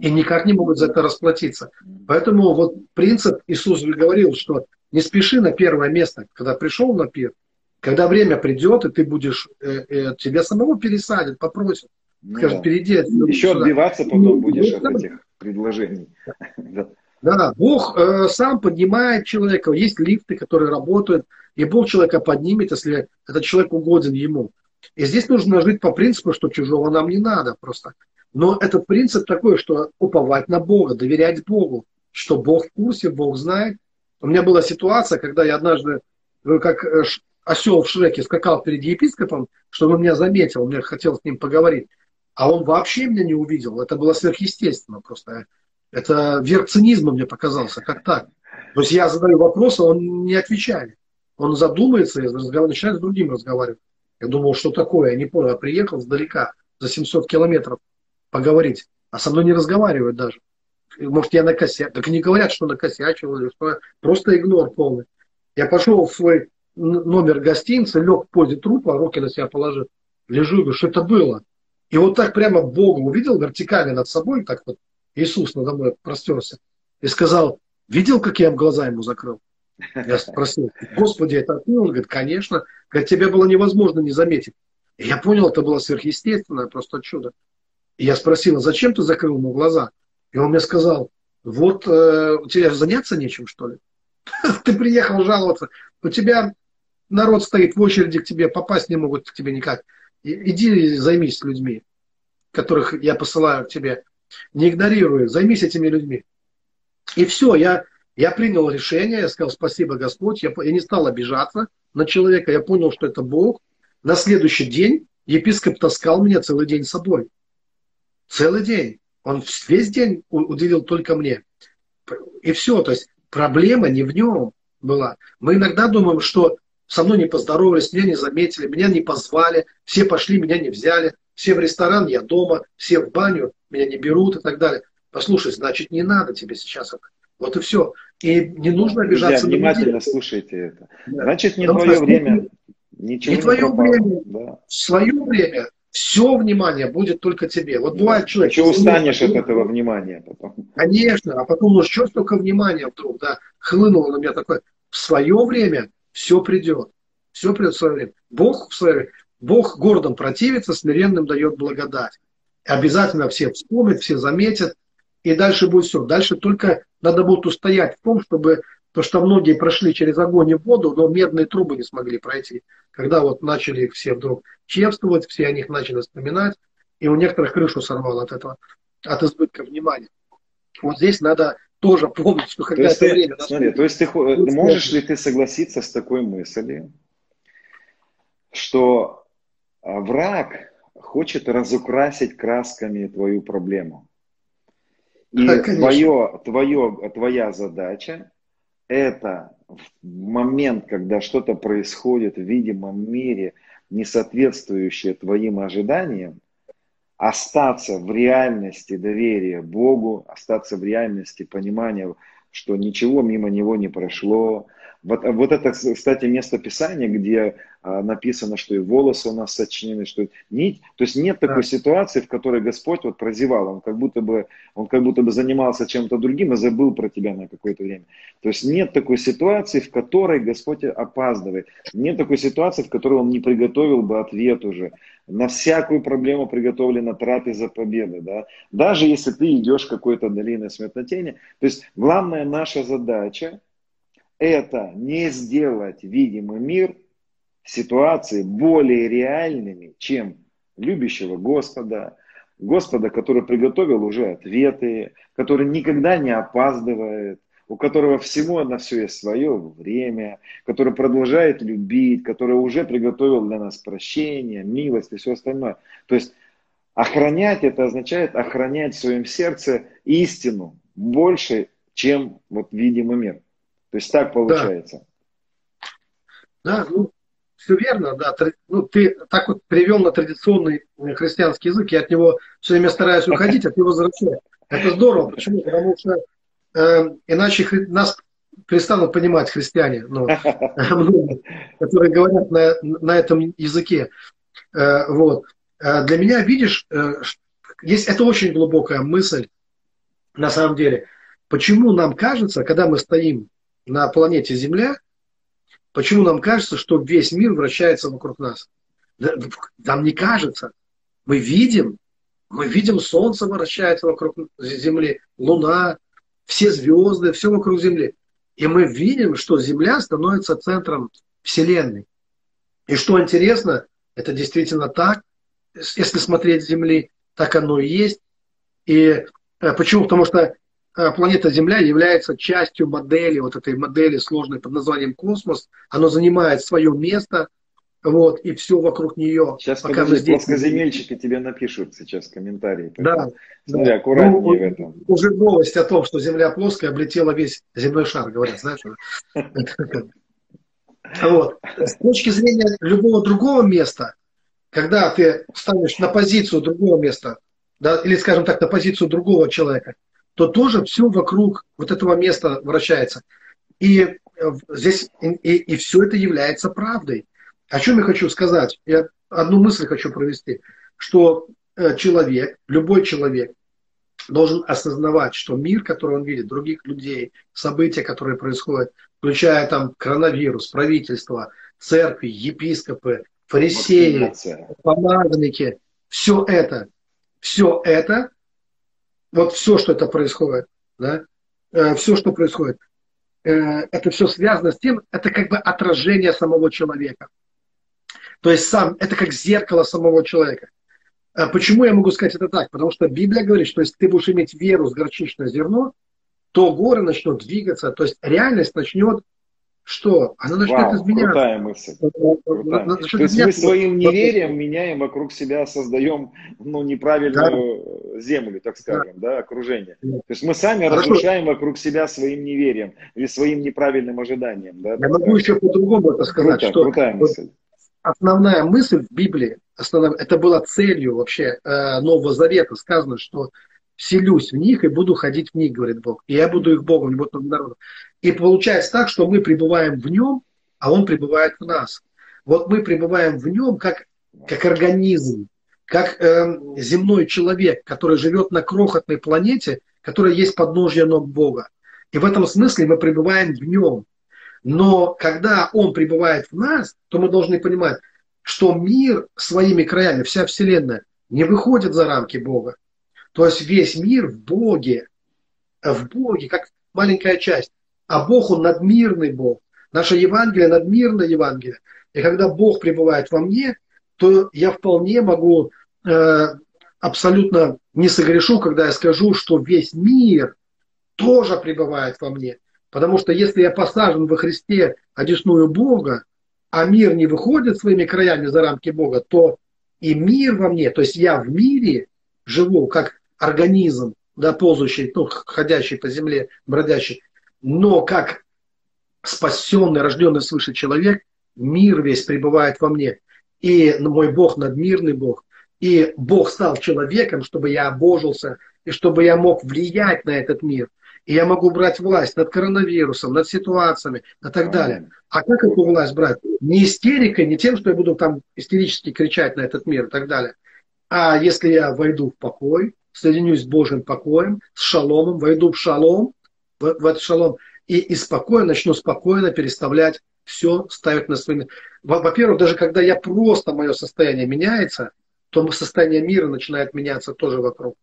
[0.00, 1.70] И никак не могут за это расплатиться.
[2.06, 7.32] Поэтому вот принцип Иисус говорил, что не спеши на первое место, когда пришел на пир,
[7.80, 11.90] когда время придет, и ты будешь, э, э, тебя самого пересадят, попросят.
[12.22, 13.60] Ну, скажут, перейди Еще сюда.
[13.60, 16.08] отбиваться потом ну, будешь от этих предложений.
[17.20, 19.72] Да, Бог э, сам поднимает человека.
[19.72, 21.26] Есть лифты, которые работают,
[21.56, 24.52] и Бог человека поднимет, если этот человек угоден ему.
[24.94, 27.94] И здесь нужно жить по принципу, что чужого нам не надо просто.
[28.32, 33.36] Но этот принцип такой, что уповать на Бога, доверять Богу, что Бог в курсе, Бог
[33.36, 33.78] знает.
[34.20, 36.00] У меня была ситуация, когда я однажды,
[36.44, 37.04] э, как э,
[37.44, 41.88] осел в Шреке, скакал перед епископом, что он меня заметил, мне хотел с ним поговорить.
[42.34, 43.80] А он вообще меня не увидел.
[43.80, 45.46] Это было сверхъестественно просто.
[45.90, 48.28] Это верх цинизма мне показался, как так.
[48.74, 50.94] То есть я задаю вопросы, он не отвечает.
[51.36, 53.78] Он задумается и начинает с другим разговаривать.
[54.20, 55.50] Я думал, что такое, я не понял.
[55.50, 57.78] Я приехал сдалека, за 700 километров
[58.30, 60.40] поговорить, а со мной не разговаривают даже.
[60.98, 61.92] Может, я накосячил.
[61.92, 65.04] Так не говорят, что накосячил, или что просто игнор полный.
[65.54, 69.88] Я пошел в свой номер гостиницы, лег в позе трупа, руки на себя положил.
[70.28, 71.42] Лежу и говорю, что это было?
[71.90, 74.76] И вот так прямо Бога увидел вертикально над собой, так вот
[75.14, 76.58] Иисус надо мной простерся
[77.00, 79.40] и сказал, видел, как я глаза ему закрыл?
[79.94, 81.78] Я спросил, Господи, это ты?
[81.78, 82.64] Он говорит, конечно.
[82.90, 84.54] Говорит, тебя было невозможно не заметить.
[84.96, 87.30] И я понял, это было сверхъестественное просто чудо.
[87.98, 89.90] Я спросил, а зачем ты закрыл ему глаза?
[90.32, 91.10] И он мне сказал,
[91.42, 93.78] вот э, у тебя заняться нечем, что ли?
[94.64, 95.68] Ты приехал жаловаться.
[96.02, 96.54] У тебя
[97.08, 99.82] народ стоит в очереди к тебе, попасть не могут к тебе никак.
[100.22, 101.82] Иди займись людьми,
[102.52, 104.04] которых я посылаю к тебе.
[104.52, 106.24] Не игнорируй займись этими людьми.
[107.16, 107.84] И все, я,
[108.14, 112.60] я принял решение, я сказал спасибо Господь, я, я не стал обижаться на человека, я
[112.60, 113.60] понял, что это Бог.
[114.02, 117.28] На следующий день епископ таскал меня целый день с собой.
[118.28, 118.98] Целый день.
[119.24, 121.42] Он весь день уделил только мне.
[122.42, 125.16] И все, то есть проблема не в нем была.
[125.40, 126.56] Мы иногда думаем, что
[126.86, 131.14] со мной не поздоровались, меня не заметили, меня не позвали, все пошли, меня не взяли.
[131.34, 134.82] все в ресторан, я дома, все в баню, меня не берут и так далее.
[135.10, 137.02] Послушай, значит, не надо тебе сейчас это.
[137.38, 137.92] Вот и все.
[138.20, 140.10] И не нужно обижаться Друзья, внимательно людей.
[140.12, 140.88] слушайте это.
[141.06, 141.24] Да.
[141.24, 142.48] Значит, не Потому твое время.
[142.96, 143.90] Ничего не, не твое пропало.
[143.90, 144.20] время.
[144.24, 144.58] Да.
[144.66, 147.78] В свое время все внимание будет только тебе.
[147.78, 148.52] Вот бывает человек...
[148.52, 150.54] Что устанешь от этого внимания потом.
[150.74, 154.60] Конечно, а потом, ну что столько внимания вдруг, да, хлынуло на меня такое.
[154.90, 156.90] В свое время все придет.
[157.32, 158.12] Все придет в свое время.
[158.30, 159.10] Бог в свое время.
[159.40, 162.18] Бог гордым противится, смиренным дает благодать.
[162.64, 164.74] Обязательно все вспомнят, все заметят,
[165.22, 166.04] и дальше будет все.
[166.04, 168.62] Дальше только надо будет устоять в том, чтобы,
[168.98, 172.64] то что многие прошли через огонь и воду, но медные трубы не смогли пройти.
[172.90, 176.56] Когда вот начали все вдруг чествовать, все о них начали вспоминать,
[176.98, 178.56] и у некоторых крышу сорвало от этого,
[179.04, 180.08] от избытка внимания.
[180.82, 183.36] Вот здесь надо тоже помнить, что когда это время...
[183.38, 186.92] Смотри, то есть ты, можешь ли ты согласиться с такой мыслью,
[188.50, 189.28] что
[189.80, 194.08] а, враг хочет разукрасить красками твою проблему?
[195.30, 198.32] И да, твое, твое, твоя задача
[198.88, 199.54] это
[200.02, 203.54] момент, когда что-то происходит в видимом мире,
[203.90, 206.40] не соответствующее твоим ожиданиям,
[207.16, 212.14] остаться в реальности доверия Богу, остаться в реальности понимания,
[212.50, 214.68] что ничего мимо него не прошло,
[215.02, 217.56] вот, вот это, кстати, место Писания, где
[218.02, 220.80] написано, что и волосы у нас сочинены, что нить.
[220.96, 221.62] То есть нет такой да.
[221.62, 223.68] ситуации, в которой Господь вот прозевал.
[223.68, 227.34] Он как будто бы, он как будто бы занимался чем-то другим и забыл про тебя
[227.34, 228.04] на какое-то время.
[228.42, 231.66] То есть нет такой ситуации, в которой Господь опаздывает.
[231.92, 234.92] Нет такой ситуации, в которой Он не приготовил бы ответ уже.
[235.26, 238.20] На всякую проблему приготовлена трапеза победы.
[238.20, 238.46] Да?
[238.72, 241.32] Даже если ты идешь какой-то долиной смертнотени.
[241.60, 243.60] То есть главная наша задача
[244.38, 246.94] это не сделать видимый мир
[247.68, 250.38] ситуации более реальными, чем
[250.78, 252.16] любящего Господа,
[252.58, 259.18] Господа, который приготовил уже ответы, который никогда не опаздывает, у которого всего на все есть
[259.18, 265.76] свое время, который продолжает любить, который уже приготовил для нас прощение, милость и все остальное.
[266.06, 266.32] То есть
[266.94, 273.34] охранять это означает охранять в своем сердце истину больше, чем вот видимый мир.
[273.90, 275.06] То есть так получается.
[276.64, 277.10] Да, да ну,
[277.68, 278.34] все верно, да.
[278.68, 280.84] Ну, ты так вот привел на традиционный
[281.16, 284.40] христианский язык, я от него все время стараюсь уходить, от него возвращаюсь.
[284.70, 285.30] Это здорово.
[285.30, 285.60] Почему?
[285.60, 286.16] Потому что
[286.74, 288.16] э, иначе нас
[288.66, 290.26] перестанут понимать христиане, ну,
[291.78, 294.08] которые говорят на, на этом языке.
[294.74, 295.44] Э, вот.
[295.78, 297.14] Э, для меня, видишь, э,
[297.82, 299.48] есть, это очень глубокая мысль,
[300.34, 301.06] на самом деле.
[301.48, 303.48] Почему нам кажется, когда мы стоим
[303.86, 304.96] на планете Земля,
[305.92, 308.68] почему нам кажется, что весь мир вращается вокруг нас?
[309.18, 310.72] Нам не кажется.
[311.26, 311.98] Мы видим,
[312.48, 315.98] мы видим Солнце вращается вокруг Земли, Луна,
[316.46, 318.14] все звезды, все вокруг Земли.
[318.56, 321.10] И мы видим, что Земля становится центром
[321.42, 322.06] Вселенной.
[322.86, 325.22] И что интересно, это действительно так,
[325.74, 328.20] если смотреть с Земли, так оно и есть.
[328.86, 329.24] И
[329.60, 330.04] э, почему?
[330.04, 330.54] Потому что
[331.12, 335.68] планета Земля является частью модели, вот этой модели сложной под названием космос.
[335.90, 337.48] Оно занимает свое место,
[338.02, 339.56] вот, и все вокруг нее.
[339.60, 340.44] Сейчас, пока подожди, здесь...
[340.44, 342.92] плоскоземельщики тебе напишут сейчас комментарии.
[342.96, 343.28] Да.
[343.66, 343.94] Смотри, да.
[343.96, 344.94] аккуратнее ну, в этом.
[345.06, 348.80] Уже новость о том, что Земля плоская, облетела весь земной шар, говорят, знаешь?
[351.22, 351.58] Вот.
[351.78, 354.14] С точки зрения любого другого места,
[354.68, 357.38] когда ты станешь на позицию другого места,
[357.80, 359.94] да, или, скажем так, на позицию другого человека,
[360.38, 363.22] то тоже все вокруг вот этого места вращается.
[363.80, 364.16] И э,
[364.68, 367.26] здесь и, и все это является правдой.
[367.68, 368.80] О чем я хочу сказать?
[368.86, 370.60] Я одну мысль хочу провести,
[370.96, 373.50] что э, человек, любой человек
[374.28, 380.68] должен осознавать, что мир, который он видит, других людей, события, которые происходят, включая там коронавирус,
[380.68, 381.50] правительство,
[381.80, 384.32] церкви, епископы, фарисеи,
[384.84, 385.78] помазанники,
[386.08, 386.86] все это,
[387.40, 388.30] все это
[389.32, 390.66] вот все, что это происходит,
[390.98, 391.24] да,
[391.72, 392.78] э, все, что происходит,
[393.44, 397.28] э, это все связано с тем, это как бы отражение самого человека.
[398.40, 400.68] То есть сам, это как зеркало самого человека.
[401.34, 402.70] Э, почему я могу сказать это так?
[402.70, 405.92] Потому что Библия говорит, что если ты будешь иметь веру с горчичное зерно,
[406.52, 409.22] то горы начнут двигаться, то есть реальность начнет
[409.88, 410.34] что?
[410.36, 411.32] Она начнет Вау, изменяться.
[411.32, 411.92] Крутая мысль.
[412.44, 412.86] Крутая.
[412.86, 418.20] То есть мы своим неверием меняем вокруг себя, создаем ну, неправильную да.
[418.20, 419.30] землю, так скажем, да.
[419.30, 419.96] да, окружение.
[420.02, 420.18] Да.
[420.18, 421.10] То есть мы сами Хорошо.
[421.10, 424.82] разрушаем вокруг себя своим неверием или своим неправильным ожиданием.
[424.82, 427.48] Да, Я могу еще по-другому это сказать, Круто, что крутая мысль.
[428.02, 432.74] основная мысль в Библии, основная, это была целью вообще э, Нового Завета.
[432.74, 433.48] Сказано, что
[433.98, 436.22] селюсь в них и буду ходить в них, говорит Бог.
[436.28, 437.74] И я буду их Богом, не буду народом.
[438.22, 440.42] И получается так, что мы пребываем в нем,
[440.78, 442.00] а он пребывает в нас.
[442.44, 444.06] Вот мы пребываем в нем как,
[444.46, 445.48] как организм,
[445.84, 451.68] как э, земной человек, который живет на крохотной планете, которая есть подножье ног Бога.
[452.12, 454.04] И в этом смысле мы пребываем в нем.
[454.62, 457.98] Но когда он пребывает в нас, то мы должны понимать,
[458.42, 462.76] что мир своими краями, вся Вселенная, не выходит за рамки Бога.
[463.38, 465.06] То есть весь мир в Боге,
[465.80, 467.70] в Боге, как маленькая часть.
[468.08, 469.60] А Бог, Он надмирный Бог.
[469.92, 471.78] Наше Евангелие– надмирное Евангелие.
[472.14, 473.78] И когда Бог пребывает во мне,
[474.16, 475.70] то я вполне могу
[476.04, 476.46] э,
[476.98, 480.56] абсолютно не согрешу, когда я скажу, что весь мир
[481.14, 482.58] тоже пребывает во мне.
[482.90, 486.24] Потому что если я посажен во Христе одесную Бога,
[486.70, 489.58] а мир не выходит своими краями за рамки Бога, то
[490.00, 492.08] и мир во мне, то есть я в мире
[492.44, 497.22] живу как организм, да, ползущий, ну, ходящий по земле, бродящий,
[497.60, 498.42] но как
[499.22, 501.22] спасенный, рожденный свыше человек,
[501.56, 503.18] мир весь пребывает во мне.
[503.60, 505.44] И мой Бог надмирный Бог.
[505.80, 510.88] И Бог стал человеком, чтобы я обожился, и чтобы я мог влиять на этот мир.
[511.24, 515.10] И я могу брать власть над коронавирусом, над ситуациями и так далее.
[515.28, 516.38] А как эту власть брать?
[516.60, 520.26] Не истерикой, не тем, что я буду там истерически кричать на этот мир и так
[520.26, 520.54] далее.
[521.10, 526.34] А если я войду в покой, соединюсь с Божьим покоем, с шаломом, войду в шалом,
[526.78, 531.64] в, в этот шалом, и, и спокойно, начну спокойно переставлять все, ставить на свои...
[532.02, 535.10] Во-первых, даже когда я просто, мое состояние меняется,
[535.50, 537.96] то состояние мира начинает меняться тоже вокруг.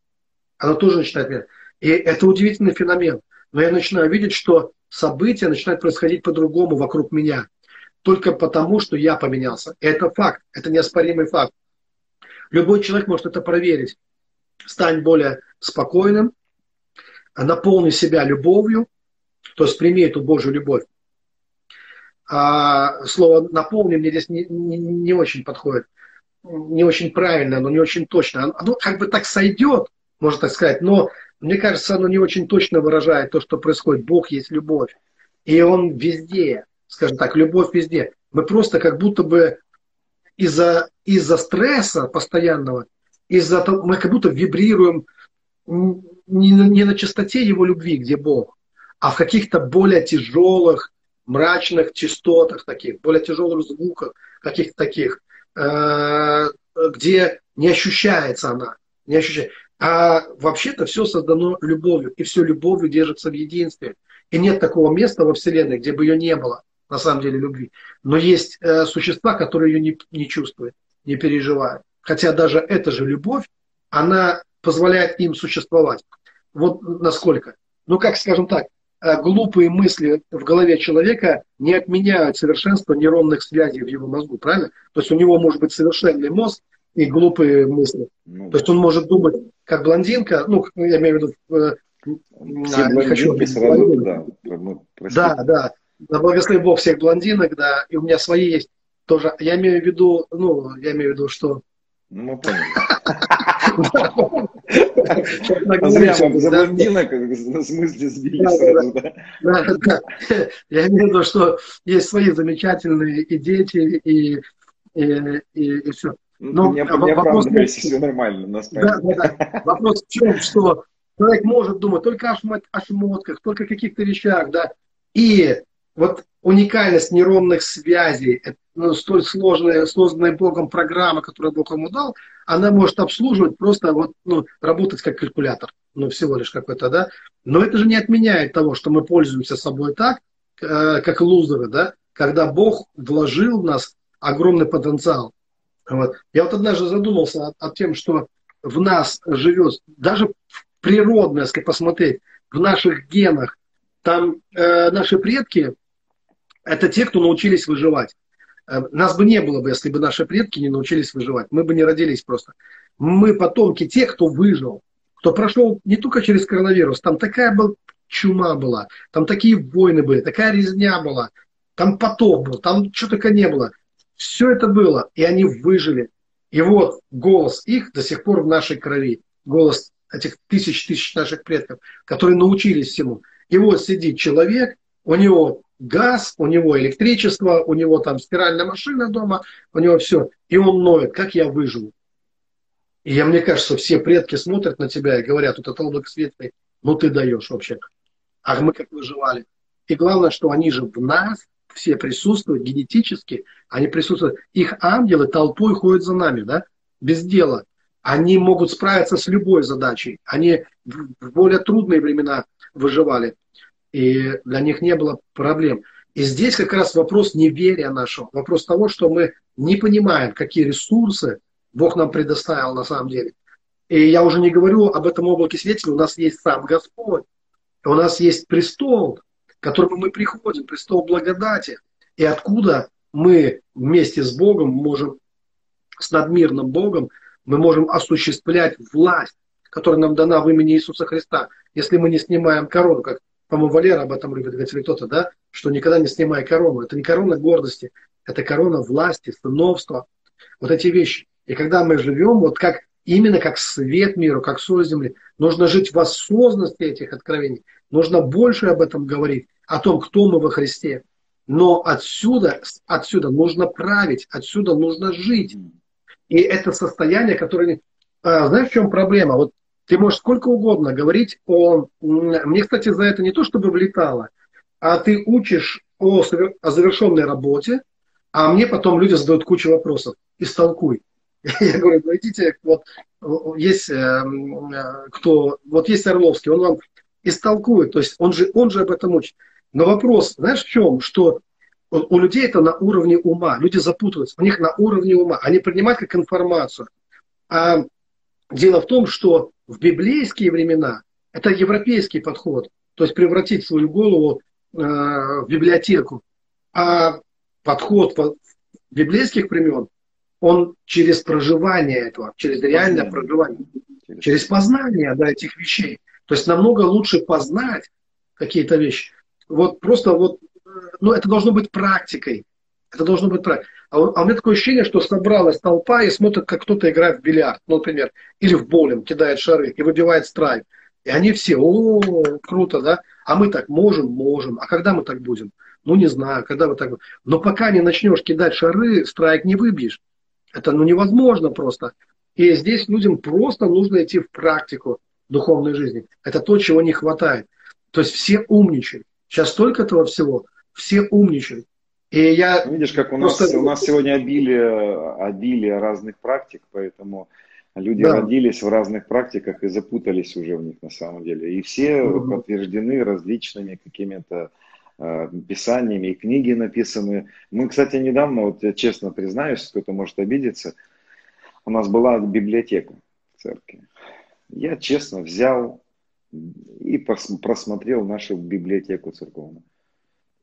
[0.58, 1.52] Оно тоже начинает меняться.
[1.80, 3.22] И это удивительный феномен.
[3.52, 7.48] Но я начинаю видеть, что события начинают происходить по-другому вокруг меня.
[8.02, 9.76] Только потому, что я поменялся.
[9.80, 10.42] Это факт.
[10.54, 11.54] Это неоспоримый факт.
[12.52, 13.98] Любой человек может это проверить
[14.66, 16.34] стань более спокойным,
[17.36, 18.88] наполни себя любовью,
[19.56, 20.84] то есть прими эту Божью любовь.
[22.28, 25.86] А слово «наполни» мне здесь не, не, не очень подходит,
[26.44, 28.54] не очень правильно, но не очень точно.
[28.56, 29.88] Оно как бы так сойдет,
[30.20, 31.10] можно так сказать, но
[31.40, 34.06] мне кажется, оно не очень точно выражает то, что происходит.
[34.06, 34.96] Бог есть любовь.
[35.44, 38.14] И Он везде, скажем так, любовь везде.
[38.32, 39.60] Мы просто как будто бы
[40.38, 42.88] из-за из стресса постоянного
[43.28, 45.06] из-за того, мы как будто вибрируем
[45.68, 48.58] не, не на частоте его любви, где Бог,
[49.00, 50.92] а в каких-то более тяжелых,
[51.26, 55.22] мрачных частотах таких, более тяжелых звуках, каких-то таких,
[55.56, 56.48] э,
[56.94, 58.78] где не ощущается она,
[59.08, 59.56] не ощущается.
[59.80, 63.96] А вообще-то все создано любовью, и все любовью держится в единстве.
[64.32, 67.72] И нет такого места во Вселенной, где бы ее не было, на самом деле, любви.
[68.04, 73.06] Но есть э, существа, которые ее не, не чувствуют, не переживают хотя даже эта же
[73.06, 73.46] любовь,
[73.90, 76.04] она позволяет им существовать.
[76.54, 77.56] Вот насколько.
[77.88, 78.68] Ну, как, скажем так,
[79.02, 84.70] э, глупые мысли в голове человека не отменяют совершенство нейронных связей в его мозгу, правильно?
[84.94, 86.62] То есть у него может быть совершенный мозг
[86.94, 88.08] и глупые мысли.
[88.26, 91.34] Ну, То есть он может думать, как блондинка, ну, я имею в виду...
[91.50, 91.76] Э,
[92.66, 94.26] Все а, не хочу сразу, да.
[95.00, 95.72] Да, да.
[95.98, 98.68] Да, благослови Бог всех блондинок, да, и у меня свои есть
[99.06, 99.34] тоже.
[99.40, 101.62] Я имею в виду, ну, я имею в виду, что
[102.16, 102.40] ну,
[105.66, 106.40] мы поняли.
[106.40, 109.14] За блондинок в смысле сбили сразу, да?
[110.70, 114.42] Я имею в виду, что есть свои замечательные и дети, и,
[114.94, 116.16] и, все.
[116.40, 118.48] Ну, не, не вопрос, все нормально.
[118.48, 119.62] Нас да, да, да.
[119.66, 120.86] Вопрос в чем, что
[121.18, 124.72] человек может думать только о, шмот, о шмотках, только о каких-то вещах, да,
[125.14, 125.62] и
[125.96, 128.42] вот уникальность нейронных связей,
[128.76, 132.16] ну, столь сложная, созданная Богом программа, которую Бог ему дал,
[132.46, 137.10] она может обслуживать просто вот, ну, работать как калькулятор, ну, всего лишь какой-то, да.
[137.46, 140.20] Но это же не отменяет того, что мы пользуемся собой так,
[140.62, 145.32] э, как лузеры, да, когда Бог вложил в нас огромный потенциал.
[145.90, 146.16] Вот.
[146.34, 148.28] Я вот однажды задумался о, о тем, что
[148.62, 150.30] в нас живет, даже
[150.82, 152.20] природно, если посмотреть,
[152.52, 153.58] в наших генах,
[154.02, 155.74] там э, наши предки,
[156.66, 158.16] это те, кто научились выживать.
[158.68, 161.48] Э, нас бы не было бы, если бы наши предки не научились выживать.
[161.52, 162.54] Мы бы не родились просто.
[162.98, 164.82] Мы потомки тех, кто выжил,
[165.16, 167.74] кто прошел не только через коронавирус, там такая была
[168.08, 171.30] чума была, там такие войны были, такая резня была,
[171.76, 173.72] там потоп был, там что только не было.
[174.16, 176.10] Все это было, и они выжили.
[176.52, 179.22] И вот голос их до сих пор в нашей крови.
[179.44, 183.24] Голос этих тысяч тысяч наших предков, которые научились всему.
[183.50, 189.10] И вот сидит человек, у него газ, у него электричество, у него там стиральная машина
[189.10, 189.42] дома,
[189.74, 190.30] у него все.
[190.48, 191.92] И он ноет, как я выживу.
[193.04, 196.52] И я, мне кажется, все предки смотрят на тебя и говорят, вот это облако светлый,
[196.82, 197.78] ну ты даешь вообще.
[198.42, 199.46] А мы как выживали.
[199.88, 204.38] И главное, что они же в нас все присутствуют генетически, они присутствуют.
[204.54, 206.64] Их ангелы толпой ходят за нами, да,
[207.02, 207.66] без дела.
[208.02, 210.20] Они могут справиться с любой задачей.
[210.26, 213.36] Они в более трудные времена выживали.
[213.96, 215.84] И для них не было проблем.
[216.16, 218.28] И здесь как раз вопрос неверия нашего.
[218.34, 221.40] Вопрос того, что мы не понимаем, какие ресурсы
[221.72, 223.32] Бог нам предоставил на самом деле.
[223.88, 225.94] И я уже не говорю об этом облаке свидетелей.
[225.94, 227.24] У нас есть сам Господь.
[227.86, 231.78] У нас есть престол, к которому мы приходим, престол благодати.
[232.18, 235.20] И откуда мы вместе с Богом можем,
[235.98, 237.12] с надмирным Богом,
[237.46, 239.38] мы можем осуществлять власть,
[239.70, 241.48] которая нам дана в имени Иисуса Христа.
[241.74, 245.32] Если мы не снимаем корону, как по-моему, Валера об этом любит говорить, или кто-то, да,
[245.52, 246.82] что никогда не снимай корону.
[246.82, 247.92] Это не корона гордости,
[248.26, 250.06] это корона власти, сыновства.
[250.60, 251.28] Вот эти вещи.
[251.46, 255.94] И когда мы живем, вот как именно как свет миру, как соль земли, нужно жить
[255.94, 257.64] в осознанности этих откровений.
[257.92, 261.04] Нужно больше об этом говорить, о том, кто мы во Христе.
[261.48, 265.56] Но отсюда, отсюда нужно править, отсюда нужно жить.
[266.28, 267.80] И это состояние, которое...
[268.24, 269.36] А, знаешь, в чем проблема?
[269.36, 269.52] Вот
[269.86, 271.88] ты можешь сколько угодно говорить о...
[272.02, 274.30] Мне, кстати, за это не то, чтобы влетало,
[274.80, 276.24] а ты учишь о,
[276.62, 277.82] о завершенной работе,
[278.32, 280.16] а мне потом люди задают кучу вопросов.
[280.40, 281.02] Истолкуй.
[281.60, 282.84] Я говорю, ну идите, вот
[283.58, 286.78] есть эм, э, кто, вот есть Орловский, он вам
[287.24, 289.36] истолкует, то есть он же, он же об этом учит.
[289.74, 291.00] Но вопрос, знаешь, в чем?
[291.02, 291.40] Что
[291.92, 296.00] у людей это на уровне ума, люди запутываются, у них на уровне ума, они принимают
[296.00, 296.88] как информацию.
[297.50, 297.86] А
[298.52, 301.02] дело в том, что в библейские времена
[301.32, 304.42] это европейский подход, то есть превратить свою голову
[304.74, 306.22] э, в библиотеку.
[306.74, 307.20] А
[307.64, 308.38] подход
[308.92, 309.88] библейских времен,
[310.40, 313.66] он через проживание этого, через реальное проживание,
[314.06, 316.00] через, через познание да, этих вещей.
[316.26, 317.90] То есть намного лучше познать
[318.34, 319.12] какие-то вещи.
[319.48, 320.40] Вот просто вот,
[321.02, 322.46] ну это должно быть практикой.
[322.92, 323.75] Это должно быть практикой.
[323.90, 327.22] А, а у меня такое ощущение, что собралась толпа и смотрит, как кто-то играет в
[327.22, 330.64] бильярд, ну, например, или в боулинг, кидает шары и выбивает страйк.
[331.04, 332.02] И они все, о,
[332.42, 333.02] круто, да?
[333.26, 334.60] А мы так можем, можем.
[334.60, 335.52] А когда мы так будем?
[335.84, 337.02] Ну, не знаю, когда вы так будем.
[337.24, 340.02] Но пока не начнешь кидать шары, страйк не выбьешь.
[340.52, 341.94] Это ну, невозможно просто.
[342.36, 345.00] И здесь людям просто нужно идти в практику
[345.30, 346.06] духовной жизни.
[346.24, 347.48] Это то, чего не хватает.
[347.92, 349.06] То есть все умничают.
[349.28, 350.46] Сейчас столько этого всего.
[350.74, 351.66] Все умничают.
[352.12, 353.60] И я Видишь, как у нас, просто...
[353.60, 357.28] у нас сегодня обилие, обилие разных практик, поэтому
[357.76, 358.22] люди да.
[358.22, 361.56] родились в разных практиках и запутались уже в них на самом деле.
[361.56, 362.32] И все угу.
[362.32, 364.52] подтверждены различными какими-то
[365.00, 367.30] э, писаниями, и книги написаны.
[367.52, 370.76] Мы, кстати, недавно, вот я честно признаюсь, кто-то может обидеться,
[371.66, 372.94] у нас была библиотека
[373.36, 373.82] в церкви.
[374.50, 375.82] Я честно взял
[376.80, 379.64] и просмотрел нашу библиотеку церковную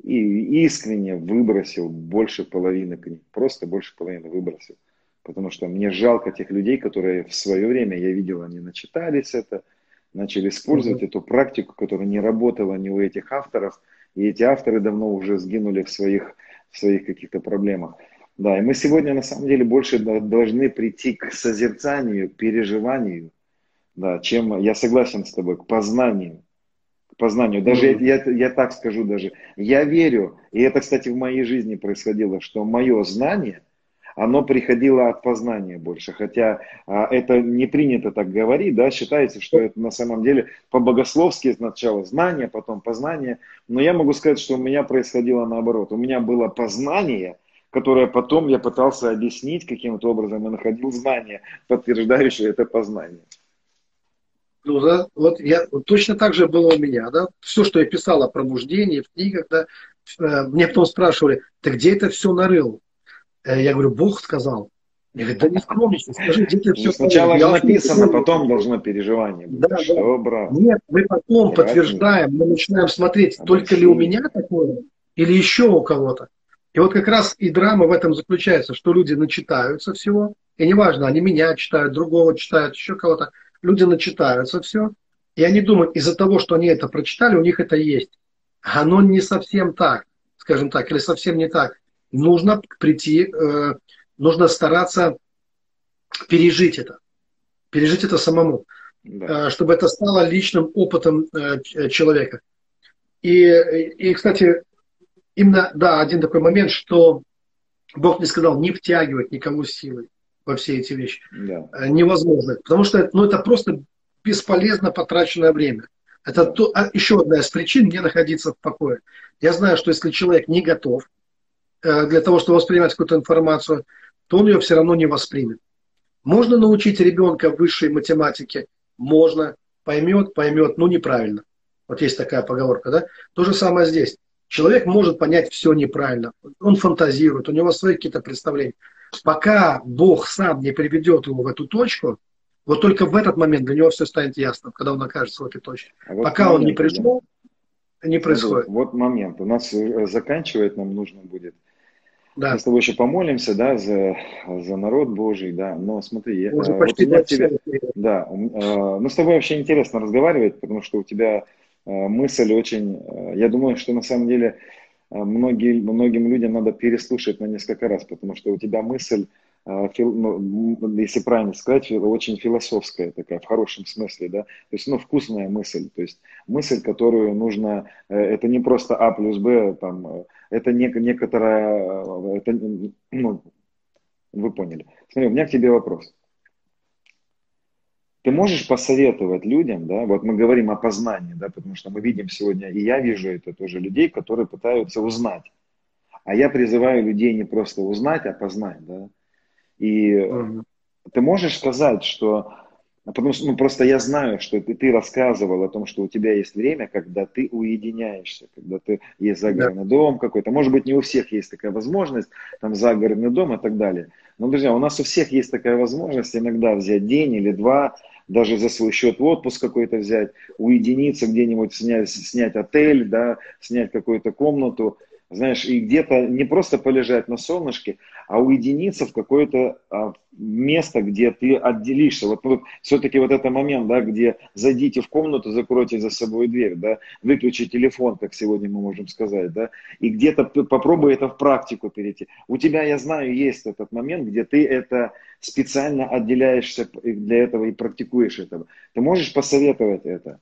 [0.02, 4.76] и искренне выбросил больше половины книг, просто больше половины выбросил.
[5.22, 9.62] Потому что мне жалко тех людей, которые в свое время, я видел, они начитались это,
[10.12, 11.06] начали использовать mm-hmm.
[11.06, 13.80] эту практику, которая не работала ни у этих авторов,
[14.16, 16.34] и эти авторы давно уже сгинули в своих,
[16.70, 17.94] в своих каких-то проблемах.
[18.36, 23.30] Да, и мы сегодня на самом деле больше должны прийти к созерцанию, переживанию,
[23.94, 26.42] да, чем, я согласен с тобой, к познанию
[27.22, 27.62] познанию.
[27.62, 28.04] Даже mm-hmm.
[28.04, 29.30] я, я так скажу даже.
[29.54, 33.62] Я верю, и это, кстати, в моей жизни происходило, что мое знание,
[34.16, 36.12] оно приходило от познания больше.
[36.12, 41.52] Хотя а, это не принято так говорить, да, считается, что это на самом деле по-богословски
[41.52, 43.38] сначала знание, потом познание.
[43.68, 45.92] Но я могу сказать, что у меня происходило наоборот.
[45.92, 47.36] У меня было познание,
[47.70, 53.22] которое потом я пытался объяснить каким-то образом и находил знание, подтверждающее это познание.
[54.64, 57.26] Ну, да, вот я вот точно так же было у меня, да.
[57.40, 59.66] Все, что я писал о пробуждении в книгах, да,
[60.20, 62.80] э, мне потом спрашивали, ты где это все нарыл?
[63.44, 64.70] Э, я говорю, Бог сказал.
[65.14, 68.78] Я говорю, да не скромничай, скажи, где ты все ну, Сначала же написано, потом должно
[68.78, 69.60] переживание быть.
[69.60, 70.22] Да, что, да.
[70.22, 70.52] брат?
[70.52, 73.66] Нет, мы потом Брат, подтверждаем, мы начинаем смотреть, Обучение.
[73.66, 74.78] только ли у меня такое,
[75.16, 76.28] или еще у кого-то.
[76.72, 81.06] И вот как раз и драма в этом заключается, что люди начитаются всего, и неважно,
[81.06, 83.32] они меня читают, другого читают, еще кого-то,
[83.62, 84.90] люди начитаются все,
[85.36, 88.10] и они думают, из-за того, что они это прочитали, у них это есть.
[88.60, 90.04] Оно не совсем так,
[90.36, 91.78] скажем так, или совсем не так.
[92.10, 93.74] Нужно прийти, э,
[94.18, 95.16] нужно стараться
[96.28, 96.98] пережить это,
[97.70, 98.66] пережить это самому,
[99.02, 99.46] да.
[99.46, 102.40] э, чтобы это стало личным опытом э, человека.
[103.22, 104.62] И, и, кстати,
[105.34, 107.22] именно, да, один такой момент, что
[107.94, 110.08] Бог мне сказал не втягивать никого силой
[110.44, 111.22] во все эти вещи.
[111.32, 111.68] Да.
[111.72, 112.56] Э, невозможно.
[112.56, 113.82] Потому что ну, это просто
[114.24, 115.88] бесполезно потраченное время.
[116.24, 119.00] Это то, а, еще одна из причин мне находиться в покое.
[119.40, 121.08] Я знаю, что если человек не готов
[121.82, 123.84] э, для того, чтобы воспринимать какую-то информацию,
[124.28, 125.58] то он ее все равно не воспримет.
[126.24, 128.66] Можно научить ребенка высшей математике?
[128.96, 129.56] Можно.
[129.84, 131.42] Поймет, поймет, но неправильно.
[131.88, 133.06] Вот есть такая поговорка, да?
[133.32, 134.16] То же самое здесь.
[134.52, 136.32] Человек может понять все неправильно.
[136.60, 138.74] Он фантазирует, у него свои какие-то представления.
[139.24, 142.18] Пока Бог сам не приведет его в эту точку,
[142.66, 145.62] вот только в этот момент для него все станет ясно, когда он окажется в этой
[145.62, 145.94] точке.
[146.06, 147.22] А вот Пока момент, он не пришел,
[148.02, 148.08] да.
[148.10, 148.68] не происходит.
[148.68, 149.40] Вот, вот момент.
[149.40, 151.54] У нас э, заканчивать нам нужно будет.
[152.36, 152.52] Да.
[152.52, 155.76] Мы с тобой еще помолимся, да, за, за народ Божий, да.
[155.76, 157.56] Но смотри, Уже а, почти вот тебе,
[157.94, 161.44] да, а, ну с тобой вообще интересно разговаривать, потому что у тебя
[161.84, 163.02] мысль очень,
[163.34, 164.58] я думаю, что на самом деле
[165.10, 169.26] многие, многим людям надо переслушать на несколько раз, потому что у тебя мысль
[169.64, 175.48] ну, если правильно сказать, очень философская такая, в хорошем смысле, да, то есть, ну, вкусная
[175.48, 180.24] мысль, то есть мысль, которую нужно, э, это не просто А плюс Б, там, э,
[180.50, 182.58] это не, некоторая, э, это,
[183.12, 183.42] ну,
[184.32, 184.86] вы поняли.
[185.10, 186.12] Смотри, у меня к тебе вопрос.
[188.22, 192.28] Ты можешь посоветовать людям, да, вот мы говорим о познании, да, потому что мы видим
[192.28, 195.50] сегодня, и я вижу это тоже людей, которые пытаются узнать.
[196.24, 199.08] А я призываю людей не просто узнать, а познать, да.
[199.78, 200.62] И угу.
[201.12, 202.54] ты можешь сказать, что
[203.04, 206.34] Потому что ну, просто я знаю, что ты, ты рассказывал о том, что у тебя
[206.34, 209.88] есть время, когда ты уединяешься, когда ты есть загородный да.
[209.88, 210.52] дом какой-то.
[210.52, 212.28] Может быть, не у всех есть такая возможность,
[212.60, 214.08] там загородный дом и так далее.
[214.38, 217.96] Но, друзья, у нас у всех есть такая возможность иногда взять день или два,
[218.28, 223.90] даже за свой счет в отпуск какой-то взять, уединиться где-нибудь, снять, снять отель, да, снять
[223.90, 224.98] какую-то комнату
[225.32, 227.98] знаешь, и где-то не просто полежать на солнышке,
[228.28, 232.28] а уединиться в какое-то а, место, где ты отделишься.
[232.28, 236.76] Вот, вот все-таки вот этот момент, да, где зайдите в комнату, закройте за собой дверь,
[236.76, 241.90] да, выключи телефон, как сегодня мы можем сказать, да, и где-то попробуй это в практику
[241.90, 242.28] перейти.
[242.48, 247.72] У тебя, я знаю, есть этот момент, где ты это специально отделяешься для этого и
[247.72, 248.66] практикуешь этого.
[248.94, 250.40] Ты можешь посоветовать это?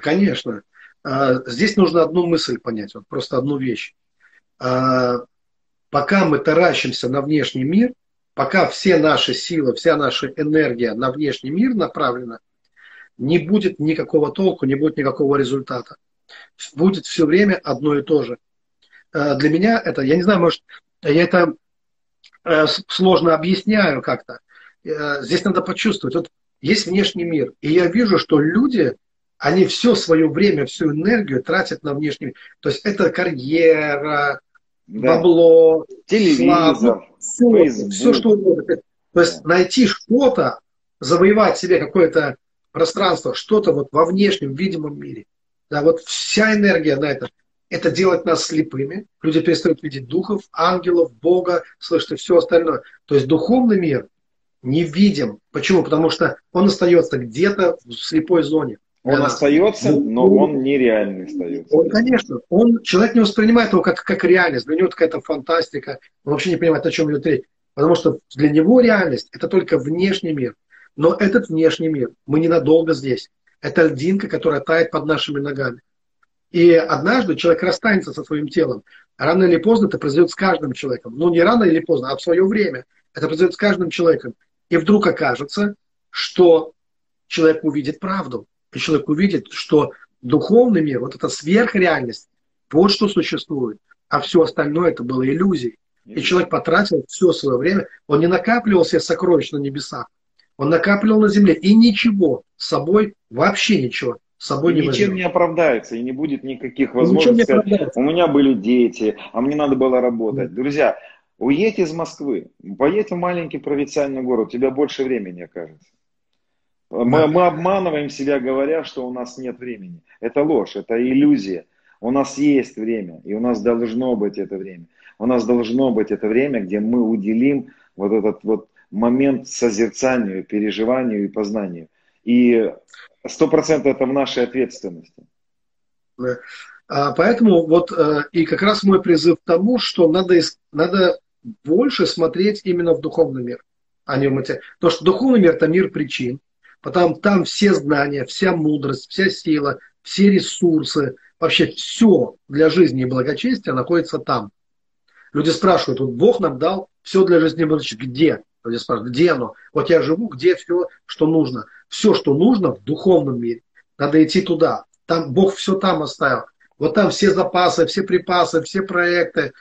[0.00, 0.62] Конечно.
[1.04, 3.94] А, здесь нужно одну мысль понять, вот просто одну вещь.
[4.58, 5.24] А,
[5.90, 7.92] пока мы таращимся на внешний мир,
[8.34, 12.38] пока все наши силы, вся наша энергия на внешний мир направлена,
[13.18, 15.96] не будет никакого толку, не будет никакого результата.
[16.74, 18.38] Будет все время одно и то же.
[19.12, 20.62] А, для меня это, я не знаю, может,
[21.02, 21.54] я это
[22.44, 24.38] э, сложно объясняю как-то.
[24.84, 26.14] Э, здесь надо почувствовать.
[26.14, 26.30] Вот
[26.60, 28.96] есть внешний мир, и я вижу, что люди
[29.42, 32.34] они все свое время, всю энергию тратят на внешний мир.
[32.60, 34.40] То есть это карьера,
[34.86, 35.16] да.
[35.16, 38.76] бабло, телевизор, слава, все, все что угодно.
[39.12, 40.60] То есть найти что-то,
[41.00, 42.36] завоевать себе какое-то
[42.70, 45.26] пространство, что-то вот во внешнем, видимом мире.
[45.68, 47.28] Да, вот вся энергия на это.
[47.68, 49.06] Это делать нас слепыми.
[49.22, 52.82] Люди перестают видеть духов, ангелов, Бога, слышать все остальное.
[53.06, 54.06] То есть духовный мир
[54.62, 55.40] не видим.
[55.50, 55.82] Почему?
[55.82, 58.78] Потому что он остается где-то в слепой зоне.
[59.04, 59.26] Он да.
[59.26, 61.76] остается, ну, но он нереальный остается.
[61.76, 64.66] Он, конечно, он, человек не воспринимает его как, как реальность.
[64.66, 65.98] Для него какая-то фантастика.
[66.24, 67.42] Он вообще не понимает, о чем идет речь.
[67.74, 70.54] Потому что для него реальность– это только внешний мир.
[70.94, 73.30] Но этот внешний мир, мы ненадолго здесь.
[73.60, 75.80] Это льдинка, которая тает под нашими ногами.
[76.52, 78.84] И однажды человек расстанется со своим телом.
[79.16, 81.16] Рано или поздно это произойдет с каждым человеком.
[81.16, 82.84] Ну, не рано или поздно, а в свое время.
[83.14, 84.34] Это произойдет с каждым человеком.
[84.68, 85.74] И вдруг окажется,
[86.10, 86.72] что
[87.26, 89.92] человек увидит правду и человек увидит, что
[90.22, 92.28] духовный мир, вот эта сверхреальность,
[92.70, 93.78] вот что существует,
[94.08, 95.78] а все остальное это было иллюзией.
[96.04, 100.06] И человек потратил все свое время, он не накапливал себе сокровищ на небесах,
[100.56, 105.14] он накапливал на земле, и ничего с собой, вообще ничего с собой не Ничем возьмет.
[105.14, 109.76] не оправдается, и не будет никаких возможностей сказать, у меня были дети, а мне надо
[109.76, 110.52] было работать.
[110.52, 110.96] Друзья,
[111.38, 115.86] уедь из Москвы, поедь в маленький провинциальный город, у тебя больше времени окажется.
[116.92, 120.02] Мы, мы обманываем себя, говоря, что у нас нет времени.
[120.20, 121.64] Это ложь, это иллюзия.
[122.02, 124.84] У нас есть время, и у нас должно быть это время.
[125.18, 131.24] У нас должно быть это время, где мы уделим вот этот вот момент созерцанию, переживанию
[131.24, 131.88] и познанию.
[132.24, 132.70] И
[133.26, 135.24] сто процентов это в нашей ответственности.
[136.88, 140.38] А поэтому вот э, и как раз мой призыв к тому, что надо,
[140.72, 141.18] надо
[141.64, 143.64] больше смотреть именно в духовный мир,
[144.04, 144.66] а не в материальный.
[144.78, 146.38] Потому что духовный мир– это мир причин,
[146.82, 153.06] Потом там все знания, вся мудрость, вся сила, все ресурсы, вообще все для жизни и
[153.06, 154.50] благочестия находится там.
[155.32, 158.06] Люди спрашивают, вот Бог нам дал все для жизни и благочестия.
[158.06, 158.42] Где?
[158.64, 159.54] Люди спрашивают, где оно?
[159.72, 161.66] Вот я живу, где все, что нужно?
[161.88, 163.62] Все, что нужно в духовном мире.
[163.96, 164.84] Надо идти туда.
[165.06, 166.44] Там Бог все там оставил.
[166.78, 169.52] Вот там все запасы, все припасы, все проекты,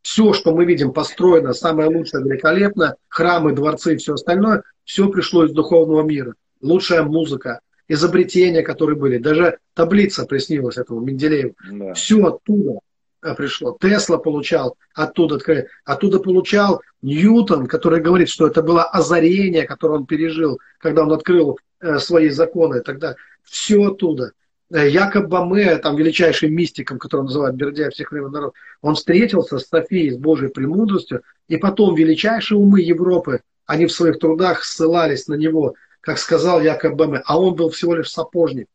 [0.00, 5.44] все, что мы видим построено, самое лучшее, великолепно, храмы, дворцы и все остальное, все пришло
[5.44, 6.34] из духовного мира.
[6.60, 11.54] Лучшая музыка, изобретения, которые были, даже таблица приснилась этому Менделееву.
[11.70, 11.94] Да.
[11.94, 12.80] Все оттуда
[13.22, 13.76] э, пришло.
[13.80, 15.38] Тесла получал оттуда,
[15.84, 21.58] оттуда получал Ньютон, который говорит, что это было озарение, которое он пережил, когда он открыл
[21.80, 23.16] э, свои законы и так далее.
[23.42, 24.32] Все оттуда.
[24.72, 29.66] Э, Якоб Баме, там величайшим мистиком, которого называют Бердяев всех времен народ, он встретился с
[29.66, 35.34] Софией, с Божьей премудростью, и потом величайшие умы Европы, они в своих трудах ссылались на
[35.34, 38.68] него, как сказал Якоб Баме, а он был всего лишь сапожник,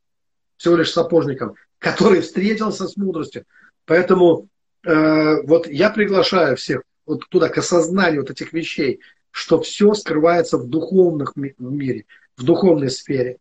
[0.57, 3.45] всего лишь сапожником, который встретился с мудростью.
[3.85, 4.47] Поэтому
[4.83, 8.99] э, вот я приглашаю всех вот туда, к осознанию вот этих вещей,
[9.31, 12.05] что все скрывается в духовных в мире,
[12.37, 13.37] в духовной сфере.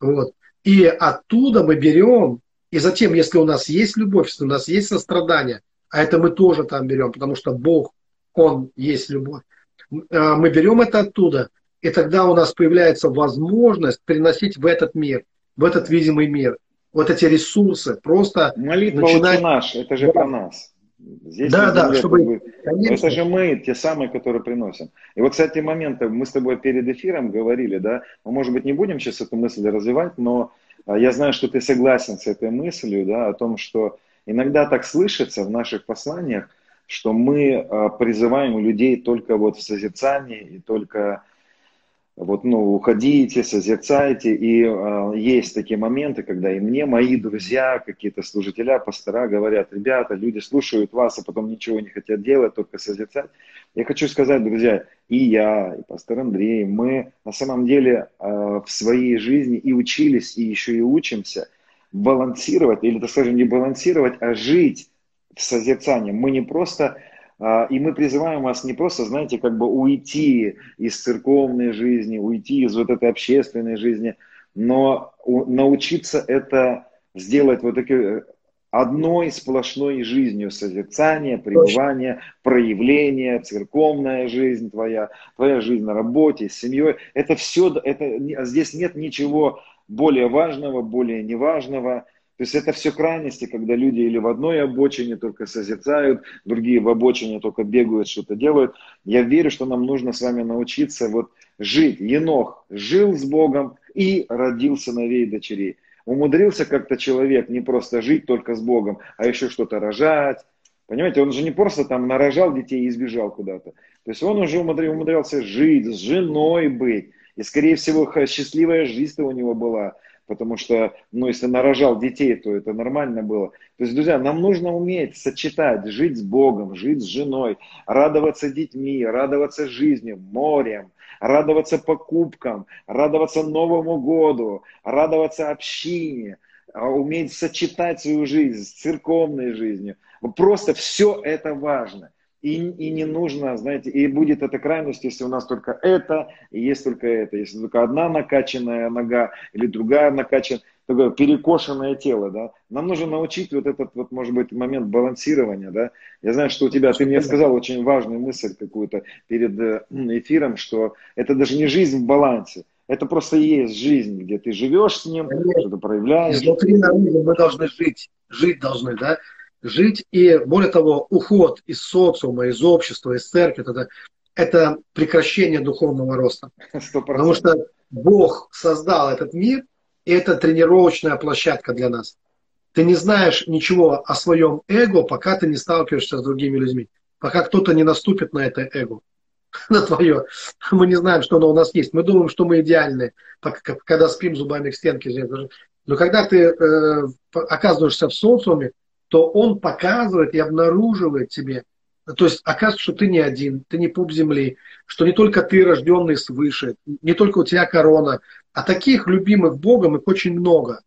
[0.00, 0.32] Вот.
[0.64, 2.40] И оттуда мы берем,
[2.70, 6.30] и затем, если у нас есть любовь, если у нас есть сострадание, а это мы
[6.30, 7.94] тоже там берем, потому что Бог,
[8.34, 9.42] Он есть любовь,
[9.90, 11.50] э, мы берем это оттуда,
[11.80, 15.24] и тогда у нас появляется возможность приносить в этот мир,
[15.56, 16.58] в этот видимый мир,
[16.92, 19.40] вот эти ресурсы, просто Молитва начинать...
[19.40, 20.12] наш, это же да.
[20.12, 20.72] про нас.
[20.98, 22.40] Здесь да, да, чтобы...
[22.64, 24.90] Это же мы, те самые, которые приносим.
[25.14, 28.72] И вот, кстати, моменты, мы с тобой перед эфиром говорили, да, мы, может быть, не
[28.72, 30.52] будем сейчас эту мысль развивать, но
[30.86, 34.84] а, я знаю, что ты согласен с этой мыслью, да, о том, что иногда так
[34.84, 36.48] слышится в наших посланиях,
[36.86, 41.22] что мы а, призываем людей только вот в созерцании и только
[42.18, 48.22] вот, ну, уходите, созерцайте, и э, есть такие моменты, когда и мне мои друзья, какие-то
[48.22, 53.30] служителя, пастора говорят, ребята, люди слушают вас, а потом ничего не хотят делать, только созерцать.
[53.76, 58.64] Я хочу сказать, друзья, и я, и пастор Андрей, мы на самом деле э, в
[58.66, 61.48] своей жизни и учились, и еще и учимся
[61.92, 64.90] балансировать, или, так скажем, не балансировать, а жить
[65.36, 66.10] в созерцании.
[66.10, 66.96] Мы не просто
[67.40, 72.76] и мы призываем вас не просто, знаете, как бы уйти из церковной жизни, уйти из
[72.76, 74.16] вот этой общественной жизни,
[74.54, 78.22] но научиться это сделать вот такой
[78.70, 86.96] одной сплошной жизнью созерцания, пребывания, проявления, церковная жизнь твоя, твоя жизнь на работе, с семьей.
[87.14, 92.04] Это все, это, здесь нет ничего более важного, более неважного.
[92.38, 96.88] То есть это все крайности, когда люди или в одной обочине только созерцают, другие в
[96.88, 98.76] обочине только бегают, что-то делают.
[99.04, 101.98] Я верю, что нам нужно с вами научиться вот жить.
[101.98, 105.78] Енох жил с Богом и родил сыновей и дочерей.
[106.04, 110.38] Умудрился как-то человек не просто жить только с Богом, а еще что-то рожать.
[110.86, 113.72] Понимаете, он же не просто там нарожал детей и сбежал куда-то.
[113.72, 117.10] То есть он уже умудрялся жить, с женой быть.
[117.34, 119.96] И, скорее всего, счастливая жизнь у него была
[120.28, 123.48] потому что, ну, если нарожал детей, то это нормально было.
[123.48, 129.04] То есть, друзья, нам нужно уметь сочетать, жить с Богом, жить с женой, радоваться детьми,
[129.04, 136.36] радоваться жизнью, морем, радоваться покупкам, радоваться Новому году, радоваться общине,
[136.74, 139.96] а уметь сочетать свою жизнь с церковной жизнью.
[140.36, 142.12] Просто все это важно.
[142.40, 146.60] И, и не нужно, знаете, и будет эта крайность, если у нас только это, и
[146.60, 147.36] есть только это.
[147.36, 152.52] Если только одна накачанная нога или другая накачанная, такое перекошенное тело, да.
[152.70, 155.90] Нам нужно научить вот этот вот, может быть, момент балансирования, да.
[156.22, 160.56] Я знаю, что у тебя, ты мне сказал очень важную мысль какую-то перед э, эфиром,
[160.56, 165.00] что это даже не жизнь в балансе, это просто и есть жизнь, где ты живешь
[165.00, 165.28] с ним,
[165.58, 166.36] что-то проявляешь.
[166.36, 169.18] Изнутри наружу мы должны жить, жить должны, да
[169.62, 170.04] жить.
[170.10, 173.88] И более того, уход из социума, из общества, из церкви, это,
[174.34, 176.50] это прекращение духовного роста.
[176.72, 177.02] 100%.
[177.06, 179.64] Потому что Бог создал этот мир,
[180.04, 182.16] и это тренировочная площадка для нас.
[182.72, 186.88] Ты не знаешь ничего о своем эго, пока ты не сталкиваешься с другими людьми.
[187.18, 189.00] Пока кто-то не наступит на это эго,
[189.68, 190.26] на твое.
[190.70, 191.92] Мы не знаем, что оно у нас есть.
[191.92, 195.28] Мы думаем, что мы идеальны, когда спим зубами к стенке.
[195.86, 198.72] Но когда ты э, оказываешься в социуме,
[199.08, 201.64] то он показывает и обнаруживает тебе,
[202.16, 204.56] то есть оказывается, что ты не один, ты не пуп земли,
[204.86, 208.20] что не только ты рожденный свыше, не только у тебя корона,
[208.52, 210.80] а таких любимых Богом их очень много.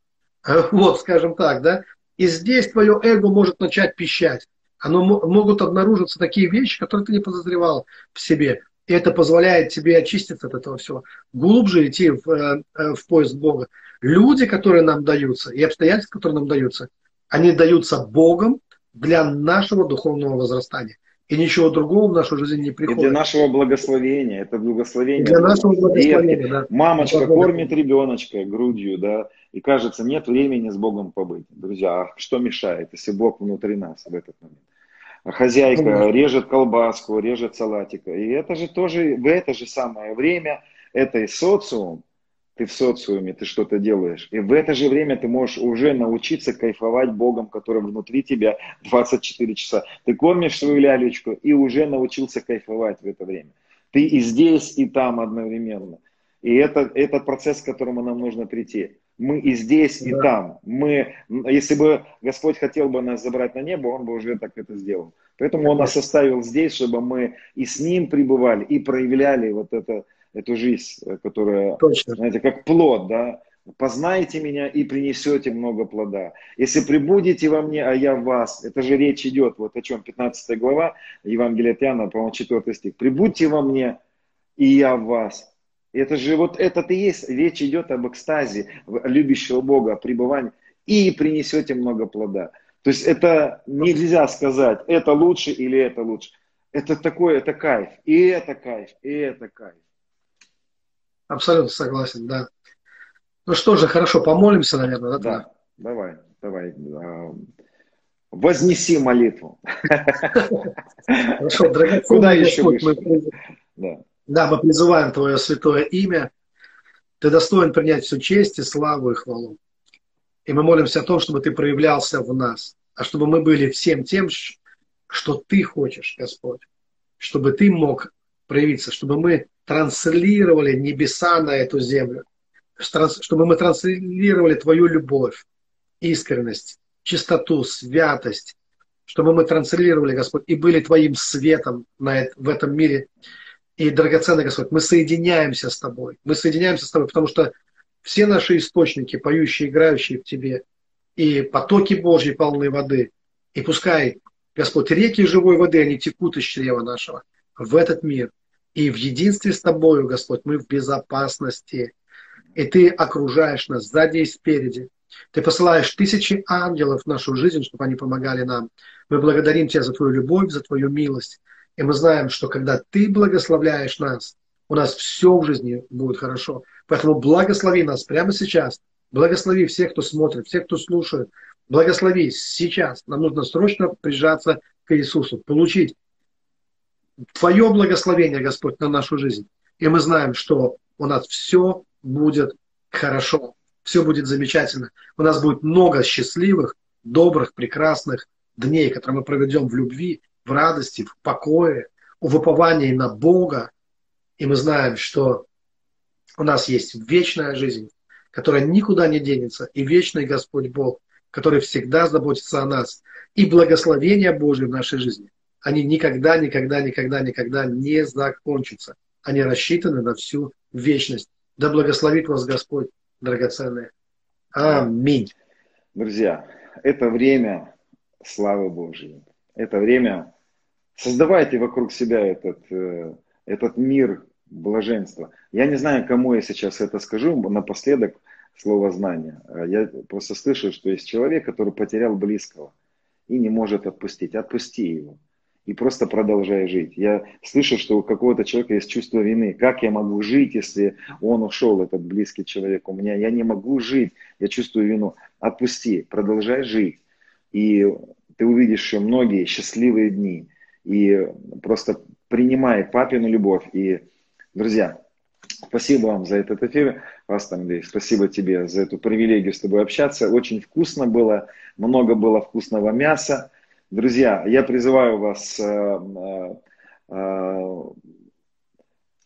[0.71, 1.83] Вот, скажем так, да.
[2.17, 4.47] И здесь твое эго может начать пищать.
[4.79, 8.61] Оно могут обнаружиться такие вещи, которые ты не подозревал в себе.
[8.87, 11.03] И это позволяет тебе очиститься от этого всего,
[11.33, 12.63] глубже идти в, э,
[12.95, 13.67] в поиск Бога.
[14.01, 16.89] Люди, которые нам даются, и обстоятельства, которые нам даются,
[17.31, 18.59] они даются Богом
[18.93, 20.97] для нашего духовного возрастания.
[21.29, 22.99] И ничего другого в нашу жизнь не приходит.
[22.99, 24.41] И для нашего благословения.
[24.41, 25.21] Это благословение.
[25.21, 26.65] И для нашего благословения, да.
[26.69, 31.45] Мамочка кормит ребеночка грудью, да, и кажется, нет времени с Богом побыть.
[31.49, 34.59] Друзья, а что мешает, если Бог внутри нас в этот момент?
[35.23, 36.11] Хозяйка Конечно.
[36.11, 38.11] режет колбаску, режет салатика.
[38.11, 42.03] И это же тоже, в это же самое время, это и социум,
[42.61, 44.27] ты в социуме, ты что-то делаешь.
[44.29, 49.55] И в это же время ты можешь уже научиться кайфовать Богом, который внутри тебя 24
[49.55, 49.83] часа.
[50.05, 53.49] Ты кормишь свою лялечку и уже научился кайфовать в это время.
[53.89, 55.97] Ты и здесь, и там одновременно.
[56.43, 58.97] И это, это процесс, к которому нам нужно прийти.
[59.17, 60.21] Мы и здесь, и да.
[60.21, 60.59] там.
[60.63, 64.77] Мы, если бы Господь хотел бы нас забрать на небо, Он бы уже так это
[64.77, 65.13] сделал.
[65.39, 70.05] Поэтому Он нас оставил здесь, чтобы мы и с Ним пребывали, и проявляли вот это,
[70.33, 72.15] эту жизнь, э, которая, Точно.
[72.15, 73.41] знаете, как плод, да,
[73.77, 76.33] познайте меня и принесете много плода.
[76.57, 80.01] Если прибудете во мне, а я в вас, это же речь идет, вот о чем
[80.01, 82.95] 15 глава Евангелия от Иоанна, по-моему, 4 стих.
[82.95, 83.99] Прибудьте во мне,
[84.57, 85.53] и я в вас.
[85.93, 90.51] Это же вот это и есть, речь идет об экстазе любящего Бога, пребывании,
[90.85, 92.51] и принесете много плода.
[92.81, 96.31] То есть это нельзя сказать, это лучше или это лучше.
[96.71, 99.75] Это такое, это кайф, и это кайф, и это кайф.
[101.31, 102.49] Абсолютно согласен, да.
[103.45, 105.19] Ну что же, хорошо, помолимся, наверное, да?
[105.19, 106.75] Да, давай, давай.
[108.31, 109.57] Вознеси молитву.
[111.07, 112.77] Хорошо, дорогой Куда еще мы,
[114.27, 114.47] да.
[114.51, 116.31] мы призываем Твое святое имя.
[117.19, 119.55] Ты достоин принять всю честь и славу и хвалу.
[120.43, 124.03] И мы молимся о том, чтобы Ты проявлялся в нас, а чтобы мы были всем
[124.03, 124.27] тем,
[125.07, 126.67] что Ты хочешь, Господь.
[127.17, 128.11] Чтобы Ты мог
[128.51, 132.25] проявиться, чтобы мы транслировали небеса на эту землю,
[132.77, 135.45] чтобы мы транслировали Твою любовь,
[136.01, 138.57] искренность, чистоту, святость,
[139.05, 143.07] чтобы мы транслировали, Господь, и были Твоим светом на, в этом мире.
[143.77, 146.19] И, драгоценный Господь, мы соединяемся с Тобой.
[146.25, 147.53] Мы соединяемся с Тобой, потому что
[148.01, 150.63] все наши источники, поющие, играющие в Тебе,
[151.15, 153.11] и потоки Божьей полной воды,
[153.53, 154.17] и пускай,
[154.53, 157.23] Господь, реки живой воды, они текут из чрева нашего
[157.57, 158.29] в этот мир–
[158.73, 161.93] и в единстве с Тобою, Господь, мы в безопасности.
[162.55, 164.89] И Ты окружаешь нас сзади и спереди.
[165.31, 168.69] Ты посылаешь тысячи ангелов в нашу жизнь, чтобы они помогали нам.
[169.09, 171.41] Мы благодарим Тебя за Твою любовь, за Твою милость.
[171.77, 174.35] И мы знаем, что когда Ты благословляешь нас,
[174.69, 176.63] у нас все в жизни будет хорошо.
[176.87, 178.79] Поэтому благослови нас прямо сейчас.
[179.11, 181.29] Благослови всех, кто смотрит, всех, кто слушает.
[181.67, 183.03] Благослови сейчас.
[183.05, 185.95] Нам нужно срочно прижаться к Иисусу, получить
[187.33, 189.47] Твое благословение, Господь, на нашу жизнь.
[189.79, 192.55] И мы знаем, что у нас все будет
[192.89, 194.91] хорошо, все будет замечательно.
[195.17, 201.03] У нас будет много счастливых, добрых, прекрасных дней, которые мы проведем в любви, в радости,
[201.03, 201.87] в покое,
[202.19, 203.71] в уповании на Бога.
[204.37, 205.45] И мы знаем, что
[206.37, 207.89] у нас есть вечная жизнь,
[208.31, 210.99] которая никуда не денется, и вечный Господь Бог,
[211.29, 213.03] который всегда заботится о нас,
[213.35, 215.29] и благословение Божье в нашей жизни–
[215.61, 218.95] они никогда, никогда, никогда, никогда не закончатся.
[219.21, 221.29] Они рассчитаны на всю вечность.
[221.57, 222.89] Да благословит вас Господь,
[223.21, 223.91] драгоценные.
[224.51, 225.31] Аминь.
[225.93, 226.47] Друзья,
[226.83, 227.75] это время
[228.25, 229.23] славы Божьей.
[229.55, 230.33] Это время,
[230.95, 233.13] создавайте вокруг себя этот, э,
[233.45, 235.29] этот мир блаженства.
[235.51, 238.15] Я не знаю, кому я сейчас это скажу, напоследок
[238.57, 239.41] слово знания.
[239.67, 242.73] Я просто слышу, что есть человек, который потерял близкого
[243.27, 244.33] и не может отпустить.
[244.33, 245.17] Отпусти его
[245.65, 246.93] и просто продолжай жить.
[246.95, 249.53] Я слышу, что у какого-то человека есть чувство вины.
[249.53, 253.15] Как я могу жить, если он ушел, этот близкий человек у меня?
[253.15, 255.15] Я не могу жить, я чувствую вину.
[255.39, 256.99] Отпусти, продолжай жить.
[257.51, 257.85] И
[258.37, 260.47] ты увидишь еще многие счастливые дни.
[260.83, 261.27] И
[261.61, 263.63] просто принимай папину любовь.
[263.71, 263.99] И,
[264.55, 264.99] друзья,
[265.67, 267.03] спасибо вам за этот эфир.
[267.27, 270.29] Андрей, спасибо тебе за эту привилегию с тобой общаться.
[270.29, 271.47] Очень вкусно было,
[271.77, 273.51] много было вкусного мяса.
[273.91, 276.55] Друзья, я призываю вас э, э,
[277.09, 277.83] э,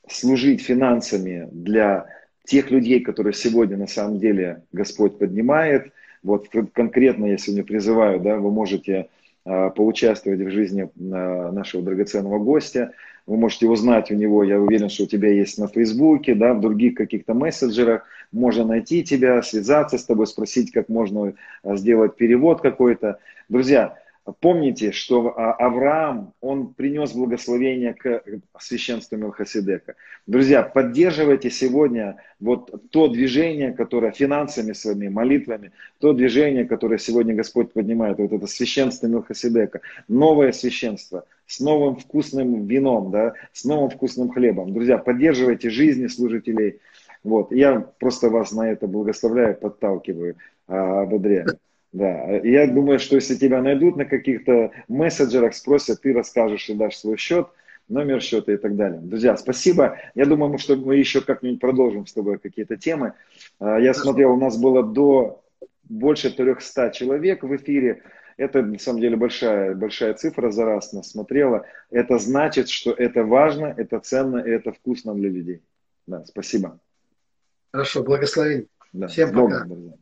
[0.10, 2.08] служить финансами для
[2.46, 5.92] тех людей, которые сегодня на самом деле Господь поднимает.
[6.24, 9.08] Вот конкретно я сегодня призываю, да, вы можете
[9.44, 12.94] поучаствовать в жизни нашего драгоценного гостя.
[13.28, 16.62] Вы можете узнать у него, я уверен, что у тебя есть на Фейсбуке, да, в
[16.62, 18.08] других каких-то мессенджерах.
[18.32, 23.20] Можно найти тебя, связаться с тобой, спросить, как можно сделать перевод какой-то.
[23.48, 23.96] Друзья,
[24.39, 28.23] Помните, что а, Авраам, он принес благословение к
[28.60, 29.95] священству Мелхиседека.
[30.26, 37.72] Друзья, поддерживайте сегодня вот то движение, которое финансами своими, молитвами, то движение, которое сегодня Господь
[37.72, 44.31] поднимает, вот это священство Мелхиседека, новое священство с новым вкусным вином, да, с новым вкусным
[44.31, 44.73] хлебом.
[44.73, 46.80] Друзья, поддерживайте жизни служителей.
[47.23, 47.52] Вот.
[47.52, 50.38] Я просто вас на это благословляю, подталкиваю,
[50.68, 51.60] а, ободряю.
[51.95, 56.97] Да, я думаю, что если тебя найдут на каких-то мессенджерах, спросят, ты расскажешь и дашь
[56.97, 57.47] свой счет,
[57.88, 58.99] номер счета и так далее.
[58.99, 59.97] Друзья, спасибо.
[60.13, 63.13] Я думаю, что мы еще как-нибудь продолжим с тобой какие-то темы.
[63.59, 65.41] А, я смотрел, у нас было до
[65.85, 68.03] больше 300 человек в эфире.
[68.35, 71.65] Это, на самом деле, большая, большая цифра за раз нас смотрела.
[71.91, 75.61] Это значит, что это важно, это ценно и это вкусно для людей.
[76.07, 76.77] Да, спасибо.
[77.72, 78.67] Хорошо, благословение.
[78.91, 79.63] Да, Всем пока.
[79.63, 79.93] Богом,